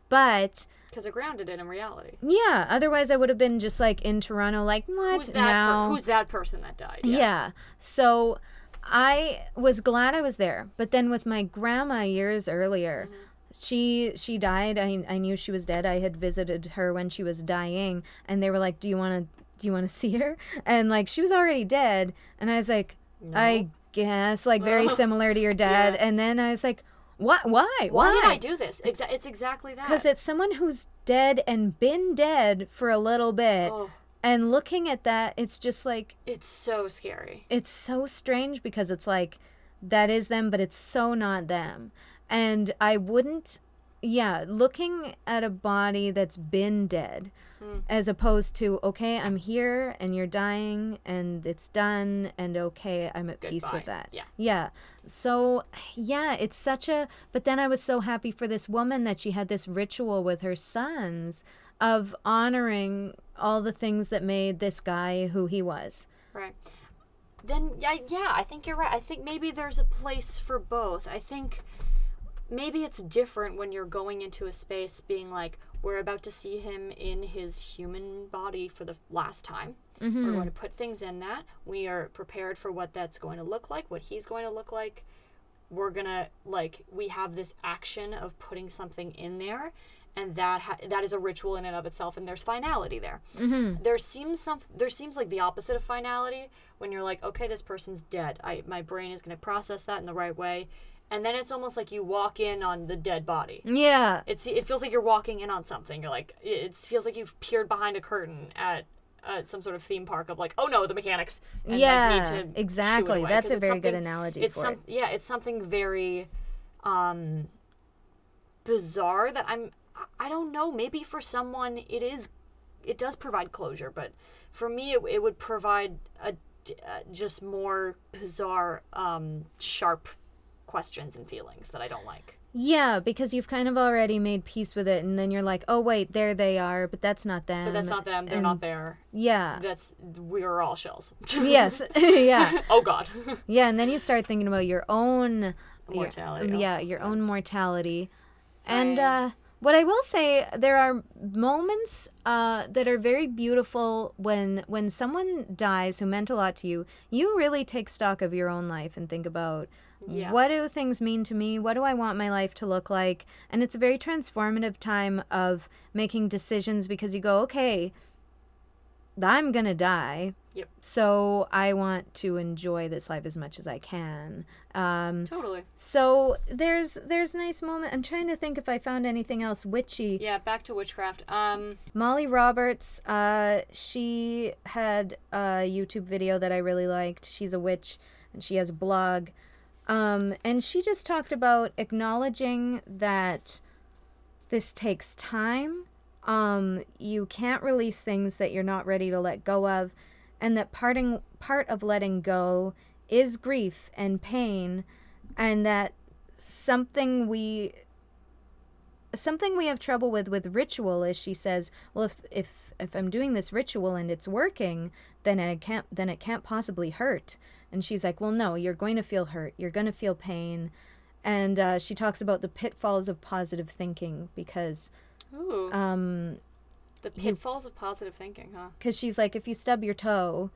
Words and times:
But 0.09 0.67
Because 0.89 1.05
it 1.05 1.13
grounded 1.13 1.49
it 1.49 1.59
in 1.59 1.67
reality. 1.67 2.17
yeah, 2.21 2.67
otherwise 2.69 3.09
I 3.11 3.15
would 3.15 3.29
have 3.29 3.37
been 3.37 3.59
just 3.59 3.79
like 3.79 4.01
in 4.03 4.21
Toronto, 4.21 4.63
like, 4.63 4.85
what 4.87 5.15
Who's 5.15 5.27
that? 5.27 5.33
per- 5.33 5.39
now? 5.39 5.89
who's 5.89 6.05
that 6.05 6.27
person 6.27 6.61
that 6.61 6.77
died? 6.77 6.99
yeah. 7.03 7.51
So 7.79 8.37
I 8.85 9.45
was 9.55 9.79
glad 9.79 10.13
I 10.13 10.21
was 10.21 10.37
there. 10.37 10.69
But 10.77 10.91
then 10.91 11.09
with 11.09 11.25
my 11.25 11.43
grandma 11.43 12.01
years 12.01 12.47
earlier, 12.47 13.09
mm-hmm. 13.09 13.23
she 13.53 14.13
she 14.15 14.37
died. 14.37 14.77
I 14.77 15.03
I 15.07 15.17
knew 15.17 15.35
she 15.35 15.51
was 15.51 15.65
dead. 15.65 15.85
I 15.85 15.99
had 15.99 16.15
visited 16.17 16.65
her 16.73 16.93
when 16.93 17.09
she 17.09 17.23
was 17.23 17.41
dying 17.41 18.03
and 18.25 18.41
they 18.41 18.49
were 18.49 18.59
like, 18.59 18.79
"Do 18.79 18.89
you 18.89 18.97
want 18.97 19.23
to 19.23 19.43
do 19.59 19.67
you 19.67 19.73
want 19.73 19.87
to 19.87 19.93
see 19.93 20.17
her?" 20.17 20.37
And 20.65 20.89
like 20.89 21.07
she 21.07 21.21
was 21.21 21.31
already 21.31 21.65
dead 21.65 22.13
and 22.39 22.51
I 22.51 22.57
was 22.57 22.69
like, 22.69 22.97
"I 23.33 23.69
guess 23.91 24.45
like 24.45 24.63
very 24.63 24.87
similar 24.87 25.33
to 25.33 25.39
your 25.39 25.53
dad." 25.69 25.95
Yeah. 25.95 26.05
And 26.05 26.19
then 26.19 26.39
I 26.39 26.49
was 26.51 26.63
like, 26.63 26.83
"What 27.17 27.49
why? 27.49 27.89
Why 27.89 28.11
did 28.11 28.25
I 28.25 28.37
do 28.37 28.57
this? 28.57 28.81
Exa- 28.85 29.11
it's 29.11 29.25
exactly 29.25 29.73
that. 29.75 29.87
Cuz 29.87 30.05
it's 30.05 30.21
someone 30.21 30.55
who's 30.55 30.87
dead 31.05 31.41
and 31.47 31.79
been 31.79 32.15
dead 32.15 32.67
for 32.69 32.89
a 32.89 32.97
little 32.97 33.33
bit. 33.33 33.71
Oh, 33.71 33.89
And 34.23 34.49
looking 34.51 34.87
at 34.87 35.03
that, 35.03 35.33
it's 35.35 35.59
just 35.59 35.85
like 35.85 36.15
it's 36.25 36.47
so 36.47 36.87
scary. 36.87 37.45
it's 37.49 37.69
so 37.69 38.07
strange 38.07 38.63
because 38.63 38.89
it's 38.89 39.05
like 39.05 39.37
that 39.81 40.09
is 40.09 40.29
them 40.29 40.49
but 40.49 40.61
it's 40.61 40.77
so 40.77 41.13
not 41.13 41.47
them. 41.47 41.91
And 42.29 42.71
i 42.79 42.97
wouldn't 42.97 43.59
yeah 44.01 44.43
looking 44.47 45.15
at 45.25 45.43
a 45.43 45.49
body 45.49 46.11
that's 46.11 46.35
been 46.35 46.87
dead 46.87 47.31
mm. 47.63 47.81
as 47.89 48.09
opposed 48.09 48.53
to 48.53 48.77
okay 48.83 49.17
i'm 49.17 49.37
here 49.37 49.95
and 49.99 50.13
you're 50.13 50.27
dying 50.27 50.99
and 51.05 51.45
it's 51.45 51.69
done 51.69 52.29
and 52.37 52.57
okay 52.57 53.09
i'm 53.15 53.29
at 53.29 53.39
peace 53.39 53.71
with 53.71 53.85
that. 53.85 54.09
Yeah. 54.11 54.23
yeah. 54.35 54.69
So 55.07 55.63
yeah 55.95 56.33
it's 56.33 56.57
such 56.57 56.89
a 56.89 57.07
but 57.31 57.45
then 57.45 57.59
i 57.59 57.67
was 57.67 57.81
so 57.81 58.01
happy 58.01 58.29
for 58.31 58.47
this 58.47 58.67
woman 58.67 59.05
that 59.05 59.19
she 59.19 59.31
had 59.31 59.47
this 59.47 59.67
ritual 59.67 60.23
with 60.23 60.41
her 60.41 60.55
sons 60.55 61.45
of 61.83 62.15
honoring 62.25 63.13
all 63.37 63.61
the 63.61 63.71
things 63.71 64.09
that 64.09 64.23
made 64.23 64.59
this 64.59 64.79
guy 64.79 65.27
who 65.27 65.45
he 65.45 65.61
was 65.61 66.07
Right. 66.33 66.55
Then 67.43 67.71
yeah, 67.79 67.97
yeah, 68.07 68.31
I 68.31 68.43
think 68.43 68.65
you're 68.65 68.75
right. 68.75 68.93
I 68.93 68.99
think 68.99 69.23
maybe 69.23 69.51
there's 69.51 69.79
a 69.79 69.83
place 69.83 70.39
for 70.39 70.59
both. 70.59 71.07
I 71.07 71.19
think 71.19 71.61
maybe 72.49 72.83
it's 72.83 72.97
different 72.97 73.57
when 73.57 73.71
you're 73.71 73.85
going 73.85 74.21
into 74.21 74.45
a 74.45 74.53
space 74.53 75.01
being 75.01 75.31
like, 75.31 75.59
we're 75.81 75.99
about 75.99 76.23
to 76.23 76.31
see 76.31 76.59
him 76.59 76.91
in 76.91 77.23
his 77.23 77.75
human 77.75 78.27
body 78.27 78.67
for 78.67 78.85
the 78.85 78.95
last 79.11 79.45
time. 79.45 79.75
We're 79.99 80.07
mm-hmm. 80.07 80.33
going 80.33 80.45
to 80.45 80.51
put 80.51 80.75
things 80.75 81.01
in 81.01 81.19
that. 81.19 81.43
We 81.65 81.87
are 81.87 82.09
prepared 82.13 82.57
for 82.57 82.71
what 82.71 82.93
that's 82.93 83.17
going 83.17 83.37
to 83.37 83.43
look 83.43 83.69
like, 83.69 83.85
what 83.89 84.01
he's 84.01 84.25
going 84.25 84.43
to 84.45 84.49
look 84.49 84.71
like. 84.71 85.03
We're 85.69 85.91
going 85.91 86.07
to 86.07 86.27
like 86.45 86.81
we 86.91 87.09
have 87.09 87.35
this 87.35 87.53
action 87.63 88.13
of 88.13 88.37
putting 88.39 88.69
something 88.69 89.11
in 89.11 89.37
there 89.37 89.73
and 90.15 90.35
that 90.35 90.61
ha- 90.61 90.77
that 90.87 91.03
is 91.03 91.13
a 91.13 91.19
ritual 91.19 91.55
in 91.55 91.65
and 91.65 91.75
of 91.75 91.85
itself 91.85 92.17
and 92.17 92.27
there's 92.27 92.43
finality 92.43 92.99
there. 92.99 93.21
There 93.81 93.97
seems 93.97 94.39
some 94.39 94.59
there 94.75 94.89
seems 94.89 95.15
like 95.17 95.29
the 95.29 95.39
opposite 95.39 95.75
of 95.75 95.83
finality 95.83 96.49
when 96.77 96.91
you're 96.91 97.03
like, 97.03 97.23
okay, 97.23 97.47
this 97.47 97.61
person's 97.61 98.01
dead. 98.01 98.39
I 98.43 98.63
my 98.67 98.81
brain 98.81 99.11
is 99.11 99.21
going 99.21 99.35
to 99.35 99.41
process 99.41 99.83
that 99.85 99.99
in 99.99 100.05
the 100.05 100.13
right 100.13 100.35
way. 100.37 100.67
And 101.11 101.23
then 101.23 101.35
it's 101.35 101.51
almost 101.51 101.77
like 101.77 101.91
you 101.91 102.03
walk 102.03 102.39
in 102.39 102.63
on 102.63 102.87
the 102.87 102.95
dead 102.95 103.25
body. 103.25 103.61
Yeah. 103.65 104.21
It's 104.25 104.47
it 104.47 104.65
feels 104.65 104.81
like 104.81 104.91
you're 104.91 105.01
walking 105.01 105.41
in 105.41 105.49
on 105.49 105.65
something. 105.65 106.01
You're 106.01 106.11
like 106.11 106.35
it 106.41 106.75
feels 106.75 107.05
like 107.05 107.17
you've 107.17 107.39
peered 107.39 107.67
behind 107.67 107.97
a 107.97 108.01
curtain 108.01 108.47
at 108.55 108.85
uh, 109.25 109.41
some 109.45 109.61
sort 109.61 109.75
of 109.75 109.81
theme 109.81 110.05
park 110.05 110.29
of 110.29 110.37
like, 110.37 110.53
oh 110.57 110.65
no, 110.67 110.85
the 110.85 110.93
mechanics. 110.93 111.41
And 111.65 111.79
yeah. 111.79 112.09
like, 112.09 112.19
need 112.19 112.25
to 112.25 112.33
shoo 112.33 112.49
it 112.49 112.59
exactly. 112.59 113.19
away, 113.19 113.29
That's 113.29 113.51
a 113.51 113.57
very 113.57 113.79
good 113.79 113.93
analogy 113.93 114.41
It's 114.41 114.55
for 114.55 114.61
some 114.61 114.73
it. 114.73 114.79
yeah, 114.87 115.09
it's 115.09 115.25
something 115.25 115.63
very 115.63 116.27
um 116.83 117.47
bizarre 118.63 119.31
that 119.31 119.45
I'm 119.47 119.71
I- 120.19 120.25
I 120.25 120.29
don't 120.29 120.51
know. 120.51 120.71
Maybe 120.71 121.03
for 121.03 121.21
someone 121.21 121.77
it 121.77 122.03
is 122.03 122.29
it 122.85 122.97
does 122.97 123.15
provide 123.15 123.51
closure, 123.51 123.91
but 123.93 124.11
for 124.51 124.67
me 124.69 124.93
it, 124.93 125.01
it 125.09 125.23
would 125.23 125.39
provide 125.39 125.99
a 126.21 126.33
uh, 126.87 126.99
just 127.11 127.41
more 127.41 127.97
bizarre 128.13 128.81
um 128.93 129.45
sharp 129.59 130.07
questions 130.65 131.15
and 131.15 131.27
feelings 131.27 131.69
that 131.69 131.81
I 131.81 131.87
don't 131.87 132.05
like. 132.05 132.39
Yeah, 132.55 132.99
because 132.99 133.33
you've 133.33 133.47
kind 133.47 133.67
of 133.67 133.77
already 133.79 134.19
made 134.19 134.45
peace 134.45 134.75
with 134.75 134.87
it, 134.87 135.03
and 135.03 135.17
then 135.17 135.31
you're 135.31 135.41
like, 135.41 135.63
oh 135.67 135.79
wait, 135.79 136.13
there 136.13 136.33
they 136.35 136.59
are, 136.59 136.87
but 136.87 137.01
that's 137.01 137.25
not 137.25 137.47
them. 137.47 137.65
But 137.65 137.73
that's 137.73 137.89
not 137.89 138.05
them. 138.05 138.25
They're 138.27 138.35
and- 138.35 138.43
not 138.43 138.61
there. 138.61 138.99
Yeah. 139.11 139.57
That's 139.61 139.93
we're 139.99 140.61
all 140.61 140.75
shells. 140.75 141.13
yes. 141.33 141.81
yeah. 141.95 142.61
oh 142.69 142.81
God. 142.81 143.07
Yeah, 143.47 143.67
and 143.69 143.79
then 143.79 143.89
you 143.89 143.97
start 143.99 144.25
thinking 144.27 144.47
about 144.47 144.65
your 144.67 144.85
own 144.87 145.55
Mortality, 145.89 146.53
oh, 146.53 146.57
yeah, 146.59 146.79
your 146.79 147.01
own 147.01 147.19
mortality. 147.21 148.09
And 148.65 148.97
Right. 148.97 149.03
uh, 149.25 149.29
what 149.63 149.75
I 149.75 149.83
will 149.85 150.03
say, 150.03 150.45
there 150.57 150.77
are 150.77 151.03
moments 151.21 152.09
uh, 152.25 152.67
that 152.69 152.85
are 152.87 152.97
very 152.97 153.27
beautiful 153.27 154.13
when 154.17 154.63
when 154.67 154.89
someone 154.89 155.45
dies 155.55 155.99
who 155.99 156.05
meant 156.05 156.29
a 156.29 156.35
lot 156.35 156.55
to 156.57 156.67
you. 156.67 156.85
You 157.09 157.37
really 157.37 157.63
take 157.63 157.87
stock 157.87 158.21
of 158.21 158.33
your 158.33 158.49
own 158.49 158.67
life 158.67 158.97
and 158.97 159.09
think 159.09 159.25
about 159.25 159.69
Yeah. 160.05 160.31
what 160.33 160.49
do 160.49 160.67
things 160.67 161.01
mean 161.01 161.23
to 161.23 161.33
me? 161.33 161.59
What 161.59 161.75
do 161.75 161.83
I 161.83 161.93
want 161.93 162.17
my 162.17 162.29
life 162.29 162.53
to 162.55 162.65
look 162.65 162.89
like? 162.89 163.25
And 163.49 163.63
it's 163.63 163.75
a 163.75 163.79
very 163.79 163.97
transformative 163.97 164.77
time 164.77 165.23
of 165.31 165.69
making 165.93 166.27
decisions 166.27 166.89
because 166.89 167.15
you 167.15 167.21
go, 167.21 167.39
okay, 167.45 167.93
I'm 169.21 169.51
gonna 169.51 169.75
die. 169.75 170.33
Yep. 170.55 170.69
So 170.81 171.47
I 171.51 171.73
want 171.73 172.13
to 172.15 172.37
enjoy 172.37 172.87
this 172.87 173.09
life 173.09 173.25
as 173.25 173.35
much 173.35 173.57
as 173.57 173.65
I 173.65 173.79
can. 173.79 174.45
Um, 174.75 175.25
Totally. 175.25 175.63
so 175.75 176.37
there's 176.47 176.97
there's 177.05 177.33
a 177.33 177.39
nice 177.39 177.61
moment. 177.61 177.93
I'm 177.93 178.03
trying 178.03 178.27
to 178.27 178.35
think 178.35 178.57
if 178.57 178.69
I 178.69 178.77
found 178.77 179.05
anything 179.05 179.41
else 179.41 179.65
witchy. 179.65 180.19
Yeah. 180.21 180.37
Back 180.37 180.63
to 180.63 180.75
witchcraft. 180.75 181.23
Um. 181.27 181.77
Molly 181.93 182.27
Roberts, 182.27 183.01
uh, 183.07 183.61
she 183.71 184.53
had 184.67 185.17
a 185.31 185.67
YouTube 185.67 186.03
video 186.03 186.37
that 186.37 186.51
I 186.51 186.57
really 186.57 186.87
liked. 186.87 187.25
She's 187.25 187.53
a 187.53 187.59
witch 187.59 187.97
and 188.31 188.43
she 188.43 188.55
has 188.55 188.69
a 188.69 188.73
blog. 188.73 189.29
Um, 189.87 190.33
and 190.43 190.63
she 190.63 190.81
just 190.81 191.05
talked 191.05 191.31
about 191.31 191.71
acknowledging 191.77 192.81
that 192.87 193.59
this 194.49 194.71
takes 194.71 195.13
time. 195.15 195.85
Um, 196.25 196.81
you 196.97 197.25
can't 197.25 197.61
release 197.63 198.01
things 198.01 198.37
that 198.37 198.51
you're 198.51 198.63
not 198.63 198.85
ready 198.85 199.09
to 199.09 199.19
let 199.19 199.43
go 199.43 199.67
of, 199.67 199.93
and 200.39 200.57
that 200.57 200.71
parting 200.71 201.19
part 201.39 201.67
of 201.69 201.83
letting 201.83 202.21
go 202.21 202.73
is 203.09 203.37
grief 203.37 203.91
and 203.95 204.21
pain, 204.21 204.83
and 205.37 205.65
that 205.65 205.93
something 206.35 207.27
we 207.27 207.73
something 209.15 209.55
we 209.55 209.67
have 209.67 209.77
trouble 209.77 210.09
with 210.09 210.27
with 210.27 210.55
ritual 210.55 211.03
is 211.03 211.15
she 211.15 211.35
says 211.35 211.69
well 211.93 212.05
if 212.05 212.19
if 212.31 212.73
if 212.79 212.95
i'm 212.95 213.11
doing 213.11 213.33
this 213.33 213.53
ritual 213.53 213.95
and 213.95 214.09
it's 214.09 214.27
working 214.27 214.89
then 215.23 215.39
I 215.39 215.55
can't 215.55 215.85
then 215.91 216.09
it 216.09 216.19
can't 216.19 216.43
possibly 216.43 216.91
hurt. 216.91 217.37
And 217.71 217.83
she's 217.83 218.03
like 218.03 218.21
well 218.21 218.31
no 218.31 218.55
you're 218.55 218.73
going 218.73 218.95
to 218.95 219.03
feel 219.03 219.25
hurt. 219.25 219.53
You're 219.57 219.71
going 219.71 219.85
to 219.85 219.91
feel 219.91 220.15
pain. 220.15 220.71
And 221.23 221.57
uh, 221.57 221.79
she 221.79 221.95
talks 221.95 222.19
about 222.19 222.41
the 222.41 222.49
pitfalls 222.49 223.07
of 223.07 223.21
positive 223.21 223.69
thinking 223.69 224.29
because 224.35 224.91
Ooh. 225.35 225.71
um 225.71 226.37
the 227.01 227.11
pitfalls 227.11 227.65
of 227.65 227.75
positive 227.75 228.13
thinking, 228.13 228.51
huh? 228.55 228.67
because 228.77 228.97
she's 228.97 229.17
like 229.17 229.35
if 229.35 229.47
you 229.47 229.53
stub 229.53 229.83
your 229.83 229.93
toe 229.93 230.49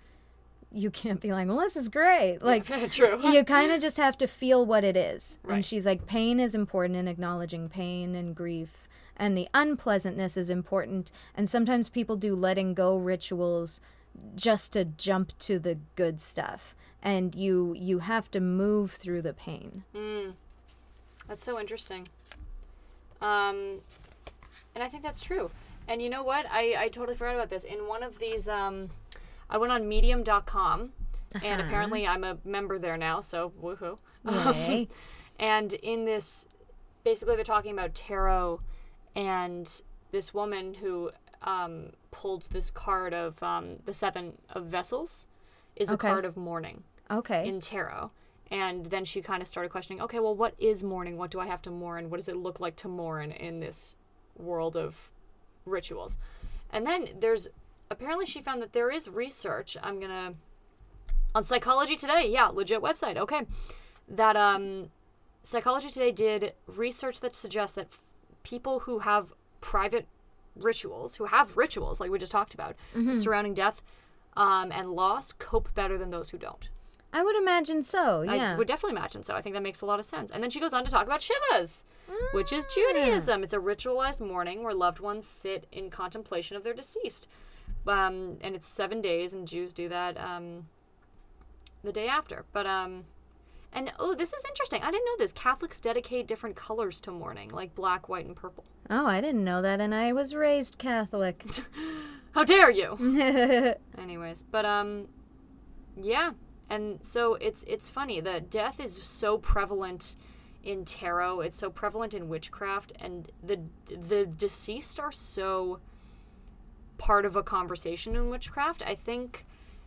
you 0.71 0.89
can't 0.91 1.21
be 1.21 1.31
like 1.31 1.47
well 1.47 1.59
this 1.59 1.75
is 1.77 1.87
great 1.89 2.39
like 2.41 2.65
True. 2.91 3.19
you 3.31 3.43
kind 3.43 3.71
of 3.71 3.81
just 3.81 3.97
have 3.97 4.17
to 4.17 4.27
feel 4.27 4.65
what 4.65 4.83
it 4.83 4.97
is. 4.97 5.39
Right. 5.43 5.55
And 5.55 5.65
she's 5.65 5.85
like, 5.85 6.05
pain 6.05 6.39
is 6.39 6.53
important 6.55 6.97
in 6.97 7.07
acknowledging 7.07 7.69
pain 7.69 8.15
and 8.15 8.35
grief. 8.35 8.87
And 9.15 9.35
the 9.37 9.47
unpleasantness 9.53 10.37
is 10.37 10.49
important. 10.49 11.11
And 11.35 11.49
sometimes 11.49 11.89
people 11.89 12.15
do 12.17 12.35
letting 12.35 12.73
go 12.73 12.97
rituals 12.97 13.81
just 14.35 14.73
to 14.73 14.85
jump 14.85 15.37
to 15.39 15.57
the 15.57 15.77
good 15.95 16.19
stuff. 16.19 16.75
And 17.01 17.33
you 17.33 17.73
you 17.77 17.99
have 17.99 18.29
to 18.31 18.39
move 18.39 18.91
through 18.91 19.21
the 19.21 19.33
pain. 19.33 19.83
Mm. 19.95 20.33
That's 21.27 21.43
so 21.43 21.59
interesting. 21.59 22.07
Um, 23.21 23.79
and 24.77 24.83
I 24.83 24.89
think 24.89 25.01
that's 25.01 25.19
true. 25.21 25.49
And 25.87 26.03
you 26.03 26.07
know 26.09 26.21
what? 26.21 26.45
I, 26.51 26.75
I 26.77 26.87
totally 26.89 27.17
forgot 27.17 27.33
about 27.33 27.49
this. 27.49 27.63
In 27.63 27.87
one 27.87 28.03
of 28.03 28.19
these, 28.19 28.47
um, 28.47 28.89
I 29.49 29.57
went 29.57 29.71
on 29.73 29.89
medium.com, 29.89 30.91
and 31.33 31.43
Uh-huh. 31.43 31.63
apparently 31.67 32.05
I'm 32.05 32.23
a 32.23 32.37
member 32.45 32.77
there 32.77 32.95
now, 32.95 33.19
so 33.19 33.51
woohoo. 33.59 33.97
Yay. 34.29 34.87
and 35.39 35.73
in 35.73 36.05
this, 36.05 36.45
basically, 37.03 37.33
they're 37.35 37.43
talking 37.43 37.71
about 37.73 37.95
tarot 37.95 38.61
and 39.15 39.81
this 40.11 40.31
woman 40.31 40.75
who 40.75 41.09
um, 41.41 41.93
pulled 42.11 42.43
this 42.51 42.69
card 42.69 43.15
of 43.15 43.41
um, 43.41 43.77
the 43.85 43.95
Seven 43.95 44.33
of 44.51 44.65
Vessels 44.65 45.25
is 45.75 45.89
Okay. 45.89 46.07
a 46.07 46.11
card 46.11 46.23
of 46.25 46.37
mourning 46.37 46.83
Okay. 47.09 47.47
in 47.47 47.59
tarot. 47.61 48.11
And 48.51 48.85
then 48.85 49.05
she 49.05 49.21
kind 49.23 49.41
of 49.41 49.47
started 49.47 49.69
questioning, 49.71 50.03
okay, 50.03 50.19
well, 50.19 50.35
what 50.35 50.53
is 50.59 50.83
mourning? 50.83 51.17
What 51.17 51.31
do 51.31 51.39
I 51.39 51.47
have 51.47 51.63
to 51.63 51.71
mourn? 51.71 52.11
What 52.11 52.17
does 52.17 52.29
it 52.29 52.37
look 52.37 52.59
like 52.59 52.75
to 52.77 52.87
mourn 52.87 53.31
in 53.31 53.59
this 53.59 53.97
world 54.37 54.75
of 54.75 55.09
rituals? 55.65 56.17
And 56.71 56.85
then 56.85 57.09
there's 57.19 57.47
apparently 57.89 58.25
she 58.25 58.41
found 58.41 58.61
that 58.61 58.73
there 58.73 58.91
is 58.91 59.07
research. 59.07 59.77
I'm 59.81 59.99
gonna 59.99 60.33
on 61.35 61.43
Psychology 61.43 61.95
Today, 61.95 62.29
yeah, 62.29 62.47
legit 62.47 62.81
website. 62.81 63.17
Okay, 63.17 63.41
that 64.07 64.35
um, 64.35 64.89
Psychology 65.43 65.89
Today 65.89 66.11
did 66.11 66.53
research 66.67 67.21
that 67.21 67.35
suggests 67.35 67.75
that 67.75 67.87
f- 67.91 67.99
people 68.43 68.79
who 68.79 68.99
have 68.99 69.33
private 69.61 70.07
rituals, 70.55 71.15
who 71.17 71.25
have 71.25 71.55
rituals 71.55 71.99
like 71.99 72.09
we 72.09 72.17
just 72.19 72.31
talked 72.31 72.53
about, 72.53 72.75
surrounding 73.13 73.53
death 73.53 73.81
um, 74.35 74.71
and 74.71 74.91
loss, 74.93 75.31
cope 75.33 75.73
better 75.75 75.97
than 75.97 76.09
those 76.09 76.29
who 76.31 76.37
don't. 76.37 76.69
I 77.13 77.23
would 77.23 77.35
imagine 77.37 77.83
so. 77.83 78.21
Yeah. 78.21 78.53
I 78.53 78.57
would 78.57 78.67
definitely 78.67 78.97
imagine 78.97 79.23
so. 79.23 79.33
I 79.35 79.41
think 79.41 79.55
that 79.55 79.63
makes 79.63 79.81
a 79.81 79.85
lot 79.85 79.99
of 79.99 80.05
sense. 80.05 80.29
And 80.29 80.43
then 80.43 80.49
she 80.49 80.59
goes 80.59 80.73
on 80.73 80.83
to 80.85 80.91
talk 80.91 81.05
about 81.05 81.21
Shivas, 81.21 81.83
which 82.33 82.51
is 82.51 82.65
Ah. 82.69 82.73
Judaism. 82.75 83.43
It's 83.43 83.53
a 83.53 83.57
ritualized 83.59 84.19
mourning 84.19 84.63
where 84.63 84.73
loved 84.73 84.99
ones 84.99 85.25
sit 85.25 85.67
in 85.71 85.89
contemplation 85.89 86.57
of 86.57 86.63
their 86.63 86.73
deceased. 86.73 87.27
Um, 87.87 88.37
and 88.41 88.55
it's 88.55 88.67
seven 88.67 89.01
days, 89.01 89.33
and 89.33 89.47
Jews 89.47 89.71
do 89.73 89.87
that 89.89 90.17
um, 90.19 90.67
the 91.83 91.93
day 91.93 92.07
after. 92.09 92.43
But, 92.51 92.65
um, 92.67 93.05
and 93.71 93.93
oh, 93.99 94.13
this 94.13 94.33
is 94.33 94.43
interesting. 94.45 94.83
I 94.83 94.91
didn't 94.91 95.05
know 95.05 95.17
this. 95.17 95.31
Catholics 95.31 95.79
dedicate 95.79 96.27
different 96.27 96.55
colors 96.57 96.99
to 97.01 97.11
mourning, 97.11 97.49
like 97.49 97.73
black, 97.75 98.09
white, 98.09 98.25
and 98.25 98.35
purple. 98.35 98.65
oh, 98.89 99.05
I 99.05 99.21
didn't 99.21 99.43
know 99.45 99.61
that, 99.61 99.79
and 99.79 99.95
I 99.95 100.11
was 100.13 100.35
raised 100.35 100.77
Catholic. 100.77 101.45
How 102.33 102.43
dare 102.43 102.69
you? 102.69 102.95
Anyways, 103.97 104.43
but 104.43 104.63
um 104.65 105.07
yeah. 105.99 106.31
And 106.69 106.99
so 107.05 107.35
it's 107.35 107.63
it's 107.63 107.89
funny 107.89 108.19
that 108.21 108.49
death 108.49 108.79
is 108.79 108.93
so 108.95 109.37
prevalent 109.37 110.15
in 110.63 110.83
tarot, 110.83 111.41
it's 111.41 111.55
so 111.55 111.69
prevalent 111.69 112.13
in 112.13 112.27
witchcraft 112.27 112.91
and 112.99 113.31
the 113.41 113.59
the 113.85 114.25
deceased 114.25 114.99
are 114.99 115.11
so 115.11 115.79
part 116.97 117.25
of 117.25 117.35
a 117.35 117.43
conversation 117.43 118.15
in 118.15 118.29
witchcraft. 118.29 118.83
I 118.85 118.95
think 118.95 119.45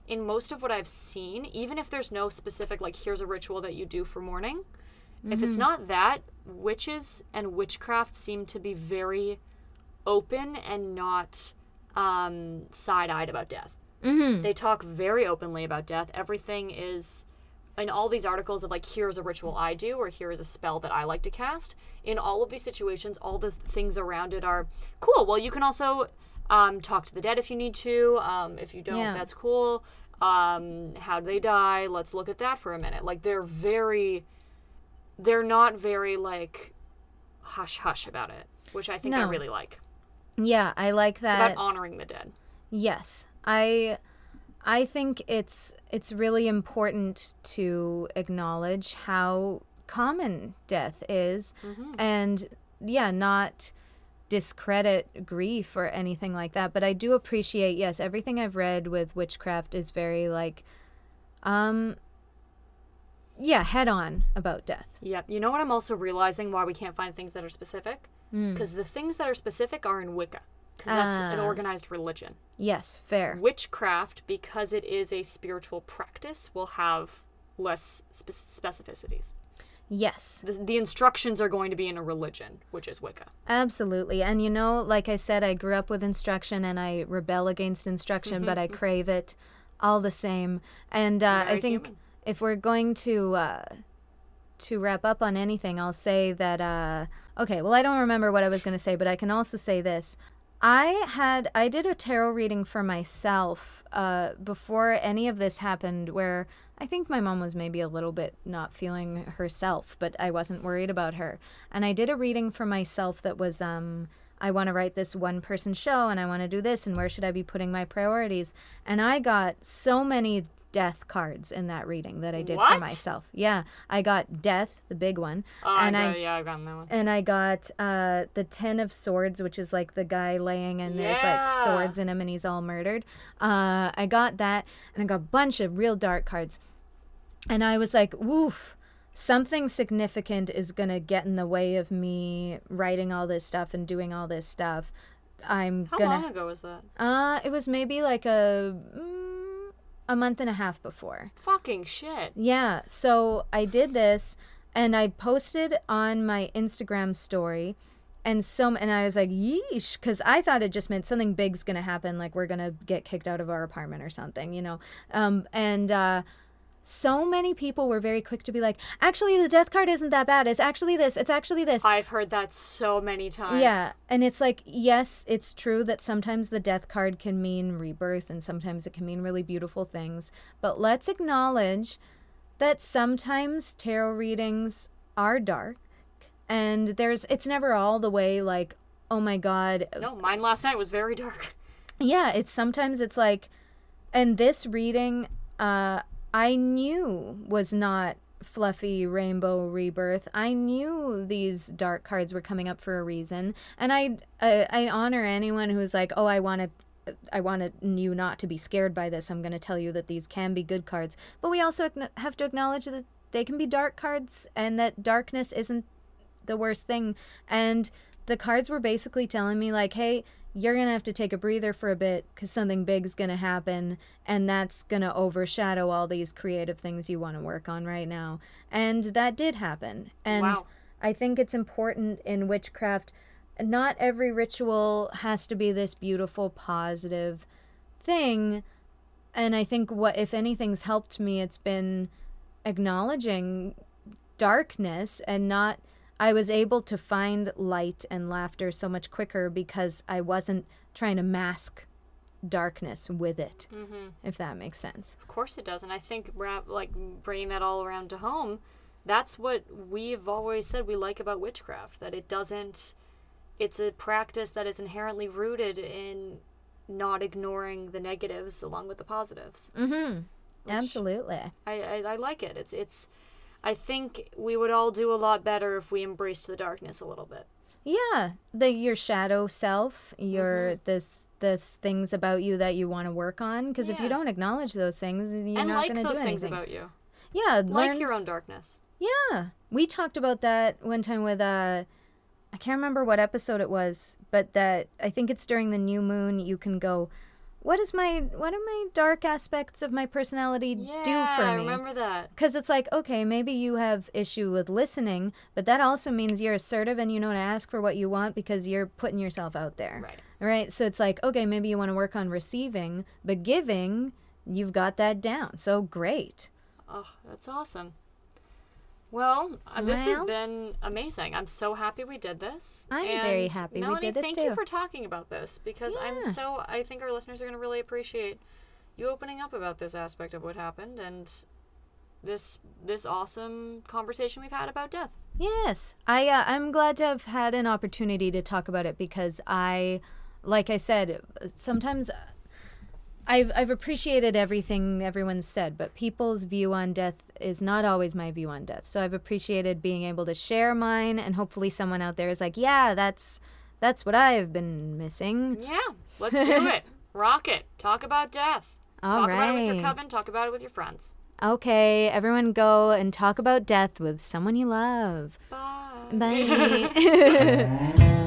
in 0.09 0.25
most 0.25 0.53
of 0.53 0.63
what 0.63 0.73
I've 0.73 0.89
seen, 0.89 1.45
even 1.45 1.77
if 1.77 1.91
there's 1.91 2.11
no 2.11 2.29
specific 2.29 2.81
like 2.81 2.97
here's 2.97 3.21
a 3.21 3.27
ritual 3.27 3.61
that 3.61 3.75
you 3.75 3.85
do 3.85 4.05
for 4.05 4.21
mourning, 4.21 4.65
if 5.31 5.43
it's 5.43 5.59
not 5.59 5.89
that, 5.89 6.23
witches 6.47 7.23
and 7.35 7.53
witchcraft 7.53 8.15
seem 8.15 8.47
to 8.47 8.59
be 8.59 8.73
very 8.73 9.39
open 10.07 10.57
and 10.57 10.95
not 10.95 11.53
um, 11.95 12.63
side 12.71 13.11
eyed 13.11 13.29
about 13.29 13.51
death. 13.51 13.80
Mm-hmm. 14.03 14.43
They 14.43 14.53
talk 14.53 14.83
very 14.83 15.27
openly 15.27 15.65
about 15.65 15.87
death. 15.87 16.11
Everything 16.15 16.71
is 16.71 17.25
in 17.79 17.89
all 17.89 18.09
these 18.09 18.27
articles 18.27 18.63
of 18.63 18.71
like 18.71 18.85
here's 18.85 19.17
a 19.19 19.23
ritual 19.23 19.57
I 19.57 19.75
do 19.75 19.97
or 19.97 20.09
here 20.09 20.31
is 20.31 20.41
a 20.41 20.45
spell 20.45 20.81
that 20.81 20.93
I 20.93 21.05
like 21.05 21.23
to 21.23 21.31
cast. 21.31 21.75
In 22.05 22.19
all 22.19 22.43
of 22.43 22.51
these 22.51 22.63
situations, 22.63 23.17
all 23.19 23.39
the 23.39 23.51
things 23.51 23.97
around 23.99 24.35
it 24.35 24.45
are 24.45 24.67
cool. 25.01 25.27
Well, 25.27 25.39
you 25.39 25.51
can 25.51 25.63
also 25.63 26.07
um, 26.49 26.81
talk 26.81 27.07
to 27.07 27.15
the 27.15 27.21
dead 27.21 27.39
if 27.39 27.51
you 27.51 27.57
need 27.57 27.75
to. 27.77 28.19
Um, 28.23 28.59
if 28.59 28.75
you 28.75 28.83
don't, 28.83 28.99
Yeah. 28.99 29.15
that's 29.15 29.33
cool. 29.33 29.85
Um, 30.21 30.95
how 30.97 31.21
do 31.21 31.27
they 31.27 31.39
die? 31.39 31.87
Let's 31.87 32.13
look 32.13 32.29
at 32.29 32.39
that 32.39 32.59
for 32.59 32.75
a 32.75 32.79
minute. 32.79 33.05
Like 33.05 33.23
they're 33.23 33.43
very, 33.43 34.25
they're 35.19 35.45
not 35.45 35.79
very 35.79 36.17
like 36.17 36.75
hush 37.41 37.79
hush 37.79 38.07
about 38.07 38.31
it, 38.31 38.47
which 38.73 38.89
I 38.91 38.99
think 38.99 39.15
I 39.15 39.23
really 39.23 39.49
like. 39.49 39.81
Yeah, 40.37 40.73
I 40.77 40.91
like 40.91 41.21
that. 41.21 41.33
It's 41.33 41.53
about 41.53 41.57
honoring 41.57 41.97
the 41.97 42.05
dead. 42.05 42.33
Yes, 42.71 43.29
I 43.45 43.99
I 44.65 44.85
think 44.85 45.23
it's 45.27 45.73
it's 45.91 46.13
really 46.13 46.49
important 46.49 47.35
to 47.43 48.09
acknowledge 48.15 48.95
how 48.95 49.63
common 49.87 50.55
death 50.67 51.03
is 51.09 51.55
and 51.99 52.47
yeah, 52.85 53.11
not 53.11 53.73
discredit 54.29 55.27
grief 55.27 55.77
or 55.77 55.87
anything 55.89 56.33
like 56.33 56.53
that, 56.53 56.73
but 56.73 56.85
I 56.85 56.93
do 56.93 57.15
appreciate 57.15 57.77
yes, 57.77 57.99
everything 57.99 58.39
I've 58.39 58.55
read 58.57 58.87
with 58.87 59.17
witchcraft 59.17 59.75
is 59.75 59.91
very 59.91 60.29
like 60.29 60.63
um 61.43 61.97
yeah, 63.43 63.63
head 63.63 63.89
on 63.89 64.25
about 64.37 64.67
death. 64.67 64.87
Yep. 65.01 65.25
You 65.29 65.41
know 65.41 65.51
what 65.51 65.63
I'm 65.63 65.73
also 65.73 65.97
realizing 65.97 66.53
why 66.53 66.65
we 66.65 66.75
can't 66.75 66.95
find 66.95 67.17
things 67.17 67.33
that 67.33 67.43
are 67.43 67.49
specific? 67.49 68.09
Because 68.31 68.75
the 68.75 68.85
things 68.85 69.17
that 69.17 69.29
are 69.29 69.35
specific 69.35 69.85
are 69.87 70.01
in 70.01 70.15
Wicca. 70.15 70.41
Because 70.83 70.97
that's 70.97 71.17
an 71.17 71.39
Ah. 71.41 71.45
organized 71.45 71.91
religion. 71.91 72.35
Yes, 72.59 73.01
fair. 73.05 73.37
Witchcraft, 73.41 74.23
because 74.27 74.73
it 74.73 74.85
is 74.85 75.13
a 75.13 75.23
spiritual 75.23 75.81
practice, 75.83 76.51
will 76.55 76.67
have 76.67 77.23
less 77.59 78.03
spe- 78.11 78.31
specificities. 78.31 79.35
Yes. 79.89 80.45
The, 80.47 80.53
the 80.53 80.77
instructions 80.77 81.41
are 81.41 81.49
going 81.49 81.71
to 81.71 81.77
be 81.77 81.89
in 81.89 81.99
a 81.99 82.03
religion, 82.03 82.61
which 82.71 82.87
is 82.87 83.03
Wicca. 83.03 83.27
Absolutely. 83.49 84.23
And 84.23 84.41
you 84.43 84.49
know, 84.49 84.81
like 84.83 85.09
I 85.09 85.17
said, 85.17 85.43
I 85.43 85.55
grew 85.55 85.75
up 85.75 85.91
with 85.91 86.03
instruction 86.05 86.65
and 86.65 86.79
I 86.79 87.05
rebel 87.09 87.49
against 87.49 87.87
instruction, 87.89 88.45
but 88.45 88.57
I 88.57 88.69
crave 88.69 89.09
it 89.09 89.35
all 89.81 90.01
the 90.01 90.11
same. 90.13 90.61
And 90.93 91.25
uh, 91.25 91.45
I 91.49 91.61
think 91.61 91.87
human. 91.87 91.97
if 92.25 92.41
we're 92.41 92.55
going 92.57 92.95
to 92.95 93.35
uh, 93.35 93.65
to 94.59 94.79
wrap 94.79 95.05
up 95.05 95.23
on 95.23 95.37
anything, 95.37 95.81
I'll 95.81 95.93
say 95.93 96.33
that 96.33 96.61
uh, 96.61 97.07
okay, 97.39 97.61
well 97.61 97.75
I 97.75 97.83
don't 97.83 97.99
remember 97.99 98.31
what 98.31 98.45
I 98.45 98.49
was 98.49 98.63
going 98.63 98.75
to 98.75 98.79
say, 98.79 98.95
but 98.95 99.09
I 99.09 99.17
can 99.17 99.31
also 99.31 99.57
say 99.57 99.81
this. 99.81 100.17
I 100.63 101.07
had 101.09 101.51
I 101.55 101.69
did 101.69 101.87
a 101.87 101.95
tarot 101.95 102.33
reading 102.33 102.65
for 102.65 102.83
myself 102.83 103.83
uh, 103.93 104.33
before 104.43 104.99
any 105.01 105.27
of 105.27 105.39
this 105.39 105.59
happened 105.59 106.11
where 106.11 106.47
I 106.77 106.87
think 106.87 107.09
my 107.09 107.21
mom 107.21 107.41
was 107.41 107.55
maybe 107.55 107.81
a 107.81 107.89
little 107.89 108.13
bit 108.13 108.35
not 108.45 108.75
feeling 108.75 109.25
herself, 109.37 109.97
but 109.99 110.15
I 110.19 110.31
wasn't 110.31 110.63
worried 110.63 110.91
about 110.91 111.15
her. 111.15 111.39
And 111.73 111.85
I 111.85 111.93
did 111.93 112.11
a 112.11 112.17
reading 112.17 112.51
for 112.51 112.67
myself 112.67 113.23
that 113.23 113.39
was 113.39 113.63
um 113.63 114.09
I 114.39 114.51
want 114.51 114.69
to 114.69 114.75
write 114.75 114.95
this 114.95 115.17
one 115.17 115.41
person 115.41 115.73
show 115.73 116.09
and 116.09 116.21
I 116.21 116.27
want 116.27 116.43
to 116.43 116.49
do 116.49 116.61
this 116.61 116.87
and 116.87 116.97
where 116.97 117.09
should 117.09 117.25
I 117.25 117.31
be 117.31 117.43
putting 117.43 117.73
my 117.73 117.87
priorities? 117.87 118.53
And 118.85 119.01
I 119.01 119.19
got 119.19 119.65
so 119.65 120.05
many 120.05 120.45
death 120.73 121.09
cards 121.09 121.51
in 121.51 121.67
that 121.67 121.87
reading 121.87 122.21
that 122.21 122.35
I 122.35 122.43
did 122.43 122.59
for 122.61 122.79
myself. 122.79 123.29
Yeah, 123.33 123.65
I 123.89 124.03
got 124.03 124.41
death, 124.41 124.81
the 124.89 124.95
big 124.95 125.19
one, 125.19 125.45
Oh, 125.65 125.77
and 125.79 125.97
I 125.97 126.13
I 126.13 126.17
yeah, 126.17 126.35
I've 126.35 126.45
gotten 126.45 126.65
that 126.65 126.77
one. 126.77 126.87
and 126.91 127.11
I 127.11 127.21
got 127.21 127.71
uh, 127.79 128.25
the 128.35 128.45
Ten 128.45 128.79
of 128.81 128.93
Swords, 128.93 129.43
which 129.43 129.59
is 129.59 129.73
like 129.73 129.95
the 129.95 130.05
guy 130.05 130.37
laying 130.39 130.81
and 130.81 130.99
there's 130.99 131.23
like 131.23 131.51
swords 131.65 131.99
in 131.99 132.09
him 132.09 132.21
and 132.21 132.31
he's 132.31 132.45
all 132.45 132.63
murdered. 132.63 133.05
Uh, 133.41 133.91
I 133.95 134.07
got 134.09 134.37
that 134.37 134.65
and 134.95 135.03
I 135.03 135.07
got 135.07 135.15
a 135.17 135.19
bunch 135.19 135.61
of 135.61 135.77
real 135.77 135.97
dark 135.97 136.25
cards. 136.25 136.61
And 137.49 137.65
I 137.65 137.79
was 137.79 137.95
like, 137.95 138.15
woof, 138.19 138.77
something 139.13 139.69
significant 139.69 140.51
is 140.51 140.73
going 140.73 140.91
to 140.91 141.01
get 141.01 141.25
in 141.25 141.37
the 141.37 141.47
way 141.47 141.77
of 141.77 141.91
me 141.91 142.59
writing 142.69 143.13
all 143.13 143.27
this 143.27 143.45
stuff 143.45 143.73
and 143.75 143.89
doing 143.89 144.13
all 144.13 144.29
this 144.29 144.47
stuff. 144.47 144.93
I'm 145.49 145.87
How 145.87 145.97
gonna. 145.97 146.11
long 146.21 146.25
ago 146.31 146.47
was 146.47 146.61
that? 146.61 146.83
Uh, 146.99 147.41
it 147.43 147.51
was 147.51 147.67
maybe 147.67 148.03
like 148.03 148.27
a. 148.27 148.77
Mm, 148.95 149.50
a 150.11 150.17
month 150.17 150.41
and 150.41 150.51
a 150.51 150.55
half 150.55 150.83
before. 150.83 151.31
Fucking 151.37 151.85
shit. 151.85 152.33
Yeah. 152.35 152.83
So 152.89 153.47
I 153.53 153.65
did 153.65 153.95
this 153.95 154.37
and 154.75 154.97
I 154.97 155.07
posted 155.07 155.77
on 155.89 156.27
my 156.27 156.51
Instagram 156.53 157.15
story 157.15 157.77
and 158.25 158.45
so 158.45 158.75
and 158.75 158.91
I 158.91 159.05
was 159.05 159.15
like, 159.15 159.31
yeesh, 159.31 159.95
because 159.95 160.21
I 160.27 160.43
thought 160.43 160.63
it 160.65 160.73
just 160.73 160.91
meant 160.91 161.07
something 161.07 161.35
big's 161.35 161.63
gonna 161.63 161.81
happen, 161.81 162.19
like 162.19 162.35
we're 162.35 162.49
gonna 162.49 162.75
get 162.85 163.05
kicked 163.05 163.29
out 163.29 163.41
of 163.41 163.49
our 163.49 163.63
apartment 163.63 164.03
or 164.03 164.11
something, 164.11 164.53
you 164.53 164.63
know. 164.63 164.81
Um, 165.13 165.47
and 165.53 165.93
uh, 165.93 166.23
so 166.83 167.25
many 167.25 167.55
people 167.55 167.89
were 167.89 168.01
very 168.01 168.21
quick 168.21 168.43
to 168.45 168.53
be 168.53 168.61
like, 168.61 168.77
actually, 169.01 169.41
the 169.41 169.49
death 169.49 169.71
card 169.71 169.89
isn't 169.89 170.11
that 170.11 170.27
bad. 170.27 170.47
It's 170.47 170.61
actually 170.61 170.97
this. 170.97 171.17
It's 171.17 171.31
actually 171.31 171.65
this. 171.65 171.85
I've 171.85 172.09
heard 172.09 172.31
that 172.31 172.53
so 172.53 173.01
many 173.01 173.29
times. 173.31 173.63
Yeah, 173.63 173.93
and 174.09 174.25
it's 174.25 174.41
like, 174.41 174.63
yes, 174.65 175.25
it's 175.29 175.53
true 175.55 175.85
that 175.85 176.01
sometimes 176.01 176.49
the 176.49 176.61
death 176.61 176.89
card 176.89 177.19
can 177.19 177.41
mean 177.41 177.79
rebirth 177.79 178.31
and 178.31 178.43
sometimes 178.43 178.87
it 178.87 178.93
can 178.93 179.05
mean 179.07 179.21
really 179.21 179.43
beautiful 179.43 179.85
things. 179.85 180.33
But 180.61 180.81
let's 180.81 181.09
acknowledge 181.09 181.99
that 182.59 182.81
sometimes 182.81 183.75
tarot 183.75 184.13
readings 184.15 184.89
are 185.17 185.39
dark 185.41 185.77
and 186.49 186.89
there's 186.89 187.25
it's 187.31 187.47
never 187.47 187.75
all 187.75 187.99
the 187.99 188.11
way 188.11 188.43
like, 188.43 188.75
oh 189.11 189.21
my 189.21 189.37
god, 189.37 189.87
No, 190.01 190.15
mine 190.17 190.41
last 190.43 190.65
night 190.65 190.77
was 190.79 190.91
very 190.91 191.15
dark. 191.15 191.55
yeah, 191.99 192.31
it's 192.33 192.51
sometimes 192.51 193.01
it's 193.01 193.17
like 193.17 193.49
and 194.13 194.37
this 194.39 194.67
reading 194.67 195.29
uh 195.59 196.01
I 196.33 196.55
knew 196.55 197.39
was 197.49 197.73
not 197.73 198.17
fluffy 198.43 199.07
rainbow 199.07 199.67
rebirth. 199.67 200.29
I 200.33 200.53
knew 200.53 201.25
these 201.27 201.67
dark 201.67 202.05
cards 202.05 202.33
were 202.33 202.41
coming 202.41 202.69
up 202.69 202.81
for 202.81 202.99
a 202.99 203.03
reason, 203.03 203.55
and 203.79 203.93
I 203.93 204.17
I, 204.41 204.67
I 204.71 204.89
honor 204.89 205.25
anyone 205.25 205.71
who's 205.71 205.95
like, 205.95 206.13
"Oh, 206.17 206.27
I 206.27 206.41
want 206.41 206.63
to 206.63 207.17
I 207.33 207.41
wanted 207.41 207.73
you 207.83 208.15
not 208.15 208.39
to 208.41 208.47
be 208.47 208.57
scared 208.57 208.95
by 208.95 209.11
this. 209.11 209.31
I'm 209.31 209.43
going 209.43 209.53
to 209.53 209.59
tell 209.59 209.79
you 209.79 209.93
that 209.93 210.07
these 210.07 210.27
can 210.27 210.55
be 210.55 210.63
good 210.63 210.87
cards." 210.87 211.17
But 211.41 211.51
we 211.51 211.61
also 211.61 211.91
have 212.17 212.37
to 212.37 212.45
acknowledge 212.45 212.85
that 212.87 213.05
they 213.33 213.45
can 213.45 213.59
be 213.59 213.67
dark 213.67 213.97
cards 213.97 214.49
and 214.57 214.79
that 214.79 215.03
darkness 215.03 215.53
isn't 215.53 215.85
the 216.47 216.57
worst 216.57 216.87
thing. 216.87 217.15
And 217.49 217.91
the 218.27 218.37
cards 218.37 218.71
were 218.71 218.81
basically 218.81 219.27
telling 219.27 219.59
me, 219.59 219.73
like, 219.73 219.95
hey, 219.95 220.25
you're 220.55 220.75
going 220.75 220.87
to 220.87 220.93
have 220.93 221.03
to 221.05 221.13
take 221.13 221.33
a 221.33 221.39
breather 221.39 221.73
for 221.73 221.91
a 221.91 221.97
bit 221.97 222.25
because 222.35 222.51
something 222.51 222.85
big's 222.85 223.15
going 223.15 223.31
to 223.31 223.37
happen. 223.37 223.99
And 224.27 224.49
that's 224.49 224.83
going 224.83 225.03
to 225.03 225.15
overshadow 225.15 225.91
all 225.91 226.09
these 226.09 226.33
creative 226.33 226.79
things 226.79 227.09
you 227.09 227.21
want 227.21 227.37
to 227.37 227.43
work 227.43 227.69
on 227.69 227.85
right 227.85 228.09
now. 228.09 228.41
And 228.71 229.05
that 229.05 229.37
did 229.37 229.57
happen. 229.57 230.11
And 230.25 230.43
Wow. 230.43 230.67
I 231.03 231.13
think 231.13 231.39
it's 231.39 231.55
important 231.55 232.21
in 232.25 232.49
witchcraft. 232.49 233.13
Not 233.61 233.97
every 233.99 234.33
ritual 234.33 235.11
has 235.15 235.47
to 235.49 235.55
be 235.55 235.71
this 235.73 235.95
beautiful, 235.95 236.51
positive 236.51 237.47
thing. 238.01 238.63
And 239.35 239.55
I 239.55 239.65
think 239.65 239.91
what, 239.91 240.19
if 240.19 240.35
anything's 240.35 240.83
helped 240.83 241.21
me, 241.21 241.41
it's 241.41 241.59
been 241.59 242.09
acknowledging 242.65 243.75
darkness 244.37 245.21
and 245.29 245.49
not 245.49 245.79
I 246.21 246.35
was 246.35 246.51
able 246.51 246.83
to 246.83 246.99
find 246.99 247.51
light 247.57 248.05
and 248.11 248.29
laughter 248.29 248.71
so 248.71 248.91
much 248.91 249.11
quicker 249.11 249.49
because 249.49 250.05
I 250.07 250.21
wasn't 250.21 250.67
trying 250.93 251.17
to 251.17 251.23
mask 251.23 251.87
darkness 252.47 253.09
with 253.09 253.39
it. 253.39 253.67
Mm-hmm. 253.75 254.09
If 254.23 254.37
that 254.37 254.59
makes 254.59 254.79
sense. 254.79 255.17
Of 255.21 255.29
course 255.29 255.57
it 255.57 255.65
does, 255.65 255.83
and 255.83 255.91
I 255.91 255.99
think 255.99 256.31
wrap, 256.35 256.69
like 256.69 256.91
bringing 257.23 257.49
that 257.49 257.63
all 257.63 257.83
around 257.83 258.11
to 258.11 258.19
home, 258.19 258.59
that's 259.07 259.39
what 259.39 259.65
we've 259.89 260.29
always 260.29 260.67
said 260.67 260.87
we 260.87 260.95
like 260.95 261.21
about 261.21 261.41
witchcraft. 261.41 262.01
That 262.01 262.15
it 262.15 262.29
doesn't. 262.29 262.95
It's 263.59 263.81
a 263.81 263.91
practice 263.91 264.51
that 264.51 264.67
is 264.67 264.79
inherently 264.79 265.27
rooted 265.27 265.79
in 265.79 266.39
not 266.87 267.23
ignoring 267.23 267.93
the 267.93 268.01
negatives 268.01 268.63
along 268.63 268.89
with 268.89 268.99
the 268.99 269.05
positives. 269.05 269.71
Mhm. 269.77 270.25
Absolutely. 270.69 271.41
I, 271.67 271.81
I, 271.81 272.03
I 272.13 272.17
like 272.17 272.43
it. 272.43 272.59
It's 272.59 272.75
it's. 272.75 273.09
I 273.63 273.75
think 273.75 274.31
we 274.37 274.57
would 274.57 274.71
all 274.71 274.91
do 274.91 275.13
a 275.13 275.17
lot 275.17 275.45
better 275.45 275.77
if 275.77 275.91
we 275.91 276.03
embraced 276.03 276.47
the 276.47 276.57
darkness 276.57 277.01
a 277.01 277.05
little 277.07 277.27
bit. 277.27 277.47
Yeah, 277.85 278.33
the 278.53 278.71
your 278.71 278.97
shadow 278.97 279.47
self, 279.47 280.15
your 280.19 280.77
this 280.85 281.27
this 281.41 281.79
things 281.81 282.13
about 282.13 282.43
you 282.43 282.59
that 282.59 282.75
you 282.75 282.89
want 282.89 283.07
to 283.07 283.13
work 283.13 283.41
on 283.41 283.69
because 283.69 283.89
if 283.89 283.99
you 283.99 284.09
don't 284.09 284.29
acknowledge 284.29 284.75
those 284.75 284.99
things, 284.99 285.33
you're 285.33 285.59
and 285.59 285.69
not 285.69 285.77
like 285.77 285.93
going 285.93 286.05
to 286.05 286.09
those 286.09 286.19
do 286.19 286.25
things 286.25 286.45
about 286.45 286.69
you. 286.69 286.91
yeah, 287.33 287.63
Like 287.65 287.91
learn 287.91 288.01
your 288.01 288.13
own 288.13 288.25
darkness. 288.25 288.79
Yeah. 288.99 289.47
We 289.71 289.87
talked 289.87 290.17
about 290.19 290.43
that 290.43 290.85
one 290.85 291.01
time 291.03 291.23
with 291.23 291.41
uh 291.41 291.85
I 292.53 292.57
can't 292.57 292.77
remember 292.77 293.05
what 293.05 293.19
episode 293.21 293.61
it 293.61 293.71
was, 293.71 294.17
but 294.31 294.53
that 294.55 294.89
I 295.03 295.09
think 295.09 295.31
it's 295.31 295.47
during 295.47 295.71
the 295.71 295.79
new 295.79 296.03
moon 296.03 296.39
you 296.41 296.59
can 296.59 296.79
go 296.79 297.09
what 297.63 297.79
is 297.79 297.93
my 297.93 298.21
what 298.37 298.55
are 298.55 298.65
my 298.65 298.87
dark 298.95 299.25
aspects 299.25 299.83
of 299.83 299.93
my 299.93 300.07
personality 300.07 300.77
Yeah, 300.79 301.03
do 301.05 301.25
for 301.37 301.43
me? 301.43 301.49
I 301.49 301.57
me? 301.57 301.63
remember 301.63 301.95
that. 301.95 302.35
Cuz 302.37 302.55
it's 302.55 302.69
like, 302.69 302.89
okay, 302.93 303.25
maybe 303.25 303.53
you 303.53 303.77
have 303.77 304.11
issue 304.15 304.51
with 304.51 304.69
listening, 304.69 305.33
but 305.55 305.67
that 305.67 305.81
also 305.81 306.11
means 306.11 306.41
you're 306.41 306.55
assertive 306.55 306.99
and 306.99 307.13
you 307.13 307.21
know 307.21 307.33
to 307.33 307.39
ask 307.39 307.71
for 307.71 307.81
what 307.81 307.97
you 307.97 308.09
want 308.09 308.35
because 308.35 308.67
you're 308.67 308.87
putting 308.87 309.19
yourself 309.19 309.55
out 309.55 309.77
there. 309.77 310.01
Right. 310.03 310.21
Right? 310.41 310.73
So 310.73 310.87
it's 310.87 310.99
like, 310.99 311.23
okay, 311.23 311.45
maybe 311.45 311.69
you 311.69 311.77
want 311.77 311.91
to 311.91 311.95
work 311.95 312.17
on 312.17 312.31
receiving, 312.31 313.05
but 313.25 313.43
giving, 313.43 314.13
you've 314.47 314.73
got 314.73 314.97
that 314.97 315.21
down. 315.21 315.59
So 315.59 315.83
great. 315.83 316.49
Oh, 316.89 317.09
that's 317.29 317.47
awesome. 317.47 317.93
Well, 319.11 319.59
uh, 319.67 319.83
this 319.83 320.05
has 320.07 320.19
Well. 320.19 320.27
been 320.27 320.75
amazing. 320.83 321.35
I'm 321.35 321.47
so 321.47 321.75
happy 321.75 322.05
we 322.05 322.17
did 322.19 322.39
this. 322.41 322.87
I'm 322.91 323.05
very 323.07 323.43
And 323.45 323.53
happy 323.53 323.75
we 323.77 323.81
Melanie, 323.81 324.01
did 324.01 324.15
this 324.15 324.25
thank 324.25 324.37
you 324.37 324.51
too. 324.51 324.55
for 324.55 324.65
talking 324.65 325.05
about 325.05 325.31
this 325.31 325.59
because 325.59 325.97
I'm 326.01 326.17
Yeah. 326.23 326.31
so 326.33 326.65
I 326.69 326.83
think 326.83 327.03
our 327.03 327.13
listeners 327.13 327.41
are 327.43 327.45
going 327.45 327.55
to 327.55 327.59
really 327.59 327.81
appreciate 327.81 328.41
you 328.97 329.09
opening 329.09 329.41
up 329.41 329.53
about 329.53 329.79
this 329.79 329.95
aspect 329.95 330.35
of 330.35 330.45
what 330.45 330.55
happened 330.57 330.99
and 331.01 331.31
this 332.23 332.59
this 332.85 333.07
awesome 333.07 333.83
conversation 333.89 334.43
we've 334.43 334.53
had 334.53 334.69
about 334.69 334.91
death. 334.91 335.11
Yes, 335.39 335.97
I 336.07 336.29
uh, 336.29 336.45
I'm 336.47 336.71
glad 336.71 336.97
to 336.99 337.05
have 337.07 337.25
had 337.25 337.55
an 337.55 337.67
opportunity 337.67 338.31
to 338.31 338.43
talk 338.43 338.69
about 338.69 338.85
it 338.87 338.99
because 338.99 339.41
I, 339.47 340.01
like 340.43 340.69
I 340.71 340.77
said, 340.77 341.21
sometimes 341.57 342.11
I've 343.31 343.53
I've 343.55 343.71
appreciated 343.71 344.35
everything 344.35 345.05
everyone's 345.05 345.47
said, 345.47 345.79
but 345.79 345.95
people's 345.95 346.43
view 346.43 346.75
on 346.75 346.93
death 346.93 347.23
is 347.41 347.63
not 347.63 347.85
always 347.85 348.13
my 348.13 348.33
view 348.33 348.51
on 348.51 348.65
death. 348.65 348.89
So 348.89 349.01
I've 349.01 349.15
appreciated 349.15 349.81
being 349.81 350.03
able 350.03 350.27
to 350.27 350.35
share 350.35 350.75
mine, 350.75 351.21
and 351.21 351.37
hopefully 351.37 351.71
someone 351.71 352.03
out 352.03 352.17
there 352.17 352.29
is 352.29 352.41
like, 352.41 352.57
yeah, 352.57 352.93
that's 352.95 353.39
that's 353.79 354.05
what 354.05 354.17
I 354.17 354.33
have 354.33 354.53
been 354.53 354.99
missing. 354.99 355.59
Yeah, 355.61 355.79
let's 356.19 356.35
do 356.35 356.41
it. 356.69 356.83
Rock 357.13 357.47
it. 357.47 357.67
Talk 357.79 358.03
about 358.03 358.33
death. 358.33 358.77
All 359.01 359.13
talk 359.13 359.31
about 359.31 359.51
it 359.51 359.53
with 359.53 359.67
your 359.67 359.75
right. 359.77 359.85
coven. 359.85 360.09
Talk 360.09 360.27
about 360.27 360.49
it 360.49 360.51
with 360.51 360.61
your 360.61 360.71
friends. 360.71 361.15
Okay, 361.41 362.09
everyone, 362.09 362.53
go 362.53 362.91
and 362.91 363.13
talk 363.13 363.39
about 363.39 363.65
death 363.65 364.01
with 364.01 364.23
someone 364.23 364.57
you 364.57 364.67
love. 364.67 365.39
Bye. 365.49 366.09
Bye. 366.13 368.17